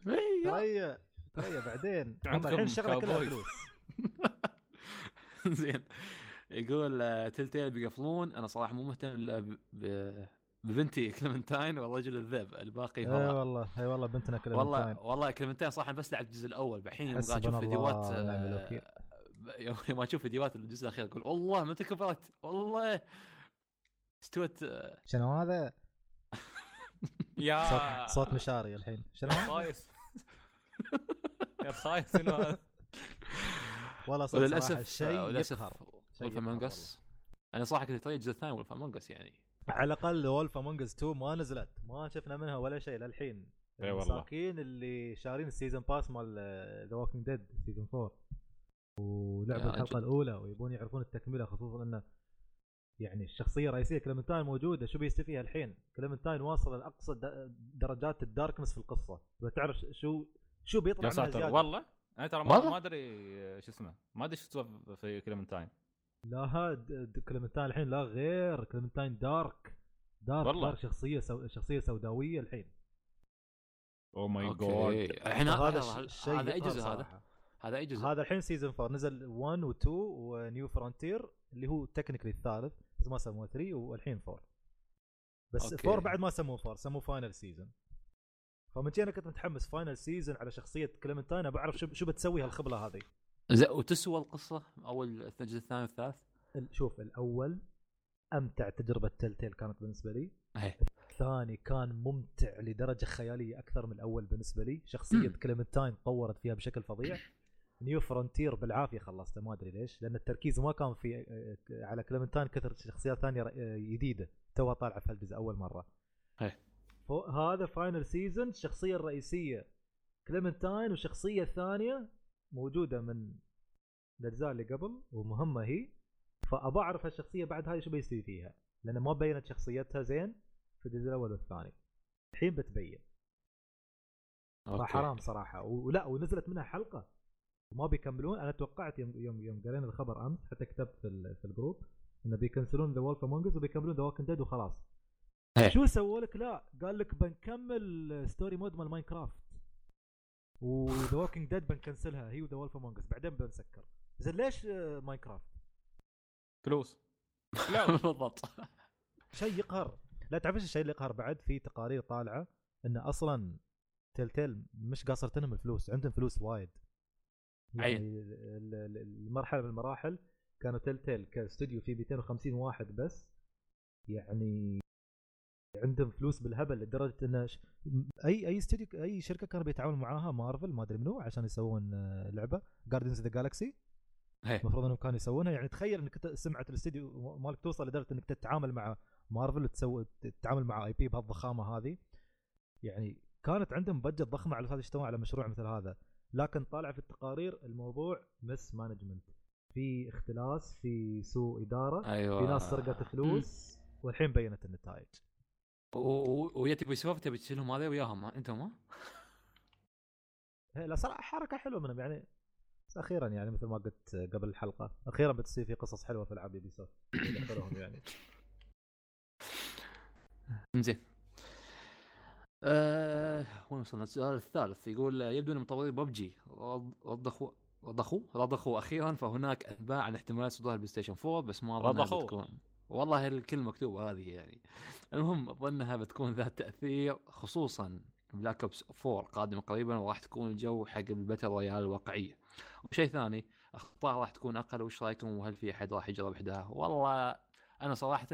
إيه، 0.07 0.99
تريا 1.33 1.59
بعدين. 1.59 2.17
هم 2.25 2.47
الحين 2.47 2.59
الشغلة 2.59 2.99
كلها. 2.99 3.19
فلوس. 3.19 3.45
زين. 5.59 5.83
يقول 6.51 7.01
آه، 7.01 7.29
تلتيل 7.29 7.71
بيقفلون. 7.71 8.35
أنا 8.35 8.47
صراحة 8.47 8.73
مو 8.73 8.83
مهتم 8.83 9.25
ب- 9.73 10.27
ببنتي 10.63 11.09
كلمنتاين 11.11 11.77
والرجل 11.79 12.15
الذئب. 12.17 12.55
الباقي 12.55 13.01
أي 13.01 13.07
هو 13.07 13.39
والله 13.39 13.69
أي 13.77 13.85
والله 13.85 14.07
بنتنا 14.07 14.37
كلها 14.37 14.57
والله 14.57 14.99
والله 14.99 15.31
كلمنتين 15.31 15.69
صراحة 15.69 15.91
بس 15.91 16.13
لعبت 16.13 16.27
الجزء 16.27 16.47
الأول. 16.47 16.79
الحين 16.87 17.17
أشوف 17.17 17.55
فيديوهات 17.59 18.11
آه، 18.13 18.45
الوكيل. 18.47 18.81
يوم 19.59 19.77
يوم 19.89 20.01
أشوف 20.01 20.21
فيديوهات 20.21 20.55
الجزء 20.55 20.83
الأخير 20.87 21.05
أقول 21.05 21.23
والله 21.25 21.63
متى 21.63 21.83
كبرت 21.83 22.19
والله. 22.43 23.01
استوت 24.23 24.63
آه، 24.63 24.97
شنو 25.05 25.33
هذا؟ 25.41 25.73
يا 27.37 27.65
صوت 27.69 28.09
صوت 28.09 28.33
مشاري 28.33 28.75
الحين. 28.75 29.03
شنو 29.13 29.29
يا 31.65 31.71
شنو 32.01 32.35
هذا 32.35 32.57
والله 34.07 34.25
صدق 34.25 34.41
وللأسف 34.41 34.89
شيء 34.89 35.19
ولف 35.19 36.37
امونج 36.37 36.63
اس 36.63 36.99
أنا 37.53 37.63
صراحة 37.63 37.85
كنت 37.85 37.95
اتريد 37.95 38.15
الجزء 38.15 38.31
الثاني 38.31 38.51
وولف 38.51 38.73
امونج 38.73 38.95
اس 38.95 39.09
يعني. 39.09 39.33
على 39.67 39.93
الأقل 39.93 40.27
وولف 40.27 40.57
امونج 40.57 40.81
2 40.81 41.17
ما 41.17 41.35
نزلت. 41.35 41.69
ما 41.87 42.07
شفنا 42.07 42.37
منها 42.37 42.55
ولا 42.55 42.79
شيء 42.79 42.97
للحين. 42.97 43.49
إي 43.83 43.91
والله. 43.91 44.13
المساكين 44.15 44.59
اللي 44.59 45.15
شارين 45.15 45.47
ال 45.47 45.52
season 45.52 45.81
pass 45.81 46.11
مال 46.11 46.35
ذا 46.89 46.95
ووكينج 46.95 47.25
ديد 47.25 47.51
season 47.65 47.87
4 47.93 48.11
ولعبوا 48.97 49.69
الحلقة. 49.69 49.97
الأولى 49.97 50.33
ويبون 50.33 50.71
يعرفون 50.71 51.01
التكملة 51.01 51.45
خصوصا 51.45 51.83
انه 51.83 52.03
يعني 52.99 53.23
الشخصية 53.23 53.69
الرئيسية 53.69 53.97
كلمنتاين 53.97 54.45
موجودة. 54.45 54.85
شو 54.85 54.99
بيستفي 54.99 55.23
فيها 55.23 55.41
الحين؟ 55.41 55.75
كلمنتاين 55.97 56.41
واصل 56.41 56.79
لأقصى 56.79 57.15
درجات 57.73 58.23
ال 58.23 58.28
darkness 58.28 58.71
في 58.71 58.77
القصة. 58.77 59.21
بتعرف 59.39 59.77
شو 59.91 60.25
شو 60.65 60.81
بيطلع 60.81 61.09
يا 61.09 61.13
منها 61.13 61.25
ساتر 61.25 61.39
زيادة؟ 61.39 61.53
والله؟ 61.53 61.85
أنا 62.19 62.27
ترى 62.27 62.43
ما 62.43 62.77
أدري 62.77 63.61
شو 63.61 63.71
اسمه 63.71 63.95
ما 64.15 64.25
أدري 64.25 64.35
شو 64.35 64.49
سوى 64.51 64.95
في 65.01 65.21
كلمنتاين 65.21 65.69
لا 66.23 66.39
هاد 66.39 67.19
كلمنتاين 67.27 67.65
الحين 67.65 67.89
لا 67.89 68.03
غير 68.03 68.63
كلمنتاين 68.63 69.17
dark 69.17 69.75
dark 70.21 70.47
والله. 70.47 70.67
dark 70.67 70.77
شخصية 70.79 71.19
سو... 71.19 71.47
شخصية 71.47 71.79
سوداوية 71.79 72.39
الحين. 72.39 72.71
oh 74.17 74.27
my 74.27 74.53
god 74.53 75.11
الحين 75.27 75.47
هذا 75.47 75.81
هذا 75.81 76.07
ش- 76.07 76.23
شيء 76.23 76.39
هذا 76.39 76.53
أي 76.53 76.59
جزء 76.59 76.81
هذا؟ 76.81 77.21
هذا 77.61 77.77
أي 77.77 77.85
جزء؟ 77.85 78.05
هذا 78.07 78.21
الحين 78.21 78.41
season 78.41 78.69
4 78.79 78.87
نزل 78.95 79.25
1 79.25 79.61
و2 79.65 79.87
ونيو 79.87 80.67
فرونتير 80.67 81.29
اللي 81.53 81.67
هو 81.67 81.85
technically 81.85 82.31
الثالث 82.31 82.73
بس 82.99 83.07
ما 83.07 83.17
سموه 83.17 83.47
3 83.47 83.73
والحين 83.73 84.21
4 84.27 84.43
بس 85.53 85.73
أوكي. 85.73 85.87
4 85.87 86.01
بعد 86.01 86.19
ما 86.19 86.29
سموه 86.29 86.59
4 86.59 86.75
سموه 86.75 87.01
final 87.01 87.33
season 87.33 87.71
فمن 88.75 88.91
أنا 88.99 89.11
كنت 89.11 89.27
متحمس 89.27 89.67
final 89.67 89.97
season 89.97 90.35
على 90.37 90.51
شخصية 90.51 90.91
كلمنتاين 91.03 91.39
أنا 91.39 91.49
بعرف 91.49 91.77
شو 91.77 91.87
شو 91.93 92.05
بتسوي 92.05 92.43
هالخبله 92.43 92.77
هذه. 92.85 92.99
زين 93.51 93.69
وتسوى 93.71 94.17
القصة 94.19 94.63
أول 94.85 95.31
الجزء 95.41 95.57
الثاني 95.57 95.81
والثالث؟ 95.81 96.15
ال- 96.55 96.67
شوف 96.71 96.99
الأول 96.99 97.59
أمتع 98.33 98.69
تجربة 98.69 99.11
تلتيل 99.19 99.53
كانت 99.53 99.81
بالنسبة 99.81 100.11
لي. 100.11 100.31
إيه. 100.57 100.77
الثاني 101.09 101.57
كان 101.57 101.89
ممتع 102.03 102.59
لدرجة 102.59 103.05
خيالية 103.05 103.59
أكثر 103.59 103.85
من 103.85 103.91
الأول 103.91 104.25
بالنسبة 104.25 104.63
لي. 104.63 104.81
شخصية. 104.85 105.29
كليمنتاين 105.29 105.95
تطورت 105.97 106.37
فيها 106.37 106.53
بشكل 106.53 106.83
فظيع. 106.83 107.17
نيو 107.81 107.99
فرونتير 107.99 108.55
بالعافية 108.55 108.99
خلصته 108.99 109.41
ما 109.41 109.53
أدري 109.53 109.71
ليش 109.71 110.01
لأن 110.01 110.15
التركيز 110.15 110.59
ما 110.59 110.71
كان 110.71 110.93
في 110.93 111.25
على 111.71 112.03
كليمنتاين 112.03 112.47
كثر 112.47 112.73
شخصيات 112.77 113.19
ثانية 113.19 113.41
آه، 113.43 113.77
جديدة. 113.77 114.29
توها 114.55 114.73
طالعة 114.73 114.99
في 114.99 115.11
هالجزء 115.11 115.35
أول 115.35 115.55
مرة. 115.55 115.85
إيه. 116.41 116.59
هذا 117.19 117.65
final 117.65 118.05
season 118.05 118.49
الشخصية 118.49 118.95
الرئيسية. 118.95 119.67
كليمنتاين 120.27 120.91
والشخصيه 120.91 121.43
الثانية 121.43 122.09
موجودة 122.51 123.01
من 123.01 123.33
الأجزاء 124.19 124.51
اللي 124.51 124.63
قبل 124.63 125.01
ومهمة 125.11 125.61
هي. 125.63 125.89
فأبى 126.51 126.79
أعرف 126.79 127.05
هالشخصية 127.05 127.45
بعد 127.45 127.67
هاي 127.67 127.81
شو 127.81 127.89
بيصير 127.89 128.23
فيها 128.23 128.53
لأن 128.83 128.97
ما 128.97 129.13
بينت 129.13 129.45
شخصيتها 129.45 130.01
زين 130.01 130.35
في 130.79 130.85
الجزء 130.85 131.07
الأول 131.07 131.31
والثاني. 131.31 131.73
الحين 132.33 132.55
بتبين. 132.55 132.99
فحرام 134.65 135.17
صراحة. 135.17 135.61
ولا 135.61 136.05
ونزلت 136.05 136.49
منها 136.49 136.63
حلقة. 136.63 137.07
وما 137.71 137.87
بيكملون. 137.87 138.39
أنا 138.39 138.51
توقعت 138.51 138.99
يوم 138.99 139.11
يوم 139.15 139.41
يوم 139.41 139.61
قرينا 139.65 139.85
الخبر 139.85 140.27
أمس 140.27 140.45
حتى 140.51 140.65
كتبت 140.65 140.95
في, 141.01 141.35
في 141.41 141.45
الجروب 141.45 141.83
إنه 142.25 142.37
بيكنسلون 142.37 142.93
The 142.93 143.01
Wolf 143.01 143.23
Among 143.23 143.47
Us 143.47 143.57
وبيكملون 143.57 143.95
The 143.95 144.03
Walking 144.03 144.25
Dead 144.25 144.41
وخلاص. 144.41 144.90
إيه. 145.57 145.69
شو 145.69 145.85
سووا 145.85 146.19
لك؟ 146.21 146.35
لا 146.35 146.63
قال 146.81 146.97
لك 146.97 147.15
بنكمل 147.15 148.29
Story 148.29 148.57
Mode 148.57 148.75
مال 148.75 148.89
ماينكرافت 148.89 149.41
و 150.61 150.75
The 150.75 151.17
Walking 151.17 151.49
Dead 151.49 151.67
بنكنسلها. 151.67 152.29
هي 152.29 152.41
و 152.41 152.45
The 152.45 152.57
Wolf 152.57 152.77
Among 152.77 152.97
Us 152.97 153.05
بعدين 153.05 153.29
بنسكر. 153.31 153.85
زين 154.19 154.35
ليش 154.35 154.65
ماينكرافت 155.03 155.51
فلوس. 156.65 156.99
لا. 157.71 157.85
بالضبط. 157.91 158.39
شيء 159.33 159.57
يقهر. 159.59 159.99
لا 160.31 160.37
تعرف 160.37 160.55
إيش 160.55 160.63
الشيء 160.63 160.81
اللي 160.81 160.91
يقهر 160.91 161.11
بعد؟ 161.11 161.41
في 161.41 161.59
تقارير 161.59 162.01
طالعة 162.01 162.47
إن 162.85 162.97
أصلا 162.97 163.57
Telltale 164.17 164.65
مش 164.73 165.03
قاصرتهم 165.05 165.53
الفلوس. 165.53 165.89
عندهم 165.89 166.11
فلوس 166.11 166.41
وايد. 166.41 166.69
يعني 167.73 167.97
ال- 167.97 168.33
ال- 168.75 168.97
المرحلة 168.97 169.61
من 169.61 169.69
المراحل 169.69 170.19
كانوا 170.59 170.79
Telltale 170.79 171.25
كاستوديو 171.25 171.81
فيه 171.81 171.95
250 171.95 172.53
واحد 172.53 172.87
بس. 172.95 173.27
يعني 174.07 174.79
عندهم 175.75 176.09
فلوس 176.09 176.39
بالهبل 176.39 176.79
لدرجة 176.79 177.15
انه 177.23 177.45
ش- 177.45 177.59
أي 178.25 178.47
أي 178.47 178.57
استوديو 178.57 178.87
أي 179.03 179.21
شركة 179.21 179.47
كانوا 179.47 179.65
بيتعاونوا 179.65 179.97
معاها 179.99 180.31
مارفل 180.31 180.67
ما 180.73 180.83
أدري 180.83 180.97
منو 180.97 181.19
عشان 181.19 181.45
يسوون 181.45 181.93
آه، 181.93 182.29
لعبة. 182.29 182.61
Guardians 182.87 183.21
of 183.21 183.24
the 183.24 183.29
Galaxy. 183.29 183.75
المفروض 184.45 184.85
إنهم 184.85 184.97
كانوا 184.97 185.15
يسوونها. 185.15 185.51
يعني 185.51 185.67
تخيل 185.67 185.99
إنك 186.01 186.33
سمعه 186.33 186.65
الاستديو 186.69 187.37
مالك 187.37 187.59
توصل 187.59 187.87
لدرجة 187.87 188.07
إنك 188.11 188.25
تتعامل 188.25 188.71
مع 188.73 188.97
مارفل 189.29 189.63
وتسوي 189.63 190.05
تتعامل 190.21 190.63
مع 190.63 190.85
IP 190.85 191.07
بهالضخامه 191.07 191.77
هذه. 191.77 191.97
يعني 192.83 193.21
كانت 193.43 193.73
عندهم 193.73 194.01
budget 194.01 194.21
ضخمه 194.21 194.55
على 194.55 194.65
أساس 194.67 194.79
يشتغلون 194.79 195.07
على 195.07 195.17
مشروع 195.17 195.47
مثل 195.47 195.65
هذا. 195.65 195.95
لكن 196.33 196.63
طالع 196.63 196.91
في 196.91 196.99
التقارير 196.99 197.59
الموضوع 197.65 198.19
mismanagement 198.41 199.23
في 199.73 200.09
اختلاس 200.09 200.75
في 200.81 201.21
سوء 201.21 201.61
إدارة 201.61 202.05
أيوه. 202.11 202.39
في 202.39 202.47
ناس 202.53 202.61
سرقت 202.69 203.03
فلوس 203.03 203.79
والحين 204.03 204.31
بينت 204.31 204.65
النتائج. 204.65 205.07
ويا 205.95 206.73
تبي 206.73 206.95
سوف 206.95 207.19
تبي 207.19 207.37
تشيلهم 207.37 207.71
هذا 207.71 207.87
وياهم؟ 207.87 208.25
أنتم 208.25 208.61
ها؟ 208.61 208.71
هي 210.75 210.87
لا 210.87 210.95
صراحة 210.95 211.21
حركة 211.21 211.57
حلوة 211.57 211.79
منهم 211.79 211.99
يعني 211.99 212.23
بس 212.89 212.97
أخيرا 212.97 213.27
يعني 213.27 213.51
مثل 213.51 213.65
ما 213.65 213.77
قلت 213.77 214.15
قبل 214.33 214.49
الحلقة 214.49 214.91
أخيرا 215.07 215.31
بتصير 215.31 215.65
في 215.65 215.73
قصص 215.73 216.03
حلوة 216.03 216.25
في 216.25 216.31
العاب 216.31 216.55
يوبي 216.55 216.69
سوفت 216.69 216.93
يعني 217.77 218.03
زين 220.75 221.03
أه 222.63 223.45
وين 223.69 223.81
وصلنا 223.81 224.03
السؤال 224.03 224.35
الثالث 224.35 224.87
يقول 224.87 225.21
يبدو 225.21 225.51
ان 225.51 225.57
مطوري 225.57 225.91
ببجي 225.91 226.33
رضخوا 227.05 227.51
رضخوا 227.83 228.21
رضخوا 228.35 228.79
أخيرا 228.79 229.13
فهناك 229.13 229.65
أنباء 229.65 229.97
عن 229.97 230.15
احتمال 230.15 230.51
صدور 230.51 230.73
البلاي 230.73 230.87
ستيشن 230.87 231.15
4 231.25 231.41
بس 231.41 231.63
ما 231.63 231.79
رضخوا. 231.79 232.43
والله 232.91 233.27
الكلمة 233.27 233.63
مكتوبة 233.63 234.11
هذه 234.11 234.29
يعني. 234.29 234.61
المهم 235.13 235.49
أظنها 235.49 235.95
بتكون 235.95 236.31
ذات 236.31 236.57
تأثير 236.57 237.17
خصوصا 237.25 237.99
Black 238.33 238.63
Ops 238.63 238.83
4 239.05 239.21
قادمة 239.21 239.61
قريبا 239.61 239.95
وراح 239.97 240.17
تكون 240.17 240.51
الجو 240.51 240.85
حق 240.85 240.97
ال 240.97 241.04
battle 241.04 241.47
royale 241.47 241.77
الواقعية. 241.77 242.37
وشيء 242.91 243.07
ثاني 243.07 243.45
أخطاء 243.75 244.15
راح 244.15 244.31
تكون 244.31 244.57
أقل 244.57 244.81
وش 244.81 245.03
رأيكم؟ 245.03 245.37
وهل 245.37 245.55
في 245.55 245.71
أحد 245.71 245.93
راح 245.93 246.09
يجرب 246.09 246.33
إحداها؟ 246.33 246.67
والله 246.69 247.35
أنا 247.81 247.95
صراحة 247.95 248.27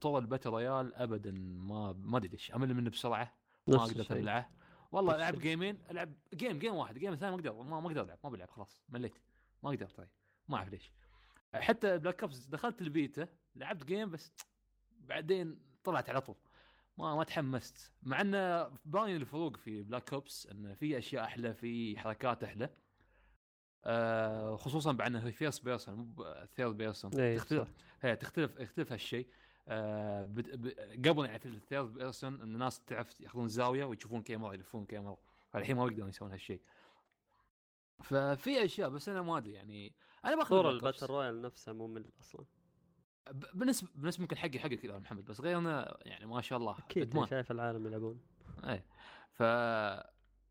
طور 0.00 0.18
ال 0.18 0.23
battle 0.23 0.50
royale 0.50 0.94
ابدا 0.94 1.32
ما 1.32 1.92
ما 1.92 2.18
أدري 2.18 2.28
ليش. 2.28 2.54
أمل 2.54 2.74
منه 2.74 2.90
بسرعة 2.90 3.34
ما 3.66 3.76
أقدر. 3.76 4.06
ابلعه 4.10 4.50
والله 4.92 5.16
ألعب. 5.16 5.38
جيمين 5.38 5.78
ألعب 5.90 6.12
game 6.34 6.58
game 6.58 6.74
واحد 6.74 6.98
game 6.98 7.12
الثاني 7.12 7.30
ما 7.30 7.36
أقدر 7.38 7.62
ما, 7.62 7.80
ما 7.80 7.86
أقدر 7.86 8.02
ألعب 8.02 8.18
ما 8.24 8.30
بلعب 8.30 8.50
خلاص 8.50 8.82
مليت. 8.88 9.18
ما 9.62 9.70
أقدر 9.70 9.86
طيب. 9.86 10.08
ما 10.48 10.56
أعرف 10.56 10.68
ليش. 10.68 10.92
حتى 11.54 11.98
Black 11.98 12.22
Ops 12.22 12.46
دخلت 12.46 12.82
البيتا 12.82 13.28
لعبت 13.56 13.84
game 13.84 14.10
بس 14.10 14.32
بعدين 15.00 15.58
طلعت 15.84 16.10
على 16.10 16.20
طول. 16.20 16.36
ما 16.98 17.14
ما 17.16 17.24
تحمست. 17.24 17.92
مع 18.02 18.20
إنه 18.20 18.70
باين 18.84 19.16
الفروق 19.16 19.56
في 19.56 19.82
Black 19.82 20.12
Ops 20.12 20.46
إنه 20.46 20.74
في 20.74 20.98
أشياء 20.98 21.24
أحلى 21.24 21.54
في 21.54 21.98
حركات 21.98 22.44
أحلى. 22.44 22.70
آه 23.84 24.56
خصوصا 24.56 24.92
بعد 24.92 25.16
إنه 25.16 25.30
first 25.30 25.64
person 25.64 25.94
مو 25.94 26.34
third 26.56 26.76
person 26.76 27.20
إيه، 27.20 27.36
تختلف 27.36 27.68
صح. 27.68 27.74
هي 28.00 28.16
تختلف 28.16 28.60
يختلف 28.60 28.92
هالشيء. 28.92 29.28
آه. 29.68 30.24
ب... 30.24 30.68
قبل 31.08 31.24
يعني 31.24 31.38
في 31.38 31.46
ال 31.46 31.54
third 31.54 31.94
person 31.94 32.34
إن 32.34 32.54
الناس 32.54 32.84
تعرف 32.84 33.20
يأخذون 33.20 33.48
زاوية 33.48 33.84
ويشوفون 33.84 34.22
كاميرا 34.22 34.52
يلفون 34.52 34.84
كاميرا 34.86 35.16
الحين 35.54 35.76
ما 35.76 35.82
يقدرون 35.86 36.08
يسوون 36.08 36.32
هالشيء. 36.32 36.60
ففي 38.02 38.64
أشياء 38.64 38.88
بس 38.88 39.08
أنا 39.08 39.22
ما 39.22 39.38
أدري 39.38 39.52
يعني 39.52 39.94
أنا 40.24 40.36
باخذ 40.36 40.62
Ops. 40.62 40.66
الباتل 40.66 41.06
رويال 41.06 41.42
نفسه 41.42 41.72
ممل 41.72 42.04
أصلا. 42.20 42.44
بالنسبة 43.32 43.88
بالنسبة 43.94 44.22
ممكن 44.22 44.36
حقي 44.36 44.58
حقك 44.58 44.84
يا 44.84 44.98
محمد 44.98 45.24
بس 45.24 45.40
غيرنا 45.40 45.98
يعني 46.02 46.26
ما 46.26 46.40
شاء 46.40 46.58
الله 46.58 46.78
أكيد 46.78 47.24
شايف 47.24 47.50
العالم 47.50 47.86
يلعبون. 47.86 48.20
إيه. 48.64 48.86
ف 49.32 49.42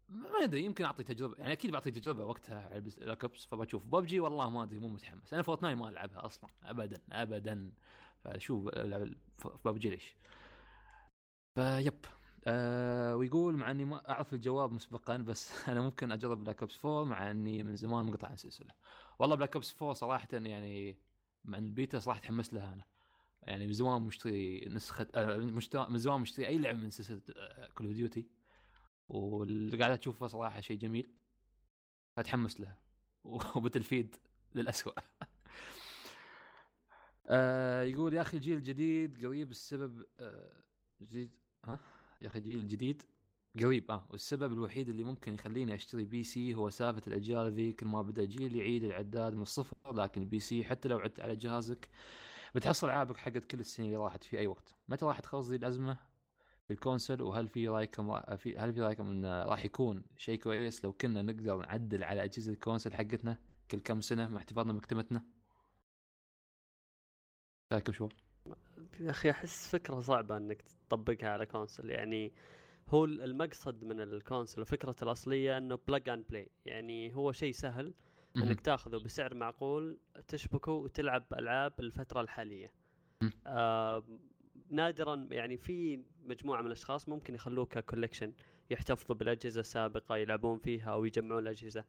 ما 0.09 0.43
أدري 0.43 0.65
يمكن 0.65 0.85
أعطي 0.85 1.03
تجربة 1.03 1.35
يعني 1.37 1.53
أكيد 1.53 1.71
بعطي 1.71 1.91
تجربة 1.91 2.25
وقتها 2.25 2.69
على 2.69 2.77
Black 3.01 3.29
Ops 3.29 3.45
فبشوف 3.45 3.85
ببجي 3.85 4.19
والله 4.19 4.49
ما 4.49 4.63
أدري 4.63 4.79
مو 4.79 4.87
متحمس. 4.87 5.33
أنا 5.33 5.43
فورتنايت 5.43 5.77
ما 5.77 5.89
ألعبها 5.89 6.25
أصلا 6.25 6.49
ابدا 6.63 7.01
ابدا. 7.11 7.71
فشوف 8.23 8.67
العب 8.67 9.13
ببجي 9.65 9.89
ليش. 9.89 10.17
فيب 11.55 12.05
آه 12.47 13.15
ويقول 13.15 13.55
مع 13.57 13.71
إني 13.71 13.85
ما 13.85 14.09
أعرف 14.09 14.33
الجواب 14.33 14.71
مسبقا 14.71 15.17
بس 15.17 15.51
أنا 15.69 15.81
ممكن 15.81 16.11
أجرب 16.11 16.43
Black 16.43 16.61
Ops 16.61 16.85
4 16.85 17.03
مع 17.03 17.31
إني 17.31 17.63
من 17.63 17.75
زمان 17.75 18.05
منقطع 18.05 18.27
عن 18.27 18.33
السلسله 18.33 18.73
والله 19.19 19.35
Black 19.35 19.55
Ops 19.55 19.75
4 19.81 19.93
صراحة 19.93 20.27
يعني 20.33 20.97
مع 21.45 21.57
البيتا 21.57 21.99
صراحة 21.99 22.19
تحمست 22.19 22.53
لها 22.53 22.73
أنا. 22.73 22.83
يعني 23.43 23.67
من 23.67 23.73
زمان 23.73 24.01
مشتري 24.01 24.65
نسخة 24.65 25.07
آه 25.15 25.37
من 25.89 25.97
زمان 25.97 26.21
مشتري 26.21 26.47
أي 26.47 26.57
لعبة 26.57 26.79
من 26.79 26.89
سلسلة 26.89 27.21
Call 27.75 27.87
of 27.87 27.95
Duty 27.95 28.25
واللي 29.09 29.77
قاعد 29.77 29.99
أشوفه 29.99 30.27
صراحة 30.27 30.61
شيء 30.61 30.77
جميل. 30.77 31.13
أتحمس 32.17 32.59
لها. 32.59 32.77
و 33.55 33.83
Battlefield 33.83 34.15
للأسوأ. 34.55 34.93
آه 37.27 37.83
يقول 37.83 38.13
يا 38.13 38.21
أخي 38.21 38.37
الجيل 38.37 38.57
الجديد 38.57 39.25
قريب 39.25 39.51
السبب 39.51 40.05
آه 40.19 40.63
جديد 41.01 41.31
ها؟ 41.65 41.79
يا 42.21 42.27
أخي 42.27 42.39
الجيل 42.39 42.59
الجديد. 42.59 43.03
قريب. 43.59 43.91
آه 43.91 44.07
والسبب 44.09 44.53
الوحيد 44.53 44.89
اللي 44.89 45.03
ممكن 45.03 45.33
يخليني 45.33 45.75
أشتري 45.75 46.03
PC 46.03 46.55
هو 46.55 46.69
سالفة 46.69 47.01
الأجيال 47.07 47.51
ذي 47.51 47.73
كل 47.73 47.87
ما 47.87 48.01
بدأ 48.01 48.25
جيل 48.25 48.55
يعيد 48.55 48.83
العداد 48.83 49.33
من 49.33 49.41
الصفر 49.41 49.75
لكن 49.93 50.21
ال 50.21 50.39
PC 50.39 50.63
حتى 50.63 50.89
لو 50.89 50.99
عدت 50.99 51.19
على 51.19 51.35
جهازك 51.35 51.87
بتحصل 52.55 52.87
ألعابك 52.87 53.17
حقت 53.17 53.45
كل 53.45 53.59
السنين 53.59 53.89
اللي 53.89 54.03
راحت 54.03 54.23
في 54.23 54.39
أي 54.39 54.47
وقت. 54.47 54.75
متى 54.89 55.05
راح 55.05 55.19
تخلص 55.19 55.47
ذي 55.49 55.55
الأزمة؟ 55.55 55.97
في 56.67 56.73
ال 56.73 56.79
console 56.79 57.21
وهل 57.21 57.47
في 57.47 57.67
رأيكم 57.67 58.19
في 58.35 58.57
هل 58.57 58.73
في 58.73 58.81
رأيكم 58.81 59.07
انه 59.07 59.43
راح 59.43 59.65
يكون 59.65 60.03
شيء 60.17 60.39
كويس 60.39 60.85
لو 60.85 60.93
كنا 60.93 61.21
نقدر 61.21 61.57
نعدل 61.57 62.03
على 62.03 62.23
أجهزة 62.23 62.51
ال 62.51 62.56
console 62.56 62.93
حقتنا 62.93 63.37
كل 63.71 63.79
كم 63.79 64.01
سنة 64.01 64.27
مع 64.27 64.37
احتفاظنا 64.37 64.73
بمكتبتنا؟ 64.73 65.23
رايكم 67.71 67.93
شو؟ 67.93 68.09
يا 68.99 69.09
أخي 69.11 69.31
أحس 69.31 69.67
فكرة 69.67 70.01
صعبة 70.01 70.37
إنك 70.37 70.61
تطبقها 70.61 71.29
على 71.29 71.45
console 71.45 71.89
يعني 71.89 72.33
هو 72.89 73.05
المقصد 73.05 73.83
من 73.83 74.01
ال 74.01 74.09
console 74.09 74.61
وفكرة 74.61 74.95
الأصلية 75.01 75.57
أنه 75.57 75.79
plug 75.87 76.09
and 76.09 76.25
play 76.29 76.49
يعني 76.65 77.15
هو 77.15 77.31
شيء 77.31 77.53
سهل 77.53 77.93
أنك 78.37 78.61
تاخذه 78.61 78.97
بسعر 78.97 79.33
معقول 79.33 79.97
تشبكه 80.27 80.71
وتلعب 80.71 81.25
ألعاب 81.33 81.73
الفترة 81.79 82.21
الحالية. 82.21 82.71
آه 83.47 84.03
نادرا 84.69 85.27
يعني 85.31 85.57
في 85.57 86.03
مجموعة 86.23 86.61
من 86.61 86.67
الأشخاص 86.67 87.09
ممكن 87.09 87.35
يخلوه 87.35 87.65
ككولكشن 87.65 88.33
يحتفظوا 88.69 89.15
بالأجهزة 89.15 89.59
السابقة 89.59 90.17
يلعبون 90.17 90.57
فيها 90.57 90.91
أو 90.93 91.05
يجمعون 91.05 91.43
الأجهزة. 91.43 91.83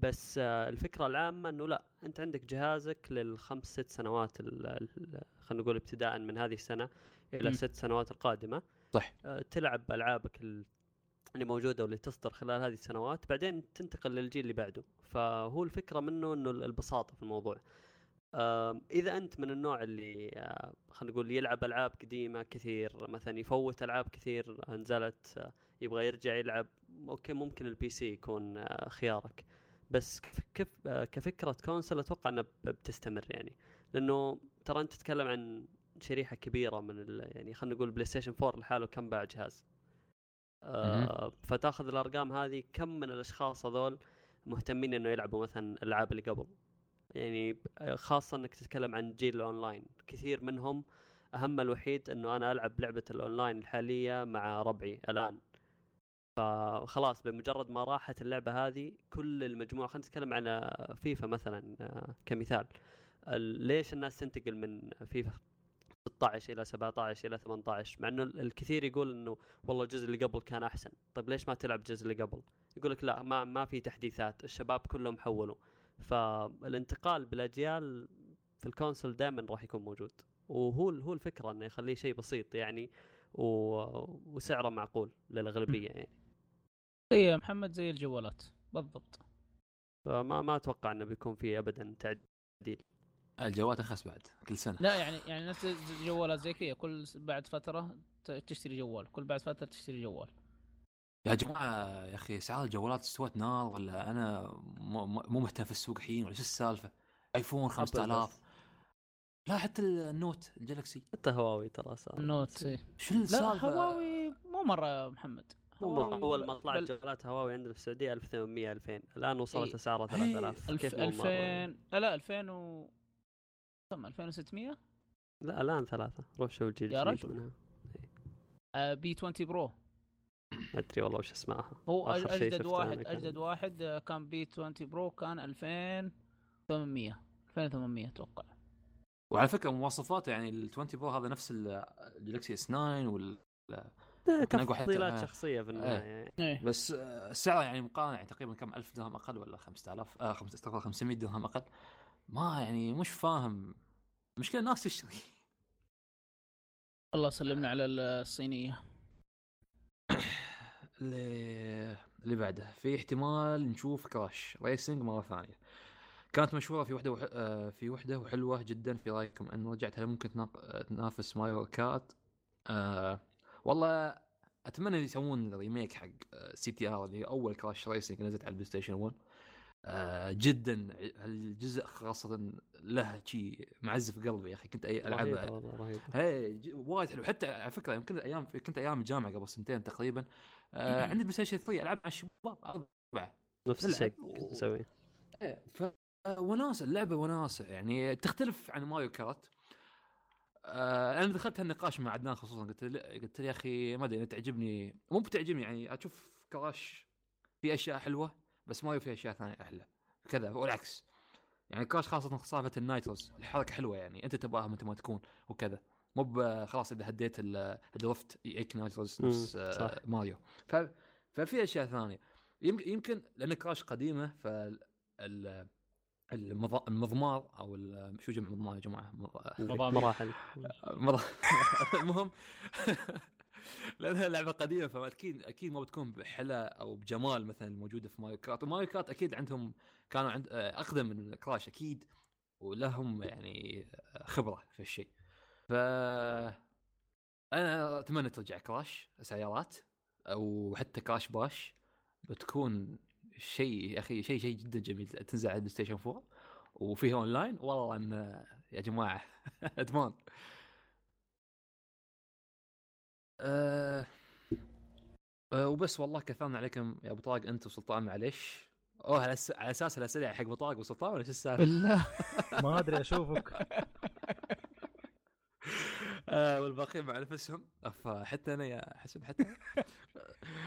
بس 0.00 0.38
آه 0.38 0.68
الفكرة 0.68 1.06
العامة 1.06 1.48
أنه 1.48 1.68
لا 1.68 1.84
أنت 2.04 2.20
عندك 2.20 2.44
جهازك 2.44 3.06
للخمس 3.10 3.66
ست 3.66 3.90
سنوات 3.90 4.38
خلينا 4.38 5.62
نقول 5.62 5.76
ابتداء 5.76 6.18
من 6.18 6.38
هذه 6.38 6.54
السنة 6.54 6.88
إلى. 7.34 7.52
ست 7.52 7.74
سنوات 7.74 8.10
القادمة. 8.10 8.62
صح 8.96 9.12
آه، 9.24 9.44
تلعب 9.50 9.92
العابك 9.92 10.40
ال- 10.40 10.64
اللي 11.34 11.44
موجودة 11.44 11.82
واللي 11.84 11.98
تصدر 11.98 12.30
خلال 12.30 12.62
هذه 12.62 12.72
السنوات 12.72 13.28
بعدين 13.28 13.72
تنتقل 13.74 14.10
للجيل 14.10 14.42
اللي 14.42 14.52
بعده. 14.52 14.82
فهو 15.02 15.64
الفكرة 15.64 16.00
منه 16.00 16.32
إنه 16.32 16.50
ال- 16.50 16.64
البساطة 16.64 17.14
في 17.14 17.22
الموضوع. 17.22 17.56
إذا 18.90 19.16
أنت 19.16 19.40
من 19.40 19.50
النوع 19.50 19.82
اللي 19.82 20.30
آه، 20.36 20.72
خلينا 20.90 21.12
نقول 21.12 21.30
يلعب 21.30 21.64
ألعاب 21.64 21.92
قديمة 22.02 22.42
كثير 22.42 23.10
مثلا 23.10 23.38
يفوت 23.38 23.82
ألعاب 23.82 24.08
كثير 24.08 24.56
نزلت 24.68 25.34
آه، 25.38 25.52
يبغى 25.80 26.06
يرجع 26.06 26.34
يلعب 26.34 26.66
okay 27.08 27.32
ممكن 27.32 27.66
ال 27.66 27.88
PC 27.88 28.12
يكون 28.12 28.64
خيارك. 28.88 29.44
بس 29.90 30.20
كف 30.20 30.40
كف 30.54 30.88
كفكرة 30.88 31.56
console 31.64 31.98
أتوقع 31.98 32.30
إنها 32.30 32.44
بتستمر 32.64 33.24
يعني. 33.30 33.52
لأنه 33.94 34.38
ترى 34.64 34.80
أنت 34.80 34.92
تتكلم 34.92 35.28
عن 35.28 35.66
شريحة 36.00 36.36
كبيرة 36.36 36.80
من 36.80 36.98
ال... 36.98 37.30
يعني 37.36 37.54
خلينا 37.54 37.76
نقول 37.76 37.90
بلاي 37.90 38.04
ستيشن 38.04 38.34
4 38.42 38.60
لحاله 38.60 38.86
كم 38.86 39.08
باع 39.10 39.24
جهاز. 39.24 39.64
آه 40.62 41.32
فتاخذ 41.42 41.88
الأرقام 41.88 42.32
هذه 42.32 42.62
كم 42.72 42.88
من 42.88 43.10
الأشخاص 43.10 43.66
هذول 43.66 43.98
مهتمين 44.46 44.94
إنه 44.94 45.08
يلعبوا 45.08 45.42
مثلا 45.42 45.72
الألعاب 45.72 46.10
اللي 46.12 46.22
قبل؟ 46.22 46.46
يعني 47.14 47.56
خاصة 47.94 48.36
إنك 48.36 48.54
تتكلم 48.54 48.94
عن 48.94 49.12
جيل 49.12 49.36
الأونلاين 49.36 49.84
كثير 50.06 50.44
منهم 50.44 50.84
أهم 51.34 51.60
الوحيد 51.60 52.10
إنه 52.10 52.36
أنا 52.36 52.52
ألعب 52.52 52.80
لعبة 52.80 53.02
الأونلاين 53.10 53.58
الحالية 53.58 54.24
مع 54.24 54.62
ربعي 54.62 55.00
الآن. 55.08 55.38
فخلاص 56.36 57.22
بمجرد 57.22 57.70
ما 57.70 57.84
راحت 57.84 58.22
اللعبة 58.22 58.66
هذه 58.66 58.92
كل 59.10 59.44
المجموعة 59.44 59.88
خلينا 59.88 60.06
نتكلم 60.06 60.34
على 60.34 60.76
فيفا 61.02 61.26
مثلا 61.26 61.76
آه، 61.80 62.14
كمثال. 62.26 62.66
ال- 63.28 63.60
ليش 63.66 63.92
الناس 63.92 64.16
تنتقل 64.16 64.54
من 64.56 64.90
فيفا؟ 65.06 65.32
16 66.08 66.52
إلى 66.52 66.64
17 66.64 67.28
إلى 67.28 67.38
18 67.38 67.96
مع 68.00 68.08
إنه 68.08 68.22
ال- 68.22 68.40
الكثير 68.40 68.84
يقول 68.84 69.12
إنه 69.12 69.36
والله 69.64 69.82
الجزء 69.84 70.04
اللي 70.04 70.24
قبل 70.24 70.40
كان 70.40 70.62
أحسن. 70.62 70.90
طيب 71.14 71.28
ليش 71.30 71.48
ما 71.48 71.54
تلعب 71.54 71.78
الجزء 71.78 72.02
اللي 72.02 72.22
قبل؟ 72.22 72.42
يقول 72.76 72.90
لك 72.90 73.04
لا 73.04 73.22
ما 73.22 73.44
ما 73.44 73.64
في 73.64 73.80
تحديثات 73.80 74.44
الشباب 74.44 74.80
كلهم 74.80 75.18
حولوا. 75.18 75.54
فالانتقال 75.98 77.24
بالأجيال 77.26 78.08
في 78.58 78.66
الكونسول 78.66 79.16
دائما 79.16 79.46
راح 79.50 79.64
يكون 79.64 79.82
موجود. 79.82 80.10
وهو 80.48 80.90
هو 80.90 81.12
الفكرة 81.12 81.50
إنه 81.50 81.64
يخليه 81.64 81.94
شيء 81.94 82.14
بسيط 82.14 82.54
يعني 82.54 82.90
و... 83.34 83.44
وسعره 84.34 84.68
معقول 84.68 85.10
للأغلبية 85.30 85.88
يعني. 85.88 86.08
زي 87.12 87.36
محمد 87.36 87.72
زي 87.72 87.90
الجوالات. 87.90 88.42
بالضبط. 88.72 89.18
فما 90.04 90.42
ما 90.42 90.56
أتوقع 90.56 90.92
إنه 90.92 91.04
بيكون 91.04 91.34
في 91.34 91.58
ابدا 91.58 91.94
تعديل. 91.98 92.82
الجوالات 93.40 93.78
أرخص 93.80 94.02
بعد 94.02 94.22
كل 94.48 94.58
سنة 94.58 94.76
لا 94.80 94.94
يعني 94.96 95.18
يعني 95.26 95.46
نفس 95.48 95.64
الجوالات 96.00 96.40
زي 96.40 96.52
كذا 96.52 96.72
كل 96.72 97.04
بعد 97.14 97.46
فترة 97.46 97.96
ت- 98.24 98.30
تشتري 98.30 98.76
جوال 98.78 99.12
كل 99.12 99.24
بعد 99.24 99.40
فترة 99.40 99.66
تشتري 99.66 100.02
جوال 100.02 100.28
يا 101.26 101.34
جماعة 101.34 102.04
يا 102.06 102.14
أخي 102.14 102.36
اسعار 102.36 102.64
الجوالات 102.64 103.00
استوت 103.00 103.36
نار 103.36 103.66
ولا 103.66 104.10
أنا 104.10 104.50
مو 104.80 105.06
مهتم 105.40 105.64
في 105.64 105.70
السوق 105.70 105.96
الحين 105.96 106.24
ولا 106.24 106.34
شو 106.34 106.40
السالفة؟ 106.40 106.90
ايفون 107.36 107.68
5000 107.68 108.40
لا 109.48 109.58
حتى 109.58 109.82
ال 109.82 109.96
Note 109.96 110.52
ال 110.56 110.63
Galaxy 110.63 111.02
حتى 111.12 111.30
هواوي 111.30 111.68
ترى 111.68 111.92
اسعار 111.92 112.18
ال 112.20 112.26
Note. 112.26 112.58
شو 112.96 113.22
السالفه؟ 113.22 113.68
هواوي 113.68 114.28
مو 114.28 114.62
مرة 114.62 114.86
يا 114.86 115.08
محمد 115.08 115.52
أول 115.82 116.46
ما 116.46 116.54
طلعت 116.54 116.78
بل- 116.82 116.86
جوالات 116.86 117.26
هواوي 117.26 117.52
عندنا 117.52 117.72
في 117.72 117.78
السعودية 117.78 118.12
1800 118.12 118.72
2000 118.72 119.00
الآن 119.16 119.40
وصلت. 119.40 119.74
اسعارها 119.74 120.04
إيه. 120.14 120.32
3000 120.32 120.70
ألف 120.70 120.80
كيف 120.80 120.94
مو 120.94 121.00
مرة؟ 121.10 121.28
2000 121.28 121.76
لا 121.92 122.00
لا 122.00 122.14
2000 122.14 122.50
و 122.50 122.90
كم 123.90 124.06
2600 124.06 124.78
لا 125.42 125.60
الآن 125.60 125.86
ثلاثة. 125.86 126.24
روح 126.40 126.50
شوف 126.50 126.68
الجيل 126.68 126.92
يا 126.92 127.02
رجل. 127.02 127.28
منها 127.34 127.50
آه، 128.74 128.94
بي 128.94 129.14
20 129.18 129.32
برو. 129.48 129.70
ما 130.74 130.80
أدري 130.80 131.02
والله 131.02 131.18
وش 131.18 131.32
اسمائها 131.32 131.70
هو 131.88 132.08
أجدد 132.10 132.66
واحد 132.66 132.98
أجدد 133.06 133.36
واحد 133.36 133.82
آه، 133.82 133.98
كان 133.98 134.28
P20 134.28 134.48
Pro 134.52 135.10
كان 135.10 135.38
2800 135.38 137.20
2800 137.48 138.06
أتوقع. 138.06 138.44
وعلى 139.32 139.48
فكرة 139.48 139.70
مواصفاته 139.70 140.30
يعني 140.30 140.48
ال 140.48 140.70
20 140.72 140.88
Pro 140.94 141.10
هذا 141.10 141.28
نفس 141.28 141.50
ال- 141.50 141.84
ال 142.16 142.54
Galaxy 142.54 142.66
S9 142.66 143.08
وال 143.08 143.38
تفضيلات. 144.48 145.18
شخصية 145.20 145.62
في 145.62 145.70
النهاية. 145.70 146.02
يعني. 146.02 146.32
إيه. 146.38 146.62
بس 146.62 146.90
آه، 146.92 147.32
سعره 147.32 147.62
يعني 147.64 147.80
مقارنة 147.80 148.14
يعني 148.16 148.26
تقريبا 148.28 148.54
كم؟ 148.54 148.74
1000 148.74 148.96
درهم 148.96 149.14
أقل 149.16 149.38
ولا 149.38 149.56
5000 149.56 150.22
آه 150.22 150.32
خمس- 150.32 150.54
أستغفر 150.54 150.76
الله، 150.76 150.84
500 150.84 151.16
درهم 151.16 151.44
أقل. 151.44 151.62
ما 152.28 152.60
يعني 152.62 152.92
مش 152.92 153.08
فاهم. 153.08 153.74
المشكلة 154.36 154.60
الناس 154.60 154.82
تشتري 154.82 155.16
الله 157.14 157.30
سلمنا 157.30 157.68
على 157.68 157.84
الصينية. 157.84 158.82
اللي 161.00 161.96
اللي 162.24 162.36
بعده. 162.36 162.72
في 162.82 162.96
احتمال 162.96 163.70
نشوف 163.70 164.06
Crash 164.06 164.58
Racing 164.62 165.02
مرة 165.02 165.20
ثانية. 165.22 165.58
كانت 166.32 166.54
مشهورة 166.54 166.84
في 166.84 166.94
وحدة 166.94 167.10
وح... 167.12 167.20
آه، 167.32 167.70
في 167.70 167.90
وحدة 167.90 168.18
وحلوة 168.18 168.62
جدا. 168.62 168.96
في 168.96 169.10
رأيكم 169.10 169.48
أن 169.48 169.66
رجعت 169.66 169.98
هل 169.98 170.06
ممكن 170.06 170.30
تناق... 170.30 170.56
آه، 170.64 170.82
تنافس 170.82 171.36
Mario 171.36 171.66
Kart؟ 171.66 172.12
آه... 172.66 173.20
والله 173.64 174.14
أتمنى 174.66 174.96
يسوون 174.96 175.54
remake 175.54 175.92
حق 175.92 176.08
CTR 176.54 177.04
اللي 177.04 177.24
أول 177.24 177.54
Crash 177.54 177.88
Racing 177.88 178.22
نزلت 178.22 178.42
على 178.42 178.48
ال 178.48 178.64
PlayStation 178.64 178.92
1 178.92 179.14
آه 179.14 179.25
جدا 180.32 180.88
الجزء 181.24 181.84
خاصة 181.86 182.52
له 182.80 183.20
شيء 183.24 183.68
معزة 183.82 184.19
ف 184.19 184.28
قلبي 184.28 184.50
يا 184.50 184.54
أخي 184.54 184.68
كنت 184.68 184.84
العبها 184.86 185.44
ج- 186.52 186.72
وايد 186.74 187.10
حلو. 187.10 187.24
حتى 187.24 187.46
على 187.46 187.70
فكرة 187.70 187.94
يمكن 187.94 188.18
أيام 188.18 188.46
كنت 188.66 188.78
أيام 188.78 189.00
الجامعة 189.00 189.32
قبل 189.34 189.48
سنتين 189.48 189.84
تقريبا 189.84 190.24
آه 190.74 191.02
عندي 191.06 191.22
PlayStation 191.24 191.56
3 191.56 191.82
ألعب 191.82 191.96
مع 192.04 192.06
الشباب 192.06 192.58
أربعة. 192.64 193.34
نفس. 193.66 193.84
الشيء 193.84 194.08
كنت 194.08 194.50
اسويه 194.52 194.88
ف 195.74 195.84
وناسة 196.28 196.84
اللعبة 196.84 197.16
وناسة 197.16 197.64
يعني 197.64 198.16
تختلف 198.16 198.70
عن 198.70 198.84
Mario 198.84 199.10
Kart. 199.10 199.50
آه 200.64 201.18
أنا 201.24 201.32
دخلت 201.32 201.60
هالنقاش 201.60 202.00
مع 202.00 202.12
عدنان 202.12 202.34
خصوصا 202.34 202.64
قلت 202.64 202.84
له 202.84 203.00
قلت 203.00 203.40
له 203.40 203.46
يا 203.46 203.50
أخي 203.50 203.96
ما 203.96 204.04
أدري 204.04 204.26
تعجبني 204.26 204.96
مو 205.10 205.18
بتعجبني 205.20 205.62
يعني 205.62 205.94
أشوف 205.94 206.26
Crash 206.52 207.06
في 207.60 207.74
أشياء 207.74 207.98
حلوة. 207.98 208.45
بس 208.66 208.84
ما 208.84 208.98
في 208.98 209.12
أشياء 209.12 209.34
ثانية 209.34 209.56
أحلى. 209.60 209.86
كذا 210.28 210.50
والعكس. 210.50 211.04
يعني 211.70 211.84
Crash 211.84 212.08
خاصة 212.08 212.38
سالفة 212.38 212.70
ال 212.76 212.84
nitros 212.84 213.32
الحركة 213.38 213.74
حلوة 213.74 213.96
يعني. 213.96 214.24
أنت 214.24 214.34
تبغاها 214.36 214.66
متى 214.66 214.84
ما 214.84 214.94
تكون 214.94 215.20
وكذا. 215.48 215.80
مو 216.16 216.66
خلاص 216.66 216.92
إذا 216.92 217.08
هديت 217.08 217.38
ال- 217.38 217.78
ال 217.96 218.03
drift 218.03 218.38
يجيك 218.44 218.76
nitros 218.76 219.18
نفس 219.22 219.56
آه،. 219.56 220.00
ماريو. 220.04 220.36
ف 220.66 220.76
ففي 221.32 221.62
أشياء 221.62 221.86
ثانية. 221.86 222.18
يمكن 222.62 222.88
يمكن 222.90 223.22
لأن 223.36 223.54
Crash 223.54 223.82
قديمة 223.82 224.26
فال 224.26 224.78
ال- 225.20 225.66
المض- 226.32 226.88
المضمار 226.88 227.50
أو 227.58 227.74
ال- 227.74 228.16
شو 228.20 228.32
جمع 228.32 228.48
مضمار 228.50 228.74
يا 228.74 228.80
جماعة؟ 228.80 229.10
مراحل. 229.90 230.32
المهم. 232.00 232.30
لانها 234.00 234.28
لعبة 234.28 234.52
قديمة 234.52 234.86
فاكيد 234.86 235.42
أكيد 235.42 235.72
ما 235.72 235.80
بتكون 235.80 236.12
بحلا 236.12 236.80
أو 236.80 236.96
بجمال 236.96 237.46
مثلا 237.46 237.68
الموجوده 237.68 238.08
في 238.08 238.22
Mario 238.22 238.38
Kart. 238.38 238.62
و 238.62 238.66
Mario 238.66 238.86
Kart 238.88 239.10
أكيد 239.10 239.34
عندهم 239.34 239.74
كانوا 240.10 240.30
عند 240.30 240.48
آه، 240.50 240.80
أقدم 240.80 241.06
من 241.06 241.34
Crash 241.34 241.68
أكيد 241.68 242.04
ولهم 242.60 243.22
يعني 243.22 243.86
خبرة 244.24 244.62
في 244.76 244.80
الشيء. 244.80 245.10
ف 245.68 245.72
أنا 247.52 247.98
أتمنى 248.00 248.30
ترجع 248.30 248.58
Crash 248.58 249.10
سيارات 249.22 249.76
أو 250.26 250.74
حتى 250.76 251.00
Crash 251.00 251.28
Bash. 251.28 251.76
بتكون 252.24 252.98
شيء 253.38 253.90
يا 253.90 253.98
أخي 253.98 254.22
شيء 254.22 254.38
شيء 254.40 254.56
جدا 254.56 254.78
جميل. 254.78 255.06
تنزل 255.08 255.48
على 255.48 255.56
ال 255.56 255.70
PlayStation 255.70 255.94
4 255.94 256.22
وفيها 256.74 257.14
اون 257.16 257.32
لاين 257.32 257.56
والله 257.60 257.96
إن 257.96 258.12
يا 258.72 258.80
جماعة 258.80 259.24
أدمان. 259.78 260.12
أه 263.40 264.06
أه 265.52 265.68
وبس 265.68 266.00
والله 266.00 266.20
كثرنا 266.20 266.58
عليكم 266.58 266.96
يا 267.02 267.10
أبو 267.10 267.20
طارق. 267.20 267.46
أنت 267.46 267.66
وسلطان 267.66 268.02
معليش. 268.02 268.66
أوه 269.04 269.22
على, 269.22 269.32
أساس 269.32 269.98
الأسئلة 269.98 270.32
حق 270.32 270.40
أبو 270.40 270.54
طارق 270.54 270.78
وسلطان 270.78 271.12
ولا 271.12 271.22
شو 271.22 271.30
السالفة؟ 271.30 271.64
بالله. 271.64 272.06
ما 272.62 272.78
أدري 272.78 273.00
أشوفك. 273.00 273.52
آه 276.28 276.60
والباقيين 276.60 277.04
مع 277.04 277.18
نفسهم 277.18 277.64
أف 277.84 278.08
حتى 278.08 278.54
أنا 278.54 278.66
يا 278.66 278.98
حسن 278.98 279.24
حتى 279.24 279.44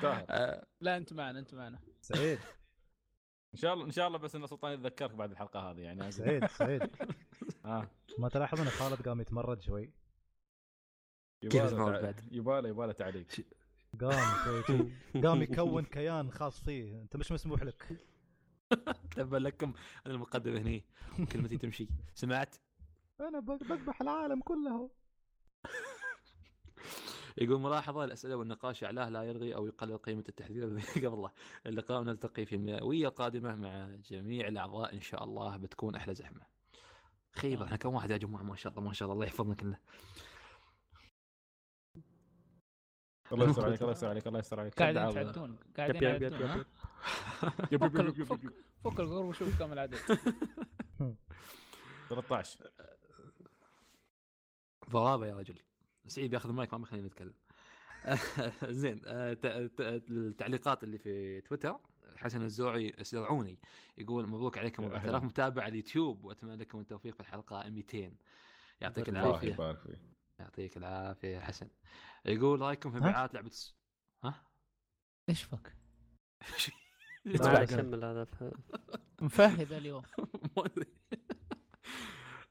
آه 0.04 0.66
لا 0.82 0.98
أنت 0.98 1.14
معنا 1.14 1.40
أنت 1.40 1.56
معنا. 1.56 1.80
سعيد. 2.02 2.40
إن 3.54 3.60
شاء 3.60 3.74
الله 3.74 3.86
إن 3.86 3.92
شاء 3.92 4.08
الله 4.08 4.18
بس 4.20 4.36
إن 4.36 4.48
سلطان 4.48 4.74
يتذكرك 4.74 5.12
بعد 5.12 5.32
الحلقة 5.32 5.60
هذه 5.60 5.80
يعني. 5.82 6.12
سعيد 6.12 6.46
سعيد. 6.46 6.90
آه. 7.66 7.88
ما 8.20 8.30
تلاحظ 8.30 8.62
إن 8.62 8.70
خالد 8.70 9.08
قام 9.08 9.22
يتمرد 9.22 9.62
شوي؟ 9.62 9.92
كيف 11.42 11.74
بعد؟ 11.74 12.22
يباله 12.32 12.70
يباله 12.70 12.92
تعليق. 12.92 13.28
قام. 14.02 14.92
قام 15.26 15.42
يكون 15.42 15.84
كيان 15.84 16.32
خاص 16.32 16.64
فيه. 16.64 17.02
أنت 17.02 17.16
مش 17.16 17.32
مسموح 17.32 17.64
لك. 17.64 17.88
تبا 19.16 19.38
لكم 19.38 19.74
أنا 20.06 20.14
المقدم 20.14 20.56
هني 20.56 20.84
كلمتي 21.32 21.58
تمشي. 21.58 21.88
سمعت؟ 22.16 22.56
أنا 23.22 23.40
بذبح 23.40 24.02
العالم 24.02 24.42
كله. 24.42 24.90
يقول 27.38 27.62
ملاحظة 27.62 28.04
الأسئلة 28.04 28.36
والنقاش 28.36 28.84
أعلاه 28.84 29.10
لا 29.10 29.24
يلغي 29.24 29.56
أو 29.56 29.68
يقلل 29.68 29.98
قيمة 29.98 30.24
التحذير 30.30 30.80
قبله 30.96 31.32
اللقاء 31.66 32.04
نلتقي 32.04 32.46
في 32.46 32.56
المئوية 32.56 33.08
القادمة 33.08 33.56
مع 33.56 33.90
جميع 34.10 34.48
الأعضاء 34.48 34.94
إن 34.94 35.02
شاء 35.02 35.24
الله 35.24 35.58
بتكون 35.58 35.96
أحلى 35.96 36.14
زحمة. 36.14 36.42
خيبة 37.32 37.66
إحنا 37.66 37.78
كم 37.78 37.94
واحد 37.94 38.12
يا 38.12 38.18
جماعة؟ 38.18 38.44
ما 38.44 38.56
شاء 38.56 38.74
الله 38.74 38.84
ما 38.84 38.94
شاء 38.94 39.06
الله 39.06 39.14
الله 39.14 39.26
يحفظنا 39.26 39.56
كلنا. 39.56 39.80
الله 43.32 43.50
يستر 43.50 43.66
عليك 43.66 43.82
الله 43.82 43.92
يستر 43.92 44.10
عليك 44.10 44.28
الله 44.28 44.40
يستر 44.40 44.60
عليك. 44.60 44.74
قاعدين 44.74 45.12
شد 45.12 45.18
عضله. 45.18 45.32
تعدون 45.32 45.58
قاعدين 45.78 46.04
يب- 47.72 47.84
فك 48.26 48.40
فك 48.84 49.00
الغرب 49.00 49.26
وشوف 49.26 49.60
كم 49.60 49.74
العدد. 49.74 49.98
13 52.10 52.72
ضرابة 54.90 55.28
يا 55.28 55.36
رجل. 55.36 55.56
سعيد 56.08 56.30
بياخذ 56.32 56.50
المايك 56.50 56.74
ما 56.74 56.80
بيخليني 56.80 57.08
نتكلم. 57.08 57.34
زين 58.64 59.02
آه، 59.06 59.34
ت- 59.34 59.48
ت- 59.48 59.82
التعليقات 60.10 60.84
اللي 60.84 60.98
في 60.98 61.42
تويتر. 61.42 61.80
حسن 62.18 62.42
الزوعي 62.42 62.94
الزرعوني 63.00 63.60
يقول 63.98 64.28
مبروك 64.28 64.58
عليكم 64.58 64.84
يا 64.84 64.88
4000 64.88 65.16
أهلا. 65.16 65.26
متابع 65.26 65.64
على 65.64 65.70
اليوتيوب 65.72 66.26
وأتمنى 66.26 66.56
لكم 66.56 66.80
التوفيق 66.80 67.14
في 67.14 67.20
الحلقة 67.20 67.70
200 67.70 68.12
يعطيك 68.82 69.10
الله 69.10 69.20
الله 69.20 69.30
العافيه 69.30 69.54
يبارك 69.54 69.80
فيك. 69.80 70.00
يعطيك 70.40 70.78
العافية 70.78 71.28
يا 71.28 71.40
حسن 71.40 71.70
يقول 72.26 72.62
رايكم 72.62 72.92
في؟ 72.92 72.98
مبيعات 72.98 73.34
لعبة 73.34 73.50
س... 73.50 73.78
ها؟ 74.24 74.46
إيش 75.30 75.44
فك؟ 75.44 75.76
يكمل 77.26 78.06
هذا 78.06 78.28
مفهد 79.22 79.74
اليوم. 79.74 80.02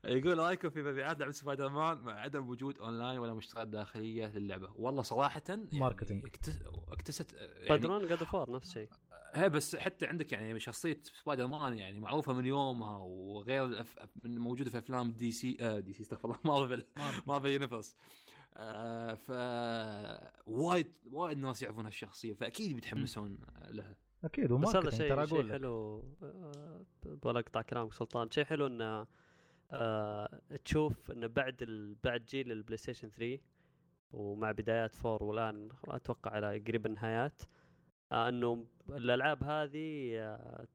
يقول 0.04 0.38
رايكم 0.38 0.70
في 0.70 0.82
مبيعات 0.82 1.20
لعبة 1.20 1.32
سبايدر 1.32 1.68
مان 1.68 1.98
مع 1.98 2.20
عدم 2.20 2.48
وجود 2.48 2.78
أونلاين 2.78 3.18
ولا 3.18 3.34
مشتريات 3.34 3.68
داخلية 3.68 4.26
للعبة 4.26 4.70
والله 4.76 5.02
صراحة 5.02 5.42
يعني 5.48 5.68
marketing. 5.72 6.24
اكتس... 6.26 6.58
اكتست 6.88 7.32
يعني 7.32 7.64
Spider-Man 7.66 7.88
God 7.88 8.06
of 8.06 8.24
War 8.24 8.50
نفس 8.50 8.68
الشيء 8.68 8.88
هي 9.34 9.48
بس 9.48 9.76
حتى 9.76 10.06
عندك 10.06 10.32
يعني 10.32 10.60
شخصية 10.60 11.00
سبايدر 11.04 11.46
مان 11.46 11.78
يعني 11.78 12.00
معروفة 12.00 12.32
من 12.32 12.46
يومها 12.46 12.96
وغير 12.98 13.64
الأف... 13.64 13.98
من 14.24 14.38
موجودة 14.38 14.70
في 14.70 14.78
أفلام 14.78 15.12
DC 15.12 15.56
آه 15.60 15.78
DC 15.80 16.02
استغفر 16.02 16.28
الله 16.28 16.40
Marvel 16.60 16.84
Marvel. 17.26 17.48
Universe. 17.48 17.96
آه 18.56 19.14
ف 19.14 19.30
وايد 20.46 20.92
وايد 21.12 21.38
ناس 21.38 21.62
يعرفون 21.62 21.84
هالشخصية 21.84 22.34
فأكيد 22.34 22.74
بيتحمسون 22.74 23.38
لها. 23.68 23.96
أكيد 24.24 24.52
بس 24.52 24.76
هذا 24.76 24.90
شيء 24.90 25.52
حلو 25.52 26.04
آه، 26.22 26.84
ولا 27.24 27.40
اقطع 27.40 27.62
كلامك 27.62 27.92
سلطان. 27.92 28.30
شيء 28.30 28.44
حلو 28.44 28.66
انه 28.66 29.06
آه 29.72 30.40
تشوف 30.64 31.10
انه 31.10 31.26
بعد 31.26 31.62
ال... 31.62 31.94
بعد 32.04 32.24
جيل 32.24 32.52
ال 32.52 32.76
PlayStation 32.76 33.08
3 33.10 33.38
ومع 34.12 34.52
بدايات 34.52 34.96
4 35.06 35.22
والآن 35.22 35.68
أتوقع 35.88 36.30
على 36.30 36.58
قريب 36.58 36.86
النهايات 36.86 37.42
آه 37.42 37.67
إنه 38.12 38.66
الألعاب 38.88 39.44
هذه 39.44 40.18
آه 40.18 40.66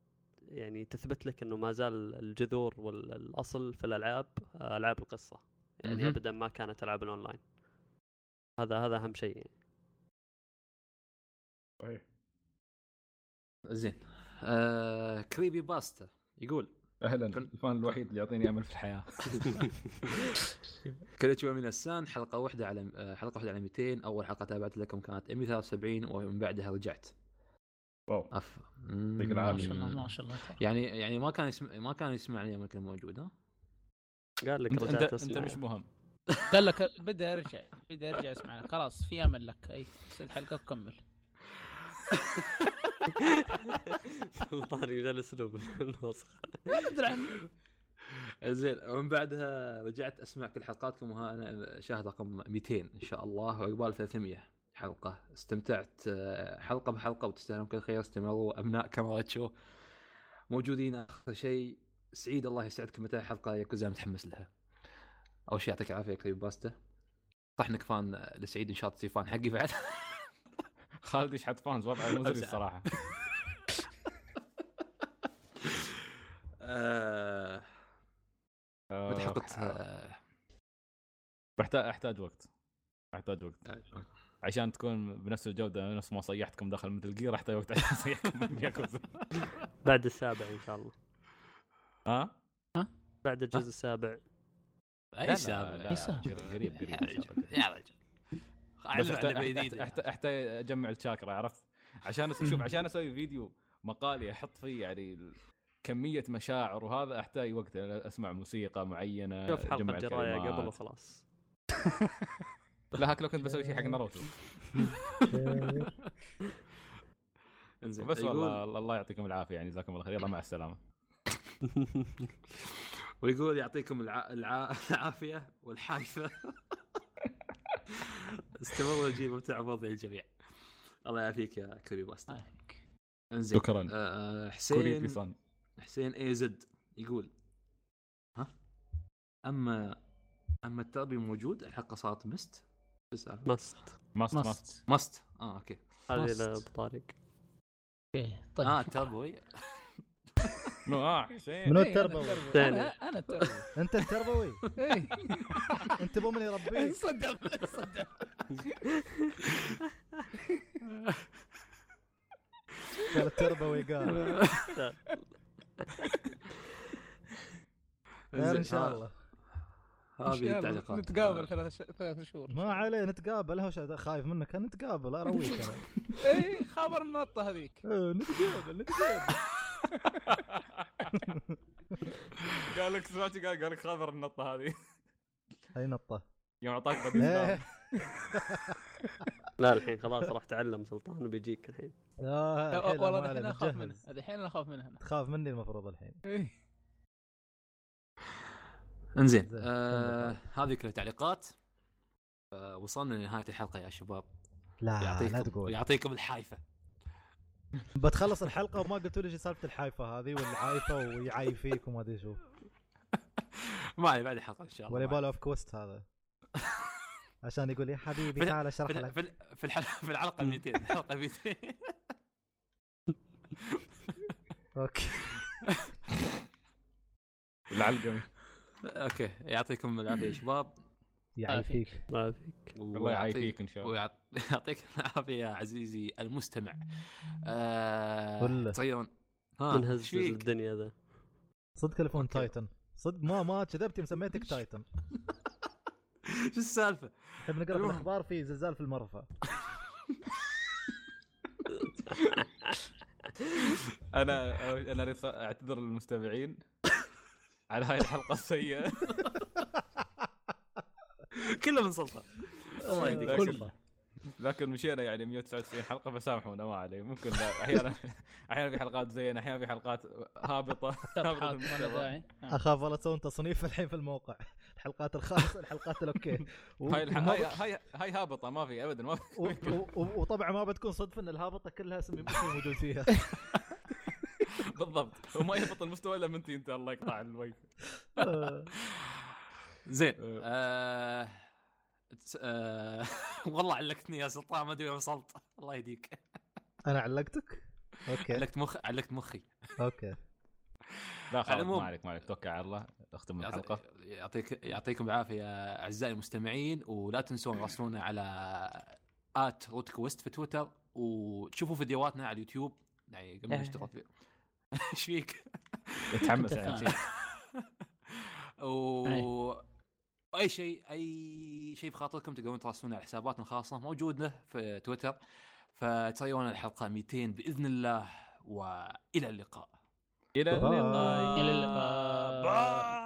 يعني 0.48 0.86
تثبت 0.86 1.26
لك 1.26 1.44
إنه 1.44 1.58
ما 1.58 1.72
زال 1.72 2.16
الجذور 2.16 2.74
والأصل 2.78 3.74
في 3.74 3.84
الألعاب 3.84 4.26
آه 4.56 4.78
ألعاب 4.78 5.00
القصة. 5.00 5.40
يعني. 5.84 6.08
ابدا 6.08 6.32
ما 6.32 6.48
كانت 6.48 6.84
ألعاب 6.84 7.04
الأونلاين. 7.04 7.40
هذا 8.60 8.78
هذا 8.80 8.96
أهم 8.96 9.14
شيء 9.14 9.38
يعني. 9.38 9.50
صحيح. 11.82 12.02
زين. 13.66 13.94
آه 14.44 15.22
Creepypasta 15.22 16.08
يقول. 16.42 16.68
أهلا 17.04 17.32
كن- 17.32 17.50
ال 17.54 17.60
fan 17.60 17.78
الوحيد 17.78 18.08
اللي 18.08 18.20
يعطيني 18.20 18.50
أمل 18.50 18.64
في 18.64 18.72
الحياة. 18.72 19.04
كلتشو 21.22 21.54
من 21.54 21.66
السان 21.66 22.08
حلقة 22.08 22.38
واحدة 22.38 22.68
على 22.68 22.90
آه، 22.96 23.16
حلقة 23.16 23.36
واحدة 23.38 23.50
على 23.52 23.60
200 23.60 24.02
أول 24.06 24.26
حلقة 24.26 24.46
تابعت 24.46 24.78
لكم 24.78 25.00
كانت 25.00 25.32
173 25.32 26.06
ومن 26.06 26.40
بعدها 26.40 26.72
رجعت. 26.72 27.08
واو. 28.08 28.30
أف... 28.32 28.58
يعطيك 28.80 28.96
ما 28.98 29.24
العافية. 29.34 29.64
شاء 29.64 29.72
الله 29.74 30.02
ما 30.02 30.08
شاء 30.08 30.26
الله 30.26 30.38
يعني 30.62 30.84
يعني 30.84 31.20
ما 31.20 31.32
كان 31.32 31.48
يسمع 31.48 31.80
ما 31.80 31.94
كان 31.94 32.14
يسمعني 32.14 32.56
لما 32.56 32.68
كان 32.68 32.84
موجود 32.84 33.20
ها 33.20 33.32
قال 34.48 34.64
لك 34.64 34.72
انت 34.72 34.84
رجعت 34.84 35.02
انت, 35.02 35.14
أنت 35.14 35.14
اسمع. 35.14 35.42
مش 35.46 35.54
مهم. 35.58 35.84
قال 36.54 36.66
لك 36.66 36.92
بدأ 37.08 37.32
يرجع 37.32 37.62
بدأ 37.90 38.10
يرجع 38.10 38.32
يسمعنا. 38.32 38.68
خلاص 38.68 39.04
في 39.10 39.24
أمل 39.26 39.48
لك. 39.48 39.72
أي 39.72 39.86
الحلقة 40.22 40.56
وكمل. 40.56 40.94
سلطان 44.50 44.84
ذا 45.02 45.12
الاسلوب 45.12 45.56
الوسخ 45.82 46.28
زين 48.44 48.78
ومن 48.88 49.10
بعدها 49.10 49.82
رجعت 49.84 50.20
أسمع 50.20 50.48
كل 50.48 50.64
حلقاتكم 50.64 51.12
وها 51.12 51.34
أنا 51.34 51.80
شاهد 51.82 52.08
رقم 52.08 52.42
200 52.48 52.76
إن 52.82 53.00
شاء 53.02 53.24
الله 53.24 53.60
وعقبال 53.60 53.94
300 53.94 54.44
حلقة. 54.74 55.20
استمتعت 55.34 56.02
آه، 56.08 56.60
حلقة 56.60 56.92
بحلقة 56.92 57.28
وتستاهلون 57.28 57.66
كل 57.66 57.82
خير. 57.82 58.00
استمروا. 58.00 58.60
أبناء 58.60 58.88
كاميراتشو 58.88 59.50
موجودين. 60.50 60.96
آخر 60.96 61.34
شيء 61.34 61.78
سعيد 62.14 62.46
الله 62.46 62.66
يسعدكم 62.66 63.04
متى 63.04 63.22
حلقه 63.22 63.56
ياكوزا 63.56 63.90
متحمس 63.90 64.26
لها. 64.26 64.50
أول 65.52 65.62
شيء 65.62 65.70
يعطيك 65.74 65.92
العافية 65.92 66.14
كريبي 66.14 66.40
باستا. 66.40 66.72
صح 67.58 67.70
انك 67.70 67.84
fan 67.84 68.30
لسعيد 68.36 68.70
إن 68.70 68.76
شاء 68.76 68.88
الله 68.88 68.98
تصير 68.98 69.10
fan 69.10 69.28
حقي 69.28 69.50
بعد. 69.50 69.70
خالد 71.02 71.34
يشحت 71.34 71.60
fans. 71.60 71.88
وضعه 71.88 72.12
مزري 72.12 72.46
الصراحة. 72.46 72.82
آه، 76.62 77.62
متى 78.92 79.16
آه، 79.16 79.20
حلقه 79.20 80.24
بحتاج 81.58 81.86
أحتاج 81.86 82.20
وقت. 82.20 82.50
أحتاج 83.14 83.44
وقت. 83.44 83.56
عشان 84.44 84.72
تكون 84.72 85.16
بنفس 85.16 85.48
الجودة 85.48 85.96
نفس 85.96 86.14
ما 86.14 86.22
صيحتكم 86.22 86.70
داخل 86.70 86.90
مثل 86.90 87.16
جير 87.16 87.36
احتاج 87.36 87.56
وقت 87.56 87.72
عشان 87.72 87.84
اصيحكم 87.92 88.40
من 88.40 88.60
ياكوزا. 88.64 89.00
بعد 89.86 90.06
السابع 90.06 90.46
إن 90.50 90.60
شاء 90.66 90.76
الله. 90.76 90.92
ها؟ 92.08 92.30
بعد 93.24 93.44
الجزء 93.44 93.68
السابع. 93.68 94.18
هذا؟ 95.16 95.78
لا، 95.78 95.90
إيش 95.92 96.10
هذا؟ 96.10 96.36
قريب 96.52 96.76
قريب 96.78 96.90
يا 97.52 97.68
رجل 97.68 97.94
بس 99.00 99.74
أحتاج 100.00 100.48
أجمع 100.48 100.90
الشاكرا 100.90 101.34
عرفت؟ 101.34 101.66
عشان 102.06 102.34
شوف 102.34 102.62
عشان 102.62 102.86
أسوي 102.86 103.14
فيديو 103.14 103.52
مقالي 103.84 104.32
أحط 104.32 104.58
فيه 104.58 104.82
يعني 104.82 105.18
كمية 105.84 106.24
مشاعر 106.30 106.86
وهذا 106.86 107.20
أحتاج 107.20 107.54
وقت 107.54 107.76
أنا 107.76 108.08
أسمع 108.08 108.32
موسيقى 108.32 108.88
معينة 108.88 109.48
شوف 109.48 109.66
جرايه 109.66 109.82
الكلمات. 109.82 110.54
قبل 110.54 110.68
وخلاص. 110.68 111.26
لا 113.00 113.12
هاك 113.12 113.22
لو 113.22 113.30
كنت 113.30 113.42
بسوي 113.42 113.64
شيء 113.64 113.76
حق 113.76 113.82
ناروتو. 113.82 114.20
إنزين 117.84 118.06
بس 118.08 118.20
والله 118.20 118.64
الله 118.64 118.96
يعطيكم 118.96 119.26
العافية 119.26 119.56
يعني 119.56 119.70
جزاكم 119.70 119.94
الله 119.94 120.04
خير. 120.04 120.14
يلا 120.14 120.28
مع 120.28 120.40
السلامة. 120.40 120.76
ويقول 123.22 123.58
يعطيكم 123.58 124.02
الع... 124.02 124.30
الع... 124.34 124.76
العافية 124.92 125.50
والحايفه 125.64 126.30
استمروا 128.62 129.08
الجيل 129.08 129.32
ممتع 129.32 129.60
ومضي 129.60 129.88
الجميع 129.88 130.24
الله 131.08 131.22
يعافيك 131.22 131.58
يا 131.58 131.82
كوري 131.88 132.04
باستر 132.04 132.38
إنزين 133.32 133.60
شكراً. 133.60 133.88
آه 133.92 134.50
حسين 134.50 135.36
حسين 135.80 136.12
اي 136.14 136.36
زد 136.36 136.64
يقول 136.98 137.30
ها؟ 138.38 138.48
اما 139.46 139.96
أما 140.66 140.82
التربي 140.82 141.18
موجود 141.18 141.64
الحلقة 141.64 141.96
صارت 141.96 142.26
مست. 142.26 142.64
ماست 143.46 143.78
ماست 144.16 144.36
مست 144.36 144.84
مست 144.88 145.22
آه 145.42 145.56
أوكي. 145.56 145.78
هذه 146.10 146.24
مست. 146.24 146.42
لابو 146.42 146.60
طارق. 146.76 147.02
أوكي 148.16 148.38
طيب. 148.56 148.68
آه 148.68 148.80
التربوي 148.82 149.34
نو 150.88 150.98
آه 151.06 151.24
حسين. 151.26 151.70
منو 151.70 151.82
إيه، 151.82 151.92
أنا 151.94 152.02
التربوي؟ 152.06 152.68
أنا 152.68 153.10
أنا 153.10 153.20
التربوي 153.20 153.48
أنت 153.78 153.96
التربوي؟ 153.96 154.54
إيه. 154.78 155.08
أنت 156.02 156.20
مو 156.20 156.32
من 156.32 156.42
يربيك. 156.42 156.94
صدق 156.96 157.66
صدق. 157.66 158.08
قال 163.16 163.28
التربوي 163.28 163.84
قال. 163.84 164.48
إن 168.34 168.64
شاء 168.64 168.94
الله. 168.94 169.23
هذه 170.20 170.58
التعليقات 170.58 171.00
نتقابل 171.00 171.48
ثلاث 171.48 171.82
ثلاث 171.82 172.22
شهور. 172.22 172.52
ما 172.52 172.74
عليه 172.74 173.06
نتقابل 173.06 173.98
خايف 173.98 174.26
منك 174.26 174.56
نتقابل 174.56 175.16
أرويك 175.16 175.52
أنا. 175.52 175.74
اي 176.34 176.66
خبر 176.66 177.02
النطة 177.02 177.50
هذيك. 177.50 177.72
إيه، 177.86 178.12
نتقابل 178.12 178.82
نتقابل. 178.82 179.36
قال 182.78 182.94
لك 182.94 183.08
سمعت 183.08 183.38
قال 183.38 183.72
لك 183.72 183.80
خبر 183.80 184.10
النطة 184.10 184.56
هذه. 184.56 184.74
هاي 185.76 185.88
نطة. 185.88 186.22
يوم 186.62 186.74
أعطاك 186.74 187.16
إيه. 187.16 187.60
لا 189.60 189.74
الحين 189.74 190.00
خلاص 190.00 190.24
راح 190.24 190.44
تعلم 190.44 190.86
سلطان 190.86 191.30
بيجيك 191.30 191.70
الحين. 191.70 191.94
لا 192.20 192.78
الحين 192.80 193.00
والله 193.00 193.32
الحين 193.32 193.46
أخاف. 193.46 193.76
منه. 193.76 193.96
الحين 194.08 194.36
أنا 194.36 194.48
أخاف 194.48 194.68
منه 194.68 194.92
تخاف 195.00 195.30
مني 195.30 195.50
المفروض 195.50 195.88
الحين. 195.88 196.50
انزين. 199.18 199.50
زين. 199.50 199.62
آه 199.64 200.38
هذه 200.54 200.74
كلها 200.74 200.92
تعليقات. 200.92 201.48
آه 202.54 202.78
وصلنا 202.78 203.14
لنهاية 203.16 203.46
الحلقة 203.50 203.80
يا 203.80 203.90
شباب. 203.90 204.24
لا 204.82 205.02
يعطيكم 205.02 205.36
لا 205.38 205.44
تقول. 205.44 205.74
يعطيكم 205.74 206.12
الحايفة. 206.12 206.58
بتخلص 208.04 208.44
الحلقة 208.44 208.80
وما 208.80 208.96
قلتوا 208.96 209.22
لي 209.22 209.32
شو 209.32 209.38
سالفة 209.38 209.66
الحايفة 209.66 210.20
هذه 210.20 210.34
والعايفة 210.34 210.96
ويعايفيك 210.96 211.88
وما 211.88 212.02
أدري 212.02 212.18
شو. 212.18 212.36
ما 213.98 214.10
علي 214.10 214.24
بعد 214.24 214.38
الحلقة 214.38 214.64
إن 214.64 214.70
شاء 214.70 214.88
الله. 214.88 215.08
ولا 215.08 215.22
له 215.22 215.28
اوف 215.28 215.38
كوست 215.38 215.76
هذا؟ 215.76 216.04
عشان 217.44 217.70
يقول 217.70 217.90
يا 217.90 217.98
حبيبي 217.98 218.46
تعال 218.46 218.68
أشرح 218.68 218.88
في 218.88 218.94
لك. 218.94 219.12
في 219.12 219.32
في 219.56 219.64
الحلقة 219.64 219.90
في 220.06 220.12
الحلقة 220.12 220.44
200 220.44 220.70
الحلقة 220.70 221.16
200 221.16 221.56
أوكي. 224.78 225.08
العلقمه 227.72 228.22
أوكي 228.86 229.30
يعطيكم 229.42 230.00
العافية 230.00 230.28
يا 230.28 230.32
شباب. 230.42 230.74
يعافيك. 231.38 232.04
ما 232.10 232.32
فيك. 232.32 232.76
الله 232.78 233.12
يعافيك 233.12 233.62
إن 233.62 233.68
شاء 233.68 233.84
الله. 233.84 233.92
ويعط- 233.94 234.20
يعطيك 234.52 234.78
العافية 234.98 235.40
يا 235.44 235.48
عزيزي 235.48 236.12
المستمع. 236.20 236.74
آه 237.46 238.40
كله. 238.48 238.72
تصيرون 238.72 239.08
ها 239.60 239.78
من 239.78 239.84
إيش 239.84 239.92
هز 239.92 240.06
فيك؟ 240.08 240.32
الدنيا 240.32 240.76
ذا 240.76 240.92
صدق 241.76 241.94
تليفون 241.94 242.30
تايتن. 242.30 242.68
صدق 242.96 243.24
ما 243.24 243.44
ما 243.44 243.64
كذبت 243.64 243.98
يوم 243.98 244.06
سميتك 244.08 244.44
تايتن. 244.50 244.84
شو 246.54 246.60
السالفة؟ 246.60 247.10
نحب 247.44 247.56
نقرأ 247.56 247.66
في 247.66 247.72
المهم. 247.76 247.90
الاخبار 247.90 248.24
في 248.24 248.44
زلزال 248.44 248.76
في 248.76 248.82
المرفأ. 248.82 249.26
أنا 254.16 254.92
أنا 254.92 255.16
أعتذر 255.26 255.80
للمستمعين. 255.80 256.58
على 257.74 257.86
هاي 257.86 257.98
الحلقة 257.98 258.34
السيئة. 258.34 258.92
كله 261.64 261.82
من 261.84 261.92
سلطان 261.92 262.24
الله 262.86 263.10
يهديك. 263.10 263.30
لكن 263.30 263.70
لكن 264.40 264.70
مشينا 264.70 265.04
يعني 265.04 265.26
199 265.26 265.84
حلقة 265.84 266.12
فسامحونا 266.12 266.66
ما 266.66 266.76
علي. 266.76 267.02
ممكن 267.02 267.30
لا- 267.30 267.62
أحيانا 267.64 267.94
أحيانا 268.52 268.70
في 268.70 268.80
حلقات 268.80 269.10
زينة 269.12 269.40
أحيانا 269.40 269.60
في 269.60 269.68
حلقات 269.68 270.02
هابطة. 270.44 270.90
هابطة 271.18 271.86
آه. 271.86 272.22
أخاف 272.44 272.82
والله 272.82 272.98
تسوون 272.98 273.20
تصنيف 273.22 273.66
الحين 273.66 273.88
في 273.88 273.96
الموقع. 273.96 274.36
الحلقات 274.76 275.16
الخاصه 275.16 275.60
الحلقات 275.60 276.04
ال 276.04 276.12
okay 276.12 276.46
هاي 276.82 277.06
هاي 277.12 277.46
هاي 277.46 277.80
هاي 277.96 278.12
هابطة 278.12 278.50
ما 278.50 278.66
في 278.66 278.84
ابدا 278.84 279.04
ما 279.04 279.16
في. 279.16 279.24
وطبعا 279.96 280.52
ما 280.52 280.64
بتكون 280.64 280.92
صدفة 280.92 281.22
إن 281.22 281.30
الهابطة 281.30 281.70
كلها 281.70 281.98
مسلم 281.98 282.26
موجود 282.44 282.74
فيها. 282.74 283.06
بالضبط. 284.80 285.14
وما 285.36 285.56
يهبط 285.56 285.82
المستوى 285.82 286.18
إلا 286.18 286.28
من 286.28 286.44
أنت 286.50 286.70
الله 286.70 286.94
يقطع 286.94 287.22
الوي 287.22 287.54
زين. 289.88 290.14
آه... 290.44 291.30
تس- 292.20 292.38
آه... 292.42 293.06
والله 293.54 293.76
علقتني 293.76 294.18
يا 294.18 294.28
سلطان 294.28 294.66
ما 294.66 294.72
أدري 294.72 294.88
وين 294.90 294.98
وصلت. 294.98 295.32
الله 295.60 295.76
يهديك. 295.76 296.20
أنا 296.88 297.00
علقتك؟ 297.00 297.64
okay. 298.10 298.34
علقت 298.34 298.58
مخ 298.58 298.78
علقت 298.84 299.14
مخي. 299.14 299.42
okay. 299.80 300.16
لا 301.34 301.44
خلاص 301.44 301.66
ما 301.68 301.84
عليك 301.84 302.06
ما 302.06 302.12
عليك. 302.12 302.26
توكل 302.26 302.50
على 302.50 302.62
الله 302.62 302.86
أختم 303.14 303.40
الحلقة. 303.40 303.80
يعطيك 304.00 304.64
يعطيكم 304.64 305.06
العافية 305.06 305.44
أعزائي 305.76 306.14
المستمعين 306.14 306.82
ولا 306.88 307.22
تنسون 307.22 307.58
راسلونا 307.58 308.04
على 308.04 308.22
at 309.36 309.70
روت 309.70 309.90
كويست 309.90 310.22
في 310.22 310.30
تويتر 310.30 310.72
وتشوفوا 310.96 311.76
فيديوهاتنا 311.76 312.28
على 312.28 312.34
اليوتيوب. 312.36 312.74
يعني 313.08 313.38
قبل 313.38 313.50
ما 313.50 313.58
نشتغل 313.58 313.88
فيه 313.88 314.04
إيش 314.94 315.04
فيك؟ 315.04 315.44
متحمس 316.14 316.52
يعني. 316.52 316.86
و 318.64 319.54
أي. 320.36 320.50
شيء 320.50 320.82
أي 320.92 321.76
شيء 321.76 321.90
بخاطركم 321.90 322.34
تقدرون 322.34 322.60
تراسلونا 322.60 322.96
على 322.96 323.04
حساباتنا 323.06 323.44
الخاصة. 323.46 323.80
موجوده 323.80 324.36
في 324.50 324.80
تويتر. 324.80 325.16
فتسوون 325.76 326.50
الحلقة 326.50 326.88
200 326.88 327.28
بإذن 327.28 327.66
الله 327.66 328.10
وإلى 328.46 329.30
اللقاء. 329.30 329.70
إلى. 330.36 330.52
اللقاء. 330.52 331.42
إلى 331.42 331.52
اللقاء. 331.52 333.03